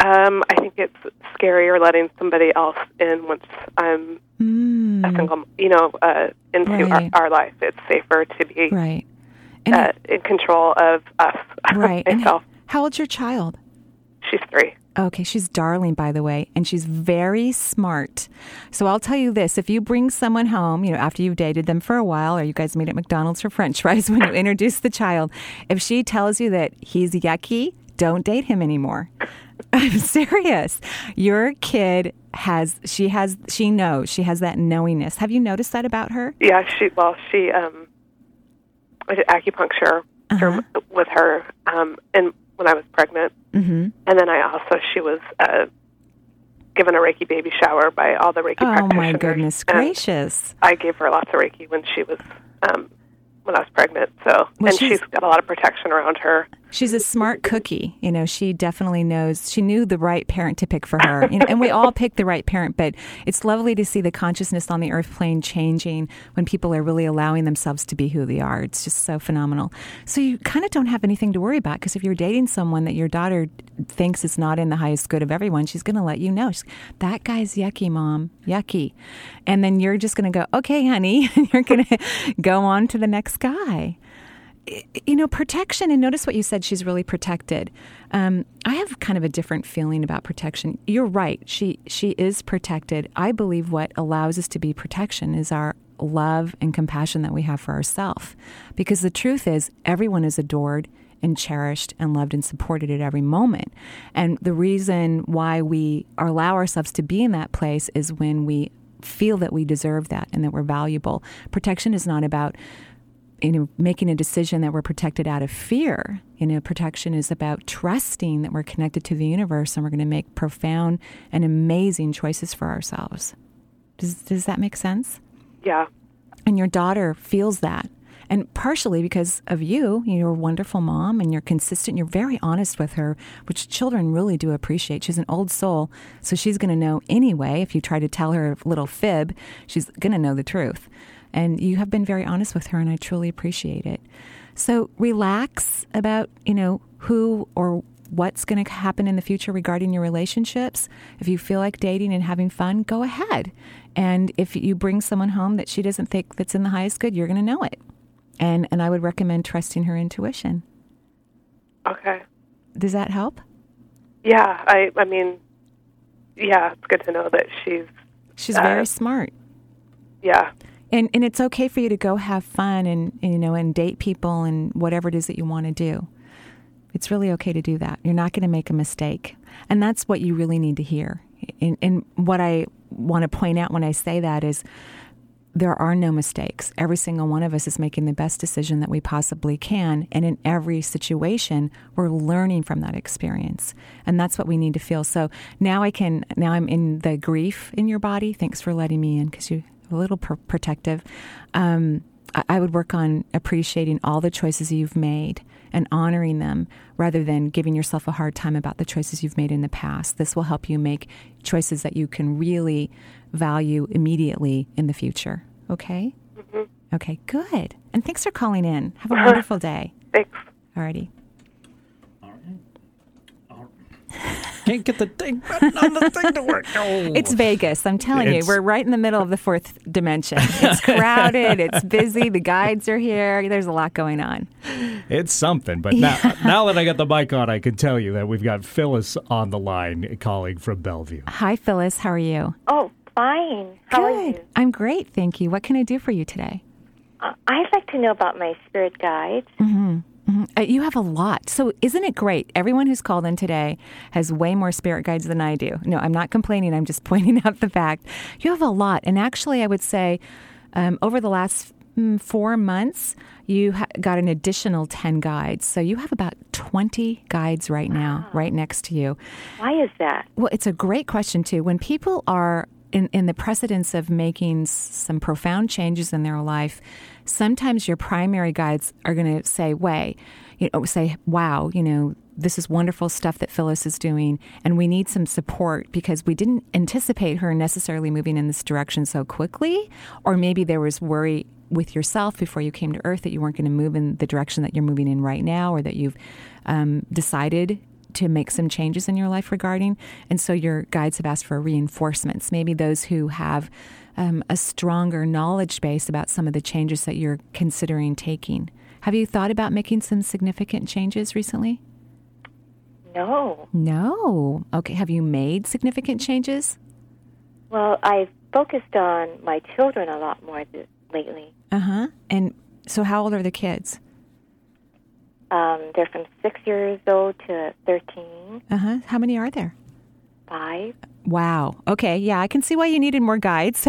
Um, 0.05 0.45
I 0.51 0.55
think 0.61 0.75
it's 0.77 0.97
scarier 1.35 1.81
letting 1.81 2.09
somebody 2.19 2.53
else 2.55 2.77
in 3.01 3.27
once 3.27 3.45
I'm 3.77 4.21
a 4.41 5.13
single, 5.17 5.45
you 5.59 5.69
know, 5.69 5.91
uh, 6.03 6.29
into 6.55 6.71
Mm. 6.71 6.91
Right. 6.91 7.11
our, 7.13 7.23
our 7.25 7.31
life. 7.31 7.55
It's 7.61 7.77
safer 7.89 8.25
to 8.25 8.47
be 8.47 8.69
Right. 8.71 9.05
uh, 9.67 9.93
in 10.09 10.21
control 10.21 10.73
of 10.77 11.03
us. 11.19 11.37
Right. 11.75 12.05
And 12.07 12.19
myself. 12.21 12.43
how 12.67 12.83
old's 12.85 12.99
your 12.99 13.07
child? 13.09 13.59
She's 14.31 14.41
three. 14.51 14.75
Okay, 14.99 15.23
she's 15.23 15.49
darling, 15.49 15.95
by 15.95 16.11
the 16.13 16.23
way, 16.25 16.49
and 16.57 16.67
she's 16.67 16.85
very 16.85 17.53
smart. 17.53 18.29
So 18.73 18.87
I'll 18.87 18.99
tell 18.99 19.17
you 19.17 19.33
this 19.33 19.57
if 19.59 19.69
you 19.71 19.81
bring 19.81 20.11
someone 20.11 20.47
home, 20.47 20.85
you 20.85 20.91
know, 20.93 20.99
after 20.99 21.23
you've 21.23 21.37
dated 21.37 21.67
them 21.67 21.79
for 21.81 21.97
a 21.97 22.03
while, 22.05 22.37
or 22.39 22.43
you 22.43 22.53
guys 22.53 22.75
meet 22.77 22.89
at 22.89 22.97
McDonald's 22.97 23.41
for 23.43 23.51
french 23.51 23.83
fries 23.83 24.09
when 24.11 24.21
you 24.23 24.31
introduce 24.33 24.81
the 24.81 24.91
child, 24.91 25.31
if 25.69 25.81
she 25.81 26.03
tells 26.03 26.41
you 26.41 26.51
that 26.51 26.73
he's 26.81 27.13
yucky, 27.13 27.75
don't 27.97 28.25
date 28.25 28.45
him 28.47 28.61
anymore. 28.63 29.09
I'm 29.73 29.99
serious. 29.99 30.81
Your 31.17 31.53
kid 31.61 32.15
has, 32.35 32.81
she 32.85 33.09
has, 33.09 33.37
she 33.49 33.71
knows, 33.71 34.09
she 34.11 34.23
has 34.23 34.41
that 34.41 34.59
knowingness. 34.59 35.17
Have 35.17 35.31
you 35.31 35.41
noticed 35.41 35.73
that 35.73 35.85
about 35.85 36.13
her? 36.13 36.35
Yeah, 36.41 36.69
she. 36.79 36.89
Well, 36.97 37.17
she. 37.31 37.51
Um, 37.51 37.87
I 39.09 39.15
did 39.15 39.27
acupuncture 39.27 40.03
Uh-huh. 40.31 40.61
with 40.91 41.09
her, 41.09 41.45
um, 41.67 41.97
and 42.15 42.33
when 42.57 42.69
I 42.69 42.75
was 42.75 42.85
pregnant, 42.93 43.33
Mm-hmm. 43.55 43.89
and 44.07 44.19
then 44.19 44.29
I 44.29 44.43
also 44.43 44.79
she 44.93 45.01
was 45.01 45.21
uh, 45.41 45.67
given 46.77 46.95
a 46.95 46.99
Reiki 46.99 47.27
baby 47.27 47.51
shower 47.59 47.91
by 47.91 48.15
all 48.17 48.33
the 48.35 48.43
Reiki 48.43 48.57
Oh, 48.61 48.67
practitioners. 48.67 48.93
Oh 48.93 48.97
my 48.97 49.13
goodness 49.15 49.65
gracious. 49.65 50.55
I 50.61 50.75
gave 50.75 50.97
her 50.97 51.11
lots 51.11 51.31
of 51.33 51.41
Reiki 51.41 51.69
when 51.71 51.83
she 51.95 52.03
was 52.03 52.19
um, 52.71 52.91
when 53.45 53.57
I 53.57 53.61
was 53.61 53.69
pregnant. 53.73 54.11
So, 54.25 54.49
Well, 54.61 54.71
and 54.71 54.79
she's- 54.79 55.01
she's 55.01 55.09
got 55.11 55.23
a 55.23 55.27
lot 55.27 55.39
of 55.39 55.47
protection 55.47 55.91
around 55.93 56.19
her. 56.19 56.47
She's 56.71 56.93
a 56.93 57.01
smart 57.01 57.43
cookie. 57.43 57.97
You 58.01 58.13
know, 58.13 58.27
she 58.27 58.53
definitely 58.53 59.03
knows. 59.03 59.51
She 59.51 59.63
knew 59.63 59.87
the 59.87 59.99
right 59.99 60.27
parent 60.29 60.59
to 60.59 60.67
pick 60.67 60.87
for 60.87 60.99
her. 61.03 61.27
You 61.31 61.39
know, 61.39 61.47
and 61.49 61.61
we 61.61 61.71
all 61.71 61.93
pick 61.93 62.17
the 62.17 62.25
right 62.25 62.45
parent, 62.45 62.77
but 62.77 62.95
it's 63.27 63.45
lovely 63.45 63.75
to 63.75 63.85
see 63.85 64.01
the 64.01 64.11
consciousness 64.11 64.71
on 64.71 64.81
the 64.81 64.93
earth 64.93 65.11
plane 65.11 65.41
changing 65.41 66.09
when 66.35 66.45
people 66.45 66.75
are 66.75 66.83
really 66.83 67.05
allowing 67.05 67.45
themselves 67.45 67.87
to 67.87 67.95
be 67.95 68.09
who 68.09 68.27
they 68.27 68.41
are. 68.41 68.63
It's 68.63 68.85
just 68.85 69.05
so 69.05 69.19
phenomenal. 69.19 69.73
So 70.05 70.21
you 70.21 70.39
kind 70.39 70.65
of 70.65 70.71
don't 70.71 70.87
have 70.87 71.05
anything 71.05 71.33
to 71.33 71.41
worry 71.41 71.57
about 71.57 71.75
because 71.75 71.97
if 71.97 72.05
you're 72.05 72.15
dating 72.15 72.49
someone 72.49 72.85
that 72.85 72.95
your 72.95 73.09
daughter 73.09 73.49
thinks 73.87 74.25
is 74.25 74.37
not 74.37 74.59
in 74.59 74.69
the 74.69 74.77
highest 74.77 75.09
good 75.09 75.23
of 75.23 75.31
everyone, 75.31 75.67
she's 75.67 75.83
going 75.83 75.97
to 75.97 76.03
let 76.03 76.19
you 76.19 76.31
know. 76.31 76.51
She's, 76.51 76.65
that 76.99 77.25
guy's 77.25 77.55
yucky, 77.55 77.91
mom, 77.91 78.31
yucky. 78.47 78.93
And 79.47 79.65
then 79.65 79.81
you're 79.81 79.97
just 79.97 80.17
going 80.17 80.31
to 80.31 80.39
go, 80.39 80.47
okay, 80.53 80.87
honey, 80.87 81.31
and 81.37 81.53
you're 81.53 81.63
going 81.63 81.85
to 81.85 81.99
go 82.41 82.61
on 82.61 82.89
to 82.89 82.99
the 82.99 83.07
next 83.07 83.39
guy 83.39 83.97
you 85.07 85.17
know, 85.17 85.27
protection, 85.27 85.91
and 85.91 86.01
notice 86.01 86.27
what 86.27 86.37
you 86.37 86.43
said, 86.43 86.65
she's 86.65 86.85
really 86.85 87.03
protected. 87.03 87.71
Um, 88.13 88.45
I 88.65 88.75
have 88.75 89.01
kind 89.01 89.17
of 89.17 89.25
a 89.25 89.29
different 89.29 89.67
feeling 89.67 90.05
about 90.05 90.25
protection. 90.25 90.79
You're 90.87 91.07
right. 91.07 91.41
She 91.47 91.79
she 91.87 92.11
is 92.11 92.43
protected. 92.43 93.11
I 93.17 93.33
believe 93.33 93.73
what 93.73 93.93
allows 93.97 94.39
us 94.39 94.49
to 94.49 94.59
be 94.59 94.73
protection 94.73 95.35
is 95.35 95.53
our 95.53 95.77
love 96.01 96.55
and 96.61 96.73
compassion 96.73 97.23
that 97.23 97.33
we 97.33 97.43
have 97.43 97.61
for 97.61 97.75
ourselves. 97.75 98.37
Because 98.77 99.01
the 99.01 99.11
truth 99.11 99.47
is, 99.47 99.71
everyone 99.85 100.25
is 100.25 100.39
adored 100.39 100.89
and 101.23 101.37
cherished 101.37 101.95
and 101.99 102.15
loved 102.15 102.33
and 102.33 102.45
supported 102.45 102.91
at 102.91 103.01
every 103.01 103.21
moment. 103.21 103.73
And 104.15 104.39
the 104.41 104.53
reason 104.53 105.21
why 105.21 105.63
we 105.63 106.07
allow 106.17 106.55
ourselves 106.55 106.93
to 106.93 107.03
be 107.03 107.23
in 107.23 107.33
that 107.33 107.53
place 107.53 107.91
is 107.95 108.13
when 108.13 108.45
we 108.45 108.71
feel 109.03 109.37
that 109.39 109.53
we 109.53 109.65
deserve 109.65 110.09
that 110.09 110.29
and 110.33 110.45
that 110.45 110.53
we're 110.53 110.63
valuable. 110.63 111.23
Protection 111.51 111.95
is 111.95 112.07
not 112.07 112.25
about 112.25 112.57
you 113.41 113.53
know, 113.53 113.69
making 113.79 114.11
a 114.11 114.15
decision 114.15 114.61
that 114.63 114.73
we're 114.73 114.83
protected 114.83 115.29
out 115.29 115.43
of 115.43 115.51
fear. 115.51 116.21
You 116.37 116.47
know, 116.47 116.61
protection 116.61 117.15
is 117.15 117.31
about 117.31 117.67
trusting 117.67 118.43
that 118.43 118.53
we're 118.53 118.63
connected 118.63 119.05
to 119.05 119.15
the 119.15 119.27
universe 119.27 119.77
and 119.77 119.85
we're 119.85 119.91
going 119.91 119.99
to 120.01 120.05
make 120.05 120.35
profound 120.35 120.99
and 121.31 121.45
amazing 121.45 122.13
choices 122.13 122.55
for 122.55 122.69
ourselves. 122.69 123.35
Does, 123.97 124.15
does 124.15 124.45
that 124.47 124.59
make 124.59 124.77
sense? 124.77 125.21
Yeah. 125.65 125.87
And 126.47 126.59
your 126.59 126.67
daughter 126.67 127.15
feels 127.15 127.61
that. 127.61 127.89
And 128.31 128.53
partially 128.53 129.01
because 129.01 129.43
of 129.47 129.63
you, 129.63 130.03
you're 130.07 130.29
a 130.29 130.35
wonderful 130.35 130.81
mom 130.81 131.21
and 131.21 131.33
you're 131.33 131.41
consistent, 131.41 131.97
you're 131.97 132.07
very 132.07 132.39
honest 132.43 132.79
with 132.79 132.95
her, 132.95 133.17
which 133.47 133.69
children 133.69 134.13
really 134.13 134.37
do 134.37 134.51
appreciate. 134.51 135.03
She's 135.05 135.19
an 135.19 135.25
old 135.29 135.51
soul, 135.51 135.91
so 136.21 136.37
she's 136.37 136.59
going 136.59 136.69
to 136.69 136.77
know 136.77 137.01
anyway. 137.09 137.63
If 137.63 137.75
you 137.75 137.81
try 137.81 137.99
to 137.99 138.09
tell 138.09 138.33
her 138.33 138.53
a 138.53 138.69
little 138.69 138.87
fib, 138.87 139.35
she's 139.67 139.87
going 139.99 140.13
to 140.13 140.19
know 140.19 140.35
the 140.35 140.43
truth. 140.43 140.89
And 141.33 141.61
you 141.61 141.77
have 141.77 141.91
been 141.91 142.05
very 142.05 142.25
honest 142.25 142.55
with 142.55 142.69
her, 142.69 142.79
and 142.79 142.89
I 142.89 142.97
truly 142.97 143.29
appreciate 143.29 143.87
it. 143.87 144.01
So 144.55 144.91
relax 144.99 145.87
about, 145.95 146.31
you 146.45 146.55
know, 146.55 146.81
who 146.99 147.49
or 147.55 147.85
what's 148.11 148.45
going 148.45 148.63
to 148.65 148.71
happen 148.71 149.07
in 149.07 149.17
the 149.17 149.23
future 149.23 149.53
regarding 149.53 149.93
your 149.93 150.03
relationships. 150.03 150.89
If 151.21 151.29
you 151.29 151.39
feel 151.39 151.61
like 151.61 151.79
dating 151.79 152.13
and 152.15 152.23
having 152.23 152.51
fun, 152.51 152.83
go 152.83 153.03
ahead. 153.03 153.53
And 153.95 154.33
if 154.37 154.57
you 154.57 154.75
bring 154.75 155.01
someone 155.01 155.31
home 155.31 155.57
that 155.57 155.69
she 155.69 155.83
doesn't 155.83 156.07
think 156.07 156.37
that's 156.37 156.55
in 156.55 156.63
the 156.63 156.71
highest 156.71 157.01
good, 157.01 157.15
you're 157.15 157.27
going 157.27 157.37
to 157.37 157.43
know 157.43 157.63
it. 157.63 157.81
And 158.41 158.69
and 158.71 158.81
I 158.83 158.89
would 158.89 159.03
recommend 159.03 159.45
trusting 159.45 159.85
her 159.85 159.97
intuition. 159.97 160.63
Okay. 161.87 162.23
Does 162.77 162.93
that 162.93 163.11
help? 163.11 163.41
Yeah, 164.23 164.63
I 164.67 164.91
I 164.97 165.05
mean 165.05 165.39
yeah, 166.37 166.73
it's 166.73 166.87
good 166.87 167.03
to 167.05 167.13
know 167.13 167.29
that 167.33 167.47
she's 167.65 167.87
She's 168.37 168.57
uh, 168.57 168.63
very 168.63 168.87
smart. 168.87 169.33
Yeah. 170.23 170.53
And 170.91 171.11
and 171.13 171.25
it's 171.25 171.41
okay 171.41 171.69
for 171.69 171.81
you 171.81 171.89
to 171.89 171.97
go 171.97 172.17
have 172.17 172.45
fun 172.45 172.87
and, 172.87 173.19
you 173.23 173.39
know 173.39 173.55
and 173.55 173.75
date 173.75 173.99
people 173.99 174.45
and 174.45 174.73
whatever 174.75 175.09
it 175.09 175.15
is 175.15 175.27
that 175.27 175.37
you 175.37 175.45
want 175.45 175.67
to 175.67 175.73
do. 175.73 176.07
It's 176.95 177.11
really 177.11 177.31
okay 177.33 177.53
to 177.53 177.63
do 177.63 177.79
that. 177.79 177.99
You're 178.03 178.15
not 178.15 178.33
going 178.33 178.43
to 178.43 178.49
make 178.49 178.71
a 178.71 178.73
mistake. 178.73 179.37
And 179.69 179.83
that's 179.83 180.09
what 180.09 180.21
you 180.21 180.35
really 180.35 180.59
need 180.59 180.77
to 180.79 180.83
hear. 180.83 181.23
And, 181.61 181.77
and 181.83 182.05
what 182.17 182.41
I 182.41 182.67
want 182.91 183.23
to 183.23 183.29
point 183.29 183.59
out 183.59 183.71
when 183.71 183.85
I 183.85 183.93
say 183.93 184.21
that 184.21 184.43
is 184.43 184.65
there 185.55 185.81
are 185.81 185.95
no 185.95 186.13
mistakes. 186.13 186.73
Every 186.79 186.97
single 186.97 187.27
one 187.27 187.43
of 187.43 187.53
us 187.53 187.67
is 187.67 187.79
making 187.79 188.07
the 188.07 188.13
best 188.13 188.41
decision 188.41 188.81
that 188.81 188.89
we 188.89 189.01
possibly 189.01 189.57
can. 189.57 190.07
And 190.13 190.25
in 190.25 190.39
every 190.45 190.81
situation, 190.83 191.71
we're 191.97 192.11
learning 192.11 192.63
from 192.63 192.81
that 192.81 192.95
experience. 192.95 193.75
And 194.07 194.21
that's 194.21 194.39
what 194.39 194.47
we 194.47 194.57
need 194.57 194.75
to 194.75 194.81
feel. 194.81 195.05
So 195.05 195.31
now 195.59 195.83
I 195.83 195.91
can, 195.91 196.25
now 196.37 196.53
I'm 196.53 196.69
in 196.69 197.01
the 197.01 197.17
grief 197.17 197.73
in 197.75 197.89
your 197.89 197.99
body. 197.99 198.33
Thanks 198.33 198.61
for 198.61 198.73
letting 198.73 199.01
me 199.01 199.19
in 199.19 199.27
because 199.27 199.51
you're 199.51 199.65
a 199.91 199.97
little 199.97 200.17
pr- 200.17 200.35
protective. 200.35 201.03
Um, 201.55 202.05
I 202.49 202.61
would 202.61 202.75
work 202.75 202.93
on 202.95 203.25
appreciating 203.33 204.01
all 204.05 204.21
the 204.21 204.31
choices 204.31 204.71
you've 204.71 204.97
made 204.97 205.43
and 205.73 205.87
honoring 205.91 206.39
them 206.39 206.69
rather 206.97 207.25
than 207.25 207.49
giving 207.49 207.75
yourself 207.75 208.07
a 208.07 208.13
hard 208.13 208.35
time 208.35 208.55
about 208.55 208.79
the 208.79 208.85
choices 208.85 209.23
you've 209.23 209.37
made 209.37 209.51
in 209.51 209.63
the 209.63 209.69
past. 209.69 210.19
This 210.19 210.37
will 210.37 210.43
help 210.45 210.69
you 210.69 210.79
make 210.79 211.09
choices 211.43 211.83
that 211.83 211.97
you 211.97 212.07
can 212.07 212.39
really 212.39 212.91
value 213.33 213.87
immediately 213.91 214.67
in 214.77 214.87
the 214.87 214.93
future. 214.93 215.43
Okay? 215.71 216.15
Mm-hmm. 216.39 216.63
Okay, 216.95 217.19
good. 217.27 217.75
And 217.93 218.05
thanks 218.05 218.25
for 218.25 218.31
calling 218.31 218.65
in. 218.65 218.93
Have 218.99 219.11
a 219.11 219.15
wonderful 219.15 219.59
day. 219.71 219.93
Thanks. 220.13 220.37
Alrighty. 220.77 221.09
Can't 224.65 224.85
get 224.85 224.99
the 224.99 225.07
thing 225.07 225.43
on 225.63 225.95
the 225.95 226.11
thing 226.11 226.33
to 226.35 226.43
work. 226.43 226.67
Oh. 226.79 227.13
It's 227.15 227.33
Vegas. 227.33 227.87
I'm 227.87 227.99
telling 227.99 228.29
it's, 228.29 228.47
you, 228.47 228.55
we're 228.55 228.61
right 228.61 228.85
in 228.85 228.93
the 228.93 228.99
middle 228.99 229.21
of 229.21 229.31
the 229.31 229.37
fourth 229.37 229.79
dimension. 229.91 230.39
It's 230.41 230.81
crowded. 230.81 231.61
it's 231.61 231.83
busy. 231.83 232.29
The 232.29 232.41
guides 232.41 232.89
are 232.89 232.99
here. 232.99 233.49
There's 233.49 233.67
a 233.67 233.73
lot 233.73 233.95
going 233.95 234.21
on. 234.21 234.47
It's 235.09 235.33
something. 235.33 235.81
But 235.81 235.95
now, 235.95 236.19
now 236.45 236.67
that 236.67 236.79
I 236.79 236.85
got 236.85 236.97
the 236.97 237.07
mic 237.07 237.33
on, 237.33 237.51
I 237.51 237.59
can 237.59 237.75
tell 237.75 237.99
you 237.99 238.13
that 238.13 238.29
we've 238.29 238.43
got 238.43 238.65
Phyllis 238.65 239.17
on 239.29 239.51
the 239.51 239.59
line 239.59 240.05
a 240.05 240.17
colleague 240.17 240.61
from 240.61 240.83
Bellevue. 240.83 241.23
Hi, 241.27 241.57
Phyllis. 241.57 241.99
How 241.99 242.11
are 242.11 242.19
you? 242.19 242.55
Oh, 242.69 242.93
fine. 243.15 243.79
How 243.87 244.03
Good. 244.03 244.05
are 244.05 244.29
you? 244.29 244.41
I'm 244.55 244.71
great, 244.71 245.09
thank 245.13 245.41
you. 245.41 245.51
What 245.51 245.63
can 245.63 245.77
I 245.77 245.83
do 245.83 245.99
for 245.99 246.13
you 246.13 246.25
today? 246.25 246.63
Uh, 247.21 247.33
I'd 247.49 247.67
like 247.73 247.87
to 247.89 247.99
know 247.99 248.11
about 248.11 248.39
my 248.39 248.55
spirit 248.69 248.99
guides. 248.99 249.49
Mm-hmm. 249.59 249.99
Mm-hmm. 250.29 250.45
Uh, 250.57 250.63
you 250.63 250.83
have 250.83 250.95
a 250.95 251.01
lot. 251.01 251.49
So, 251.49 251.73
isn't 251.81 252.05
it 252.05 252.15
great? 252.15 252.51
Everyone 252.55 252.87
who's 252.87 253.01
called 253.01 253.25
in 253.25 253.37
today 253.37 253.79
has 254.11 254.33
way 254.33 254.55
more 254.55 254.73
spirit 254.73 255.05
guides 255.05 255.25
than 255.25 255.41
I 255.41 255.57
do. 255.57 255.79
No, 255.85 255.99
I'm 255.99 256.13
not 256.13 256.31
complaining. 256.31 256.75
I'm 256.75 256.85
just 256.85 257.05
pointing 257.05 257.41
out 257.45 257.61
the 257.61 257.71
fact 257.71 258.07
you 258.41 258.51
have 258.51 258.63
a 258.63 258.69
lot. 258.69 259.01
And 259.05 259.19
actually, 259.19 259.63
I 259.63 259.67
would 259.67 259.83
say 259.83 260.21
um, 260.75 260.99
over 261.01 261.21
the 261.21 261.31
last 261.31 261.73
mm, 261.97 262.21
four 262.21 262.57
months, 262.57 263.17
you 263.47 263.73
ha- 263.73 263.87
got 264.01 264.19
an 264.19 264.29
additional 264.29 264.87
10 264.87 265.21
guides. 265.21 265.65
So, 265.65 265.81
you 265.81 265.97
have 265.97 266.13
about 266.13 266.35
20 266.53 267.25
guides 267.29 267.71
right 267.71 267.91
now, 267.91 268.27
wow. 268.27 268.39
right 268.39 268.53
next 268.53 268.85
to 268.87 268.95
you. 268.95 269.17
Why 269.57 269.83
is 269.83 269.91
that? 269.99 270.29
Well, 270.37 270.51
it's 270.53 270.67
a 270.67 270.73
great 270.73 271.07
question, 271.07 271.43
too. 271.43 271.63
When 271.63 271.79
people 271.79 272.23
are 272.27 272.69
in, 272.93 273.09
in 273.13 273.27
the 273.27 273.35
precedence 273.35 273.95
of 273.95 274.11
making 274.11 274.67
some 274.67 275.21
profound 275.21 275.71
changes 275.71 276.13
in 276.13 276.23
their 276.23 276.41
life, 276.41 276.81
sometimes 277.29 277.87
your 277.87 277.97
primary 277.97 278.53
guides 278.53 278.93
are 279.05 279.15
going 279.15 279.41
to 279.41 279.47
say, 279.47 279.75
"Way," 279.75 280.17
you 280.59 280.69
know, 280.73 280.85
say, 280.85 281.17
"Wow, 281.27 281.71
you 281.73 281.83
know, 281.83 282.15
this 282.37 282.59
is 282.59 282.69
wonderful 282.69 283.09
stuff 283.09 283.39
that 283.39 283.51
Phyllis 283.51 283.87
is 283.87 283.99
doing, 283.99 284.39
and 284.65 284.77
we 284.77 284.89
need 284.89 285.09
some 285.09 285.27
support 285.27 285.91
because 285.93 286.25
we 286.25 286.35
didn't 286.35 286.65
anticipate 286.75 287.39
her 287.39 287.55
necessarily 287.55 288.11
moving 288.11 288.37
in 288.37 288.47
this 288.47 288.63
direction 288.63 289.07
so 289.07 289.25
quickly, 289.25 289.91
or 290.25 290.37
maybe 290.37 290.65
there 290.65 290.81
was 290.81 291.01
worry." 291.01 291.47
With 291.71 291.95
yourself 291.95 292.39
before 292.39 292.63
you 292.63 292.73
came 292.73 292.95
to 292.95 293.01
Earth, 293.05 293.21
that 293.23 293.31
you 293.31 293.43
weren't 293.43 293.59
going 293.59 293.67
to 293.67 293.71
move 293.71 293.95
in 293.95 294.17
the 294.17 294.27
direction 294.27 294.63
that 294.63 294.75
you're 294.75 294.83
moving 294.83 295.07
in 295.07 295.21
right 295.21 295.45
now, 295.45 295.75
or 295.75 295.83
that 295.83 295.97
you've 295.97 296.17
um, 296.65 297.05
decided 297.13 297.79
to 298.15 298.27
make 298.27 298.51
some 298.51 298.71
changes 298.71 299.07
in 299.07 299.19
your 299.19 299.29
life 299.29 299.53
regarding. 299.53 299.99
And 300.31 300.41
so 300.41 300.55
your 300.55 300.85
guides 300.85 301.19
have 301.19 301.27
asked 301.27 301.45
for 301.45 301.61
reinforcements, 301.61 302.51
maybe 302.51 302.73
those 302.73 303.05
who 303.05 303.29
have 303.29 303.71
um, 304.19 304.43
a 304.51 304.57
stronger 304.57 305.25
knowledge 305.25 305.81
base 305.81 306.09
about 306.09 306.29
some 306.29 306.47
of 306.47 306.53
the 306.53 306.61
changes 306.61 307.05
that 307.05 307.17
you're 307.17 307.39
considering 307.55 308.17
taking. 308.17 308.69
Have 309.03 309.15
you 309.15 309.25
thought 309.25 309.53
about 309.53 309.73
making 309.73 310.03
some 310.03 310.23
significant 310.23 310.89
changes 310.89 311.37
recently? 311.37 311.81
No. 313.15 313.69
No. 313.73 314.65
Okay. 314.75 314.93
Have 314.95 315.09
you 315.09 315.23
made 315.23 315.67
significant 315.67 316.21
changes? 316.21 316.79
Well, 317.71 317.99
I've 318.03 318.29
focused 318.53 318.97
on 318.97 319.29
my 319.45 319.61
children 319.77 320.09
a 320.09 320.19
lot 320.19 320.43
more 320.43 320.65
lately. 321.15 321.53
Uh 321.71 321.79
huh. 321.79 322.09
And 322.29 322.55
so, 322.87 323.05
how 323.05 323.23
old 323.23 323.33
are 323.35 323.43
the 323.43 323.51
kids? 323.53 324.01
Um, 325.51 325.93
they're 325.95 326.07
from 326.07 326.25
six 326.43 326.61
years 326.65 327.01
old 327.07 327.37
to 327.47 327.73
13. 327.87 328.63
Uh 328.71 328.77
huh. 328.77 328.99
How 329.07 329.19
many 329.19 329.39
are 329.39 329.51
there? 329.51 329.75
Five. 330.49 330.95
Wow. 331.27 331.77
Okay. 331.87 332.17
Yeah, 332.17 332.41
I 332.41 332.47
can 332.47 332.63
see 332.63 332.75
why 332.75 332.87
you 332.87 332.99
needed 332.99 333.21
more 333.21 333.39
guides. 333.39 333.87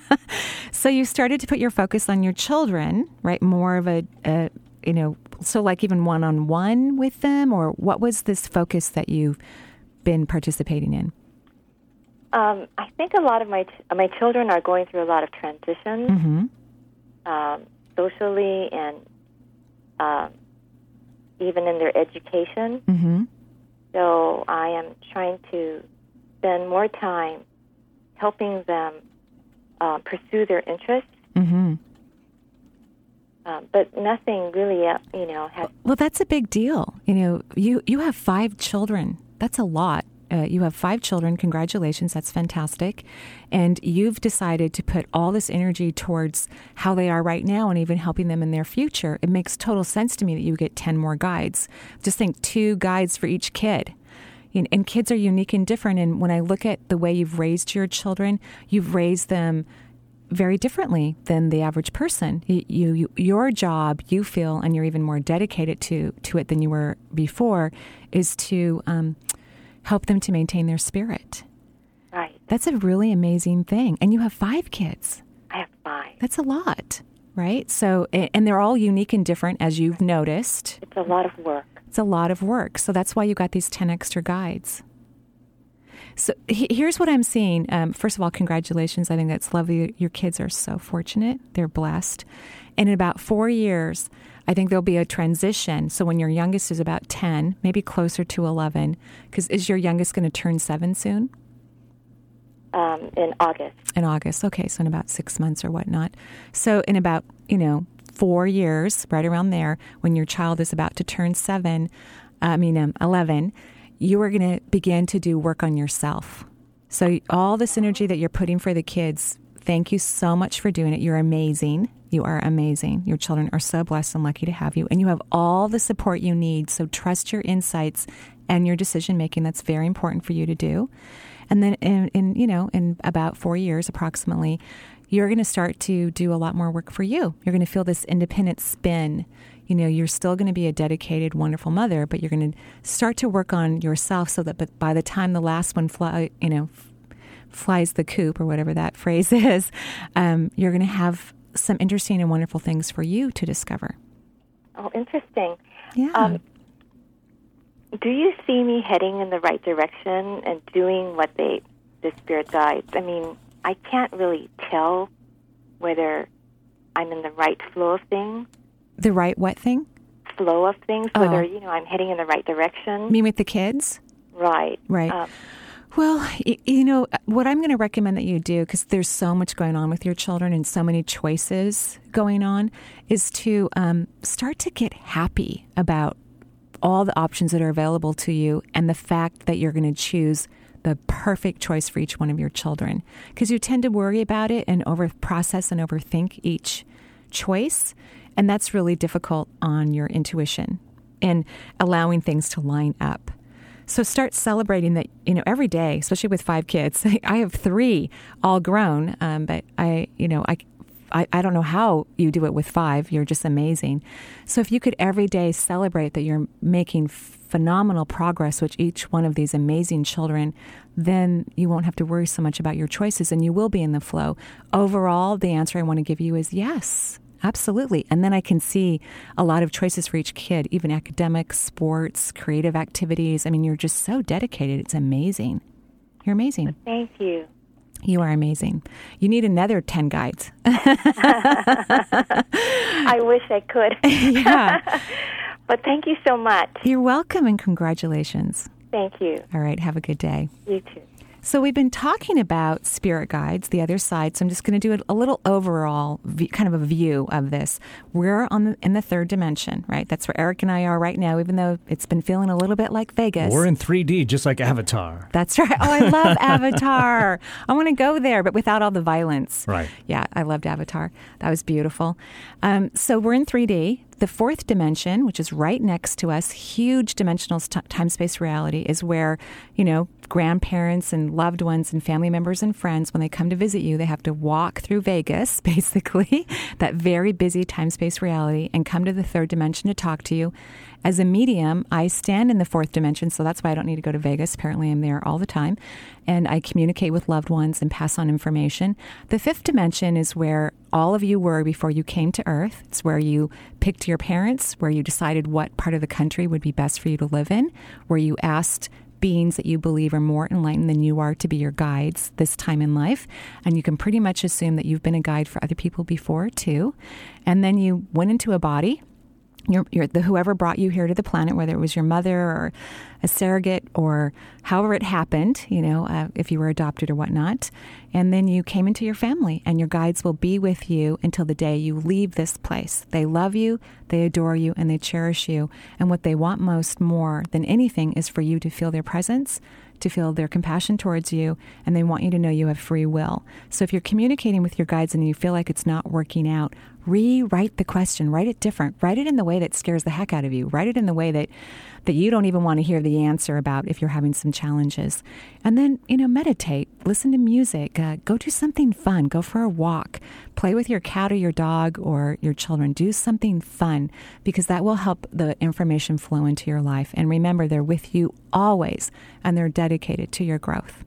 so 0.72 0.88
you 0.88 1.04
started 1.04 1.40
to 1.40 1.46
put 1.46 1.58
your 1.58 1.70
focus 1.70 2.08
on 2.08 2.22
your 2.22 2.32
children, 2.32 3.08
right? 3.22 3.42
More 3.42 3.76
of 3.76 3.88
a, 3.88 4.04
a 4.24 4.50
you 4.86 4.92
know, 4.92 5.16
so 5.40 5.62
like 5.62 5.82
even 5.82 6.04
one 6.04 6.22
on 6.22 6.46
one 6.46 6.96
with 6.96 7.20
them, 7.22 7.52
or 7.52 7.70
what 7.72 8.00
was 8.00 8.22
this 8.22 8.46
focus 8.46 8.90
that 8.90 9.08
you've 9.08 9.38
been 10.04 10.26
participating 10.26 10.92
in? 10.92 11.12
Um, 12.32 12.68
I 12.78 12.88
think 12.96 13.12
a 13.18 13.20
lot 13.20 13.42
of 13.42 13.48
my 13.48 13.64
ch- 13.64 13.94
my 13.94 14.08
children 14.18 14.50
are 14.50 14.60
going 14.60 14.86
through 14.86 15.02
a 15.02 15.10
lot 15.10 15.24
of 15.24 15.32
transitions, 15.32 16.10
mm-hmm. 16.10 17.30
um, 17.30 17.66
socially 17.96 18.68
and 18.70 18.96
um, 19.98 20.30
even 21.40 21.66
in 21.66 21.78
their 21.78 21.96
education. 21.96 22.82
Mm-hmm. 22.86 23.24
So 23.92 24.44
I 24.48 24.68
am 24.68 24.94
trying 25.12 25.38
to 25.50 25.82
spend 26.38 26.68
more 26.68 26.88
time 26.88 27.40
helping 28.14 28.62
them 28.66 28.94
uh, 29.80 29.98
pursue 29.98 30.46
their 30.46 30.60
interests. 30.60 31.10
Mm-hmm. 31.34 31.74
Um, 33.46 33.66
but 33.72 33.96
nothing 33.96 34.52
really, 34.52 34.86
uh, 34.86 34.98
you 35.14 35.26
know, 35.26 35.48
has. 35.48 35.68
Well, 35.82 35.96
that's 35.96 36.20
a 36.20 36.26
big 36.26 36.50
deal. 36.50 36.94
You 37.06 37.14
know, 37.14 37.42
you 37.56 37.82
you 37.86 38.00
have 38.00 38.14
five 38.14 38.58
children. 38.58 39.18
That's 39.38 39.58
a 39.58 39.64
lot. 39.64 40.04
Uh, 40.30 40.42
you 40.42 40.62
have 40.62 40.74
five 40.74 41.00
children. 41.00 41.36
Congratulations. 41.36 42.12
That's 42.12 42.30
fantastic. 42.30 43.04
And 43.50 43.80
you've 43.82 44.20
decided 44.20 44.72
to 44.74 44.82
put 44.82 45.06
all 45.12 45.32
this 45.32 45.50
energy 45.50 45.92
towards 45.92 46.48
how 46.76 46.94
they 46.94 47.10
are 47.10 47.22
right 47.22 47.44
now 47.44 47.70
and 47.70 47.78
even 47.78 47.98
helping 47.98 48.28
them 48.28 48.42
in 48.42 48.50
their 48.50 48.64
future. 48.64 49.18
It 49.22 49.28
makes 49.28 49.56
total 49.56 49.84
sense 49.84 50.16
to 50.16 50.24
me 50.24 50.34
that 50.34 50.42
you 50.42 50.56
get 50.56 50.76
10 50.76 50.96
more 50.96 51.16
guides. 51.16 51.68
Just 52.02 52.18
think 52.18 52.40
two 52.42 52.76
guides 52.76 53.16
for 53.16 53.26
each 53.26 53.52
kid. 53.52 53.94
And 54.54 54.84
kids 54.84 55.12
are 55.12 55.16
unique 55.16 55.52
and 55.52 55.64
different. 55.64 56.00
And 56.00 56.20
when 56.20 56.32
I 56.32 56.40
look 56.40 56.66
at 56.66 56.88
the 56.88 56.98
way 56.98 57.12
you've 57.12 57.38
raised 57.38 57.74
your 57.74 57.86
children, 57.86 58.40
you've 58.68 58.94
raised 58.96 59.28
them 59.28 59.64
very 60.30 60.56
differently 60.56 61.16
than 61.24 61.50
the 61.50 61.62
average 61.62 61.92
person. 61.92 62.42
You, 62.46 62.64
you, 62.94 63.10
your 63.16 63.50
job, 63.50 64.00
you 64.08 64.24
feel, 64.24 64.58
and 64.58 64.74
you're 64.74 64.84
even 64.84 65.02
more 65.02 65.20
dedicated 65.20 65.80
to 65.82 66.12
to 66.22 66.38
it 66.38 66.48
than 66.48 66.62
you 66.62 66.70
were 66.70 66.96
before, 67.14 67.72
is 68.12 68.36
to 68.36 68.82
um, 68.86 69.16
help 69.82 70.06
them 70.06 70.20
to 70.20 70.32
maintain 70.32 70.66
their 70.66 70.78
spirit. 70.78 71.44
Right. 72.12 72.38
That's 72.48 72.66
a 72.66 72.76
really 72.76 73.12
amazing 73.12 73.64
thing. 73.64 73.96
And 74.00 74.12
you 74.12 74.20
have 74.20 74.32
five 74.32 74.70
kids. 74.70 75.22
I 75.50 75.58
have 75.58 75.68
five. 75.84 76.12
That's 76.20 76.38
a 76.38 76.42
lot. 76.42 77.02
right? 77.36 77.70
So, 77.70 78.06
and 78.12 78.46
they're 78.46 78.58
all 78.60 78.76
unique 78.76 79.12
and 79.12 79.24
different, 79.24 79.62
as 79.62 79.78
you've 79.78 80.00
noticed. 80.00 80.78
It's 80.82 80.96
a 80.96 81.02
lot 81.02 81.24
of 81.24 81.38
work. 81.38 81.64
It's 81.88 81.98
a 81.98 82.04
lot 82.04 82.30
of 82.30 82.42
work. 82.42 82.76
So 82.78 82.92
that's 82.92 83.16
why 83.16 83.24
you 83.24 83.34
got 83.34 83.52
these 83.52 83.70
10 83.70 83.88
extra 83.90 84.22
guides. 84.22 84.82
So 86.16 86.34
here's 86.48 86.98
what 86.98 87.08
I'm 87.08 87.22
seeing. 87.22 87.66
Um, 87.70 87.92
first 87.92 88.16
of 88.16 88.22
all, 88.22 88.30
congratulations. 88.30 89.10
I 89.10 89.16
think 89.16 89.28
that's 89.28 89.54
lovely. 89.54 89.94
Your 89.96 90.10
kids 90.10 90.38
are 90.40 90.48
so 90.50 90.76
fortunate. 90.76 91.40
They're 91.54 91.68
blessed. 91.68 92.24
And 92.76 92.88
in 92.88 92.92
about 92.94 93.20
four 93.20 93.48
years, 93.48 94.10
I 94.50 94.52
think 94.52 94.68
there'll 94.68 94.82
be 94.82 94.96
a 94.96 95.04
transition. 95.04 95.90
So 95.90 96.04
when 96.04 96.18
your 96.18 96.28
youngest 96.28 96.72
is 96.72 96.80
about 96.80 97.08
10, 97.08 97.54
maybe 97.62 97.80
closer 97.80 98.24
to 98.24 98.46
11, 98.46 98.96
because 99.30 99.46
is 99.46 99.68
your 99.68 99.78
youngest 99.78 100.12
going 100.12 100.24
to 100.24 100.30
turn 100.30 100.58
seven 100.58 100.92
soon? 100.92 101.30
Um, 102.74 103.12
in 103.16 103.32
August. 103.38 103.76
In 103.94 104.02
August. 104.02 104.42
Okay. 104.42 104.66
So 104.66 104.80
in 104.80 104.88
about 104.88 105.08
six 105.08 105.38
months 105.38 105.64
or 105.64 105.70
whatnot. 105.70 106.16
So 106.50 106.82
in 106.88 106.96
about, 106.96 107.24
you 107.48 107.58
know, 107.58 107.86
four 108.12 108.44
years, 108.44 109.06
right 109.08 109.24
around 109.24 109.50
there, 109.50 109.78
when 110.00 110.16
your 110.16 110.26
child 110.26 110.58
is 110.58 110.72
about 110.72 110.96
to 110.96 111.04
turn 111.04 111.34
seven, 111.34 111.88
I 112.42 112.56
mean, 112.56 112.76
um, 112.76 112.92
11, 113.00 113.52
you 114.00 114.20
are 114.20 114.30
going 114.30 114.58
to 114.58 114.64
begin 114.72 115.06
to 115.06 115.20
do 115.20 115.38
work 115.38 115.62
on 115.62 115.76
yourself. 115.76 116.44
So, 116.88 117.20
all 117.30 117.56
this 117.56 117.78
energy 117.78 118.08
that 118.08 118.16
you're 118.16 118.28
putting 118.28 118.58
for 118.58 118.74
the 118.74 118.82
kids, 118.82 119.38
thank 119.60 119.92
you 119.92 120.00
so 120.00 120.34
much 120.34 120.60
for 120.60 120.72
doing 120.72 120.92
it. 120.92 120.98
You're 120.98 121.18
amazing. 121.18 121.88
You 122.10 122.24
are 122.24 122.40
amazing. 122.44 123.04
Your 123.06 123.16
children 123.16 123.48
are 123.52 123.60
so 123.60 123.84
blessed 123.84 124.14
and 124.14 124.24
lucky 124.24 124.46
to 124.46 124.52
have 124.52 124.76
you. 124.76 124.86
And 124.90 125.00
you 125.00 125.06
have 125.06 125.22
all 125.30 125.68
the 125.68 125.78
support 125.78 126.20
you 126.20 126.34
need. 126.34 126.68
So, 126.70 126.86
trust 126.86 127.32
your 127.32 127.42
insights 127.44 128.06
and 128.48 128.66
your 128.66 128.76
decision 128.76 129.16
making. 129.16 129.44
That's 129.44 129.62
very 129.62 129.86
important 129.86 130.24
for 130.24 130.32
you 130.32 130.44
to 130.46 130.54
do. 130.54 130.90
And 131.48 131.62
then, 131.62 131.74
in, 131.74 132.08
in 132.08 132.34
you 132.34 132.46
know, 132.46 132.68
in 132.72 132.96
about 133.04 133.36
four 133.36 133.56
years 133.56 133.88
approximately, 133.88 134.60
you're 135.08 135.28
going 135.28 135.38
to 135.38 135.44
start 135.44 135.80
to 135.80 136.10
do 136.10 136.32
a 136.32 136.36
lot 136.36 136.54
more 136.54 136.70
work 136.70 136.90
for 136.90 137.02
you. 137.02 137.34
You're 137.44 137.52
going 137.52 137.64
to 137.64 137.72
feel 137.72 137.84
this 137.84 138.04
independent 138.04 138.60
spin 138.60 139.24
you 139.70 139.76
know, 139.76 139.86
you're 139.86 140.08
still 140.08 140.34
going 140.34 140.48
to 140.48 140.52
be 140.52 140.66
a 140.66 140.72
dedicated, 140.72 141.32
wonderful 141.32 141.70
mother, 141.70 142.04
but 142.04 142.20
you're 142.20 142.28
going 142.28 142.50
to 142.50 142.58
start 142.82 143.16
to 143.18 143.28
work 143.28 143.52
on 143.52 143.80
yourself 143.82 144.28
so 144.28 144.42
that 144.42 144.58
but 144.58 144.76
by 144.80 144.92
the 144.92 145.00
time 145.00 145.32
the 145.32 145.40
last 145.40 145.76
one 145.76 145.86
fly, 145.86 146.30
you 146.40 146.48
know, 146.50 146.68
flies 147.50 147.92
the 147.92 148.02
coop 148.02 148.40
or 148.40 148.46
whatever 148.46 148.74
that 148.74 148.96
phrase 148.96 149.32
is, 149.32 149.70
um, 150.16 150.50
you're 150.56 150.72
going 150.72 150.80
to 150.80 150.86
have 150.86 151.32
some 151.54 151.76
interesting 151.80 152.20
and 152.20 152.30
wonderful 152.30 152.60
things 152.60 152.90
for 152.90 153.02
you 153.02 153.30
to 153.32 153.46
discover. 153.46 153.96
Oh, 154.76 154.90
interesting. 154.94 155.56
Yeah. 155.94 156.12
Um, 156.14 156.40
do 158.00 158.08
you 158.08 158.32
see 158.46 158.62
me 158.62 158.82
heading 158.86 159.20
in 159.20 159.30
the 159.30 159.40
right 159.40 159.62
direction 159.62 160.42
and 160.44 160.64
doing 160.72 161.16
what 161.16 161.30
they, 161.36 161.62
the 162.02 162.12
spirit 162.18 162.50
guides? 162.50 162.88
I 162.92 163.00
mean, 163.00 163.36
I 163.64 163.74
can't 163.90 164.12
really 164.12 164.48
tell 164.70 165.08
whether 165.78 166.28
I'm 166.94 167.10
in 167.12 167.22
the 167.22 167.30
right 167.30 167.60
flow 167.72 167.92
of 167.92 168.00
things 168.08 168.46
the 169.00 169.12
right 169.12 169.36
what 169.38 169.58
thing? 169.58 169.86
Flow 170.36 170.66
of 170.66 170.76
things, 170.86 171.10
oh. 171.14 171.20
whether, 171.20 171.42
you 171.42 171.60
know, 171.60 171.70
I'm 171.70 171.86
heading 171.86 172.10
in 172.10 172.18
the 172.18 172.26
right 172.26 172.44
direction. 172.44 173.10
Me 173.10 173.22
with 173.22 173.36
the 173.36 173.44
kids? 173.44 174.00
Right. 174.32 174.78
Right. 174.88 175.10
Um, 175.10 175.28
well, 175.96 176.26
you 176.44 176.84
know, 176.84 177.06
what 177.24 177.46
I'm 177.46 177.58
going 177.58 177.70
to 177.70 177.76
recommend 177.76 178.16
that 178.16 178.24
you 178.24 178.38
do, 178.38 178.60
because 178.60 178.84
there's 178.84 179.08
so 179.08 179.34
much 179.34 179.56
going 179.56 179.76
on 179.76 179.90
with 179.90 180.04
your 180.04 180.14
children 180.14 180.52
and 180.52 180.66
so 180.66 180.82
many 180.82 181.02
choices 181.02 181.98
going 182.12 182.42
on, 182.42 182.70
is 183.08 183.30
to 183.32 183.68
um, 183.76 184.06
start 184.22 184.58
to 184.60 184.70
get 184.70 184.94
happy 184.94 185.66
about 185.76 186.16
all 186.82 187.04
the 187.04 187.18
options 187.18 187.52
that 187.52 187.60
are 187.60 187.68
available 187.68 188.14
to 188.14 188.32
you 188.32 188.62
and 188.72 188.88
the 188.88 188.94
fact 188.94 189.46
that 189.46 189.58
you're 189.58 189.72
going 189.72 189.94
to 189.94 190.00
choose 190.00 190.48
the 190.82 190.96
perfect 191.06 191.60
choice 191.60 191.88
for 191.88 191.98
each 191.98 192.18
one 192.18 192.30
of 192.30 192.38
your 192.38 192.48
children. 192.48 193.02
Because 193.28 193.50
you 193.50 193.58
tend 193.58 193.82
to 193.82 193.88
worry 193.88 194.20
about 194.20 194.50
it 194.50 194.64
and 194.66 194.82
over 194.86 195.08
process 195.20 195.70
and 195.70 195.80
overthink 195.80 196.40
each 196.42 196.86
choice. 197.30 197.94
And 198.36 198.48
that's 198.48 198.72
really 198.72 198.96
difficult 198.96 199.48
on 199.60 199.92
your 199.92 200.06
intuition 200.06 200.78
and 201.20 201.44
allowing 201.78 202.20
things 202.20 202.48
to 202.50 202.60
line 202.60 202.94
up. 203.00 203.30
So 203.90 204.04
start 204.04 204.34
celebrating 204.34 204.94
that, 204.94 205.06
you 205.26 205.34
know, 205.34 205.42
every 205.46 205.66
day, 205.66 205.98
especially 205.98 206.28
with 206.28 206.42
five 206.42 206.68
kids. 206.68 207.04
I 207.24 207.38
have 207.38 207.52
three 207.52 208.08
all 208.40 208.60
grown, 208.60 209.16
um, 209.20 209.46
but 209.46 209.64
I, 209.78 210.06
you 210.16 210.28
know, 210.28 210.44
I, 210.46 210.58
I, 211.10 211.26
I 211.32 211.42
don't 211.42 211.52
know 211.54 211.60
how 211.60 212.06
you 212.16 212.30
do 212.30 212.44
it 212.44 212.54
with 212.54 212.70
five. 212.70 213.10
You're 213.10 213.24
just 213.24 213.44
amazing. 213.44 214.04
So 214.44 214.60
if 214.60 214.70
you 214.70 214.78
could 214.78 214.94
every 215.00 215.26
day 215.26 215.50
celebrate 215.50 216.14
that 216.14 216.22
you're 216.22 216.46
making 216.62 217.08
phenomenal 217.08 218.06
progress 218.06 218.62
with 218.62 218.76
each 218.78 219.10
one 219.10 219.24
of 219.24 219.34
these 219.34 219.54
amazing 219.54 220.04
children, 220.04 220.54
then 220.96 221.46
you 221.56 221.68
won't 221.68 221.84
have 221.84 221.96
to 221.96 222.04
worry 222.04 222.28
so 222.28 222.42
much 222.42 222.60
about 222.60 222.76
your 222.76 222.86
choices 222.86 223.32
and 223.32 223.44
you 223.44 223.52
will 223.52 223.68
be 223.68 223.82
in 223.82 223.90
the 223.90 224.00
flow. 224.00 224.36
Overall, 224.72 225.36
the 225.36 225.50
answer 225.50 225.80
I 225.80 225.82
want 225.82 225.96
to 225.96 226.04
give 226.04 226.20
you 226.20 226.36
is 226.36 226.52
yes. 226.52 227.18
Absolutely. 227.42 228.06
And 228.10 228.22
then 228.22 228.32
I 228.32 228.40
can 228.40 228.60
see 228.60 229.00
a 229.36 229.44
lot 229.44 229.62
of 229.62 229.70
choices 229.70 230.06
for 230.06 230.16
each 230.16 230.34
kid, 230.34 230.68
even 230.70 230.90
academics, 230.90 231.58
sports, 231.58 232.32
creative 232.32 232.76
activities. 232.76 233.46
I 233.46 233.50
mean, 233.50 233.64
you're 233.64 233.76
just 233.76 234.02
so 234.02 234.22
dedicated. 234.22 234.80
It's 234.80 234.94
amazing. 234.94 235.60
You're 236.24 236.34
amazing. 236.34 236.74
Thank 236.84 237.10
you. 237.18 237.46
You 238.02 238.20
are 238.22 238.30
amazing. 238.30 238.82
You 239.18 239.28
need 239.28 239.44
another 239.44 239.80
10 239.80 240.08
guides. 240.08 240.50
I 240.64 240.80
wish 243.20 243.42
I 243.50 243.60
could. 243.68 243.96
yeah. 244.04 245.00
but 245.66 245.82
thank 245.84 246.06
you 246.06 246.16
so 246.26 246.36
much. 246.36 246.70
You're 246.84 247.00
welcome 247.00 247.46
and 247.46 247.58
congratulations. 247.58 248.68
Thank 248.90 249.20
you. 249.20 249.38
All 249.54 249.60
right. 249.60 249.78
Have 249.78 249.96
a 249.96 250.00
good 250.00 250.18
day. 250.18 250.48
You 250.66 250.80
too. 250.80 251.02
So 251.42 251.60
we've 251.60 251.74
been 251.74 251.90
talking 251.90 252.38
about 252.38 252.84
spirit 252.84 253.30
guides, 253.30 253.68
the 253.68 253.80
other 253.80 253.96
side. 253.98 254.36
So 254.36 254.44
I'm 254.44 254.48
just 254.48 254.62
going 254.62 254.78
to 254.78 254.96
do 254.96 255.02
a, 255.08 255.14
little 255.14 255.40
overall 255.44 256.20
kind 256.52 256.72
of 256.72 256.80
a 256.80 256.84
view 256.84 257.26
of 257.30 257.50
this. 257.50 257.80
We're 258.12 258.46
on 258.50 258.64
the, 258.64 258.76
in 258.82 258.92
the 258.92 259.02
third 259.02 259.28
dimension, 259.28 259.84
right? 259.88 260.08
That's 260.08 260.28
where 260.28 260.38
Eric 260.38 260.62
and 260.62 260.70
I 260.70 260.84
are 260.84 260.98
right 260.98 261.18
now, 261.18 261.38
even 261.38 261.56
though 261.56 261.78
it's 261.88 262.06
been 262.06 262.22
feeling 262.22 262.50
a 262.50 262.56
little 262.56 262.76
bit 262.76 262.92
like 262.92 263.14
Vegas. 263.14 263.52
We're 263.52 263.66
in 263.66 263.76
3D, 263.76 264.26
just 264.26 264.44
like 264.46 264.60
Avatar. 264.60 265.28
That's 265.32 265.58
right. 265.58 265.70
Oh, 265.80 265.90
I 265.90 266.00
love 266.08 266.36
Avatar. 266.40 267.40
I 267.68 267.72
want 267.72 267.88
to 267.88 267.94
go 267.94 268.18
there, 268.18 268.42
but 268.42 268.54
without 268.54 268.82
all 268.82 268.90
the 268.90 269.02
violence. 269.02 269.64
Right. 269.66 269.88
Yeah, 270.06 270.26
I 270.34 270.42
loved 270.42 270.66
Avatar. 270.66 271.10
That 271.40 271.50
was 271.50 271.62
beautiful. 271.62 272.16
Um, 272.62 272.90
so 272.94 273.18
we're 273.18 273.34
in 273.34 273.46
3D. 273.46 274.00
The 274.20 274.26
fourth 274.26 274.66
dimension, 274.66 275.24
which 275.24 275.40
is 275.40 275.50
right 275.50 275.80
next 275.80 276.18
to 276.18 276.30
us, 276.30 276.50
huge 276.50 277.14
dimensional 277.14 277.58
t- 277.58 277.80
time 277.88 278.10
space 278.10 278.38
reality, 278.38 278.82
is 278.82 279.02
where, 279.02 279.38
you 279.76 279.82
know, 279.82 280.08
grandparents 280.28 281.14
and 281.14 281.34
loved 281.34 281.62
ones 281.62 281.90
and 281.90 282.04
family 282.04 282.28
members 282.28 282.62
and 282.62 282.76
friends, 282.76 283.14
when 283.14 283.22
they 283.22 283.30
come 283.30 283.48
to 283.48 283.56
visit 283.56 283.80
you, 283.80 283.96
they 283.96 284.04
have 284.04 284.22
to 284.24 284.34
walk 284.34 284.80
through 284.80 285.00
Vegas, 285.00 285.60
basically, 285.62 286.46
that 286.80 286.92
very 286.92 287.32
busy 287.32 287.64
time 287.64 287.88
space 287.88 288.20
reality, 288.20 288.68
and 288.74 288.84
come 288.84 289.06
to 289.06 289.12
the 289.14 289.22
third 289.22 289.48
dimension 289.48 289.88
to 289.88 289.94
talk 289.94 290.22
to 290.24 290.34
you. 290.34 290.52
As 291.02 291.18
a 291.18 291.24
medium, 291.24 291.86
I 291.90 292.08
stand 292.08 292.50
in 292.50 292.58
the 292.58 292.66
fourth 292.66 292.92
dimension, 292.92 293.30
so 293.30 293.42
that's 293.42 293.62
why 293.62 293.70
I 293.70 293.74
don't 293.74 293.86
need 293.86 293.96
to 293.96 294.02
go 294.02 294.12
to 294.12 294.18
Vegas. 294.18 294.54
Apparently, 294.54 294.90
I'm 294.90 295.00
there 295.00 295.26
all 295.26 295.38
the 295.38 295.46
time. 295.46 295.78
And 296.26 296.46
I 296.46 296.60
communicate 296.60 297.12
with 297.12 297.28
loved 297.28 297.48
ones 297.48 297.80
and 297.80 297.90
pass 297.90 298.18
on 298.18 298.28
information. 298.28 298.96
The 299.28 299.38
fifth 299.38 299.64
dimension 299.64 300.18
is 300.18 300.36
where 300.36 300.72
all 300.92 301.14
of 301.14 301.22
you 301.22 301.40
were 301.40 301.64
before 301.64 301.90
you 301.90 302.04
came 302.04 302.32
to 302.32 302.42
Earth. 302.46 302.82
It's 302.84 303.02
where 303.02 303.18
you 303.18 303.50
picked 303.80 304.08
your 304.08 304.18
parents, 304.18 304.74
where 304.74 304.90
you 304.90 305.02
decided 305.02 305.46
what 305.46 305.74
part 305.78 305.94
of 305.94 306.02
the 306.02 306.06
country 306.06 306.46
would 306.46 306.60
be 306.60 306.72
best 306.72 307.00
for 307.00 307.08
you 307.08 307.16
to 307.16 307.26
live 307.26 307.50
in, 307.50 307.72
where 308.06 308.18
you 308.18 308.36
asked 308.42 308.90
beings 309.20 309.56
that 309.56 309.66
you 309.66 309.78
believe 309.78 310.12
are 310.14 310.20
more 310.20 310.48
enlightened 310.50 310.88
than 310.88 311.02
you 311.02 311.20
are 311.20 311.34
to 311.34 311.48
be 311.48 311.56
your 311.56 311.70
guides 311.70 312.32
this 312.36 312.56
time 312.56 312.82
in 312.82 312.94
life. 312.94 313.26
And 313.64 313.76
you 313.76 313.82
can 313.82 313.96
pretty 313.96 314.20
much 314.20 314.44
assume 314.44 314.76
that 314.76 314.86
you've 314.86 315.02
been 315.02 315.14
a 315.14 315.20
guide 315.20 315.48
for 315.48 315.62
other 315.64 315.74
people 315.74 316.04
before, 316.04 316.50
too. 316.50 316.94
And 317.46 317.64
then 317.64 317.78
you 317.78 318.06
went 318.12 318.30
into 318.30 318.52
a 318.52 318.58
body 318.58 319.02
your, 319.68 319.86
your, 319.90 320.06
the 320.06 320.22
whoever 320.22 320.54
brought 320.54 320.78
you 320.78 320.90
here 320.90 321.06
to 321.06 321.14
the 321.14 321.22
planet, 321.22 321.54
whether 321.54 321.72
it 321.72 321.78
was 321.78 321.94
your 321.94 322.02
mother 322.04 322.38
or 322.38 322.72
a 323.22 323.28
surrogate 323.28 323.86
or 323.94 324.32
however 324.62 324.94
it 324.94 325.02
happened, 325.02 325.66
you 325.68 325.82
know, 325.82 326.06
uh, 326.06 326.28
if 326.34 326.50
you 326.50 326.58
were 326.58 326.68
adopted 326.68 327.10
or 327.10 327.14
whatnot, 327.14 327.70
and 328.14 328.32
then 328.32 328.48
you 328.48 328.62
came 328.62 328.88
into 328.88 329.04
your 329.04 329.14
family, 329.14 329.62
and 329.64 329.78
your 329.78 329.88
guides 329.88 330.24
will 330.24 330.32
be 330.32 330.58
with 330.58 330.90
you 330.90 331.18
until 331.22 331.44
the 331.44 331.54
day 331.54 331.76
you 331.76 331.94
leave 331.94 332.34
this 332.34 332.56
place. 332.56 333.06
They 333.10 333.26
love 333.26 333.54
you, 333.54 333.78
they 334.08 334.24
adore 334.24 334.56
you, 334.56 334.74
and 334.76 334.90
they 334.90 334.98
cherish 334.98 335.48
you. 335.48 335.70
And 335.98 336.10
what 336.10 336.22
they 336.22 336.34
want 336.34 336.60
most 336.60 337.00
more 337.00 337.44
than 337.50 337.64
anything 337.64 338.12
is 338.14 338.28
for 338.28 338.40
you 338.40 338.58
to 338.60 338.70
feel 338.70 338.90
their 338.90 339.02
presence, 339.02 339.60
to 340.00 340.08
feel 340.08 340.32
their 340.32 340.48
compassion 340.48 340.96
towards 340.96 341.32
you, 341.32 341.56
and 341.84 341.94
they 341.94 342.02
want 342.02 342.22
you 342.22 342.30
to 342.30 342.38
know 342.38 342.48
you 342.48 342.66
have 342.68 342.78
free 342.78 343.06
will. 343.06 343.44
So 343.68 343.84
if 343.84 343.92
you're 343.92 344.00
communicating 344.00 344.62
with 344.62 344.78
your 344.78 344.86
guides 344.86 345.14
and 345.14 345.26
you 345.26 345.34
feel 345.34 345.52
like 345.52 345.70
it's 345.70 345.86
not 345.86 346.10
working 346.10 346.48
out, 346.48 346.74
rewrite 347.06 347.76
the 347.76 347.84
question, 347.84 348.30
write 348.30 348.48
it 348.48 348.60
different, 348.60 348.96
write 349.00 349.18
it 349.18 349.26
in 349.26 349.36
the 349.36 349.44
way 349.44 349.58
that 349.58 349.74
scares 349.74 350.04
the 350.04 350.10
heck 350.10 350.32
out 350.32 350.44
of 350.44 350.52
you, 350.52 350.68
write 350.68 350.88
it 350.88 350.96
in 350.96 351.06
the 351.06 351.14
way 351.14 351.30
that 351.30 351.48
that 352.06 352.14
you 352.14 352.30
don't 352.30 352.46
even 352.46 352.64
want 352.64 352.78
to 352.78 352.82
hear 352.82 353.00
the 353.00 353.22
answer 353.22 353.56
about 353.56 353.86
if 353.86 354.00
you're 354.00 354.08
having 354.08 354.32
some 354.32 354.50
challenges. 354.50 355.22
And 355.62 355.76
then, 355.76 355.98
you 356.08 356.16
know, 356.16 356.28
meditate, 356.28 356.88
listen 357.04 357.32
to 357.32 357.38
music, 357.38 357.98
uh, 357.98 358.16
go 358.24 358.38
do 358.38 358.50
something 358.50 358.92
fun, 358.92 359.24
go 359.24 359.42
for 359.42 359.60
a 359.62 359.68
walk, 359.68 360.20
play 360.56 360.74
with 360.74 360.88
your 360.88 361.00
cat 361.00 361.30
or 361.30 361.34
your 361.34 361.52
dog 361.52 361.98
or 361.98 362.38
your 362.40 362.54
children, 362.54 362.92
do 362.92 363.12
something 363.12 363.60
fun 363.60 364.10
because 364.44 364.66
that 364.66 364.84
will 364.84 364.96
help 364.96 365.26
the 365.30 365.60
information 365.60 366.16
flow 366.16 366.46
into 366.46 366.70
your 366.70 366.80
life. 366.80 367.10
And 367.14 367.28
remember, 367.28 367.68
they're 367.68 367.82
with 367.82 368.14
you 368.14 368.34
always 368.52 369.10
and 369.44 369.56
they're 369.56 369.68
dedicated 369.68 370.32
to 370.32 370.44
your 370.44 370.58
growth. 370.58 371.04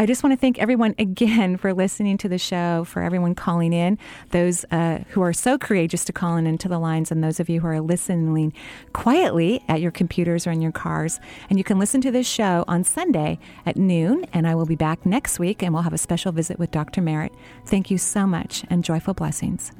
I 0.00 0.06
just 0.06 0.22
want 0.22 0.32
to 0.32 0.38
thank 0.38 0.58
everyone 0.58 0.94
again 0.98 1.58
for 1.58 1.74
listening 1.74 2.16
to 2.16 2.28
the 2.30 2.38
show, 2.38 2.84
for 2.84 3.02
everyone 3.02 3.34
calling 3.34 3.74
in, 3.74 3.98
those 4.30 4.64
uh, 4.70 5.00
who 5.10 5.20
are 5.20 5.34
so 5.34 5.58
courageous 5.58 6.06
to 6.06 6.12
call 6.14 6.38
in 6.38 6.46
into 6.46 6.68
the 6.68 6.78
lines, 6.78 7.10
and 7.10 7.22
those 7.22 7.38
of 7.38 7.50
you 7.50 7.60
who 7.60 7.66
are 7.66 7.82
listening 7.82 8.54
quietly 8.94 9.62
at 9.68 9.82
your 9.82 9.90
computers 9.90 10.46
or 10.46 10.52
in 10.52 10.62
your 10.62 10.72
cars. 10.72 11.20
And 11.50 11.58
you 11.58 11.64
can 11.64 11.78
listen 11.78 12.00
to 12.00 12.10
this 12.10 12.26
show 12.26 12.64
on 12.66 12.82
Sunday 12.82 13.38
at 13.66 13.76
noon, 13.76 14.24
and 14.32 14.48
I 14.48 14.54
will 14.54 14.64
be 14.64 14.74
back 14.74 15.04
next 15.04 15.38
week, 15.38 15.62
and 15.62 15.74
we'll 15.74 15.82
have 15.82 15.92
a 15.92 15.98
special 15.98 16.32
visit 16.32 16.58
with 16.58 16.70
Dr. 16.70 17.02
Merritt. 17.02 17.34
Thank 17.66 17.90
you 17.90 17.98
so 17.98 18.26
much, 18.26 18.64
and 18.70 18.82
joyful 18.82 19.12
blessings. 19.12 19.70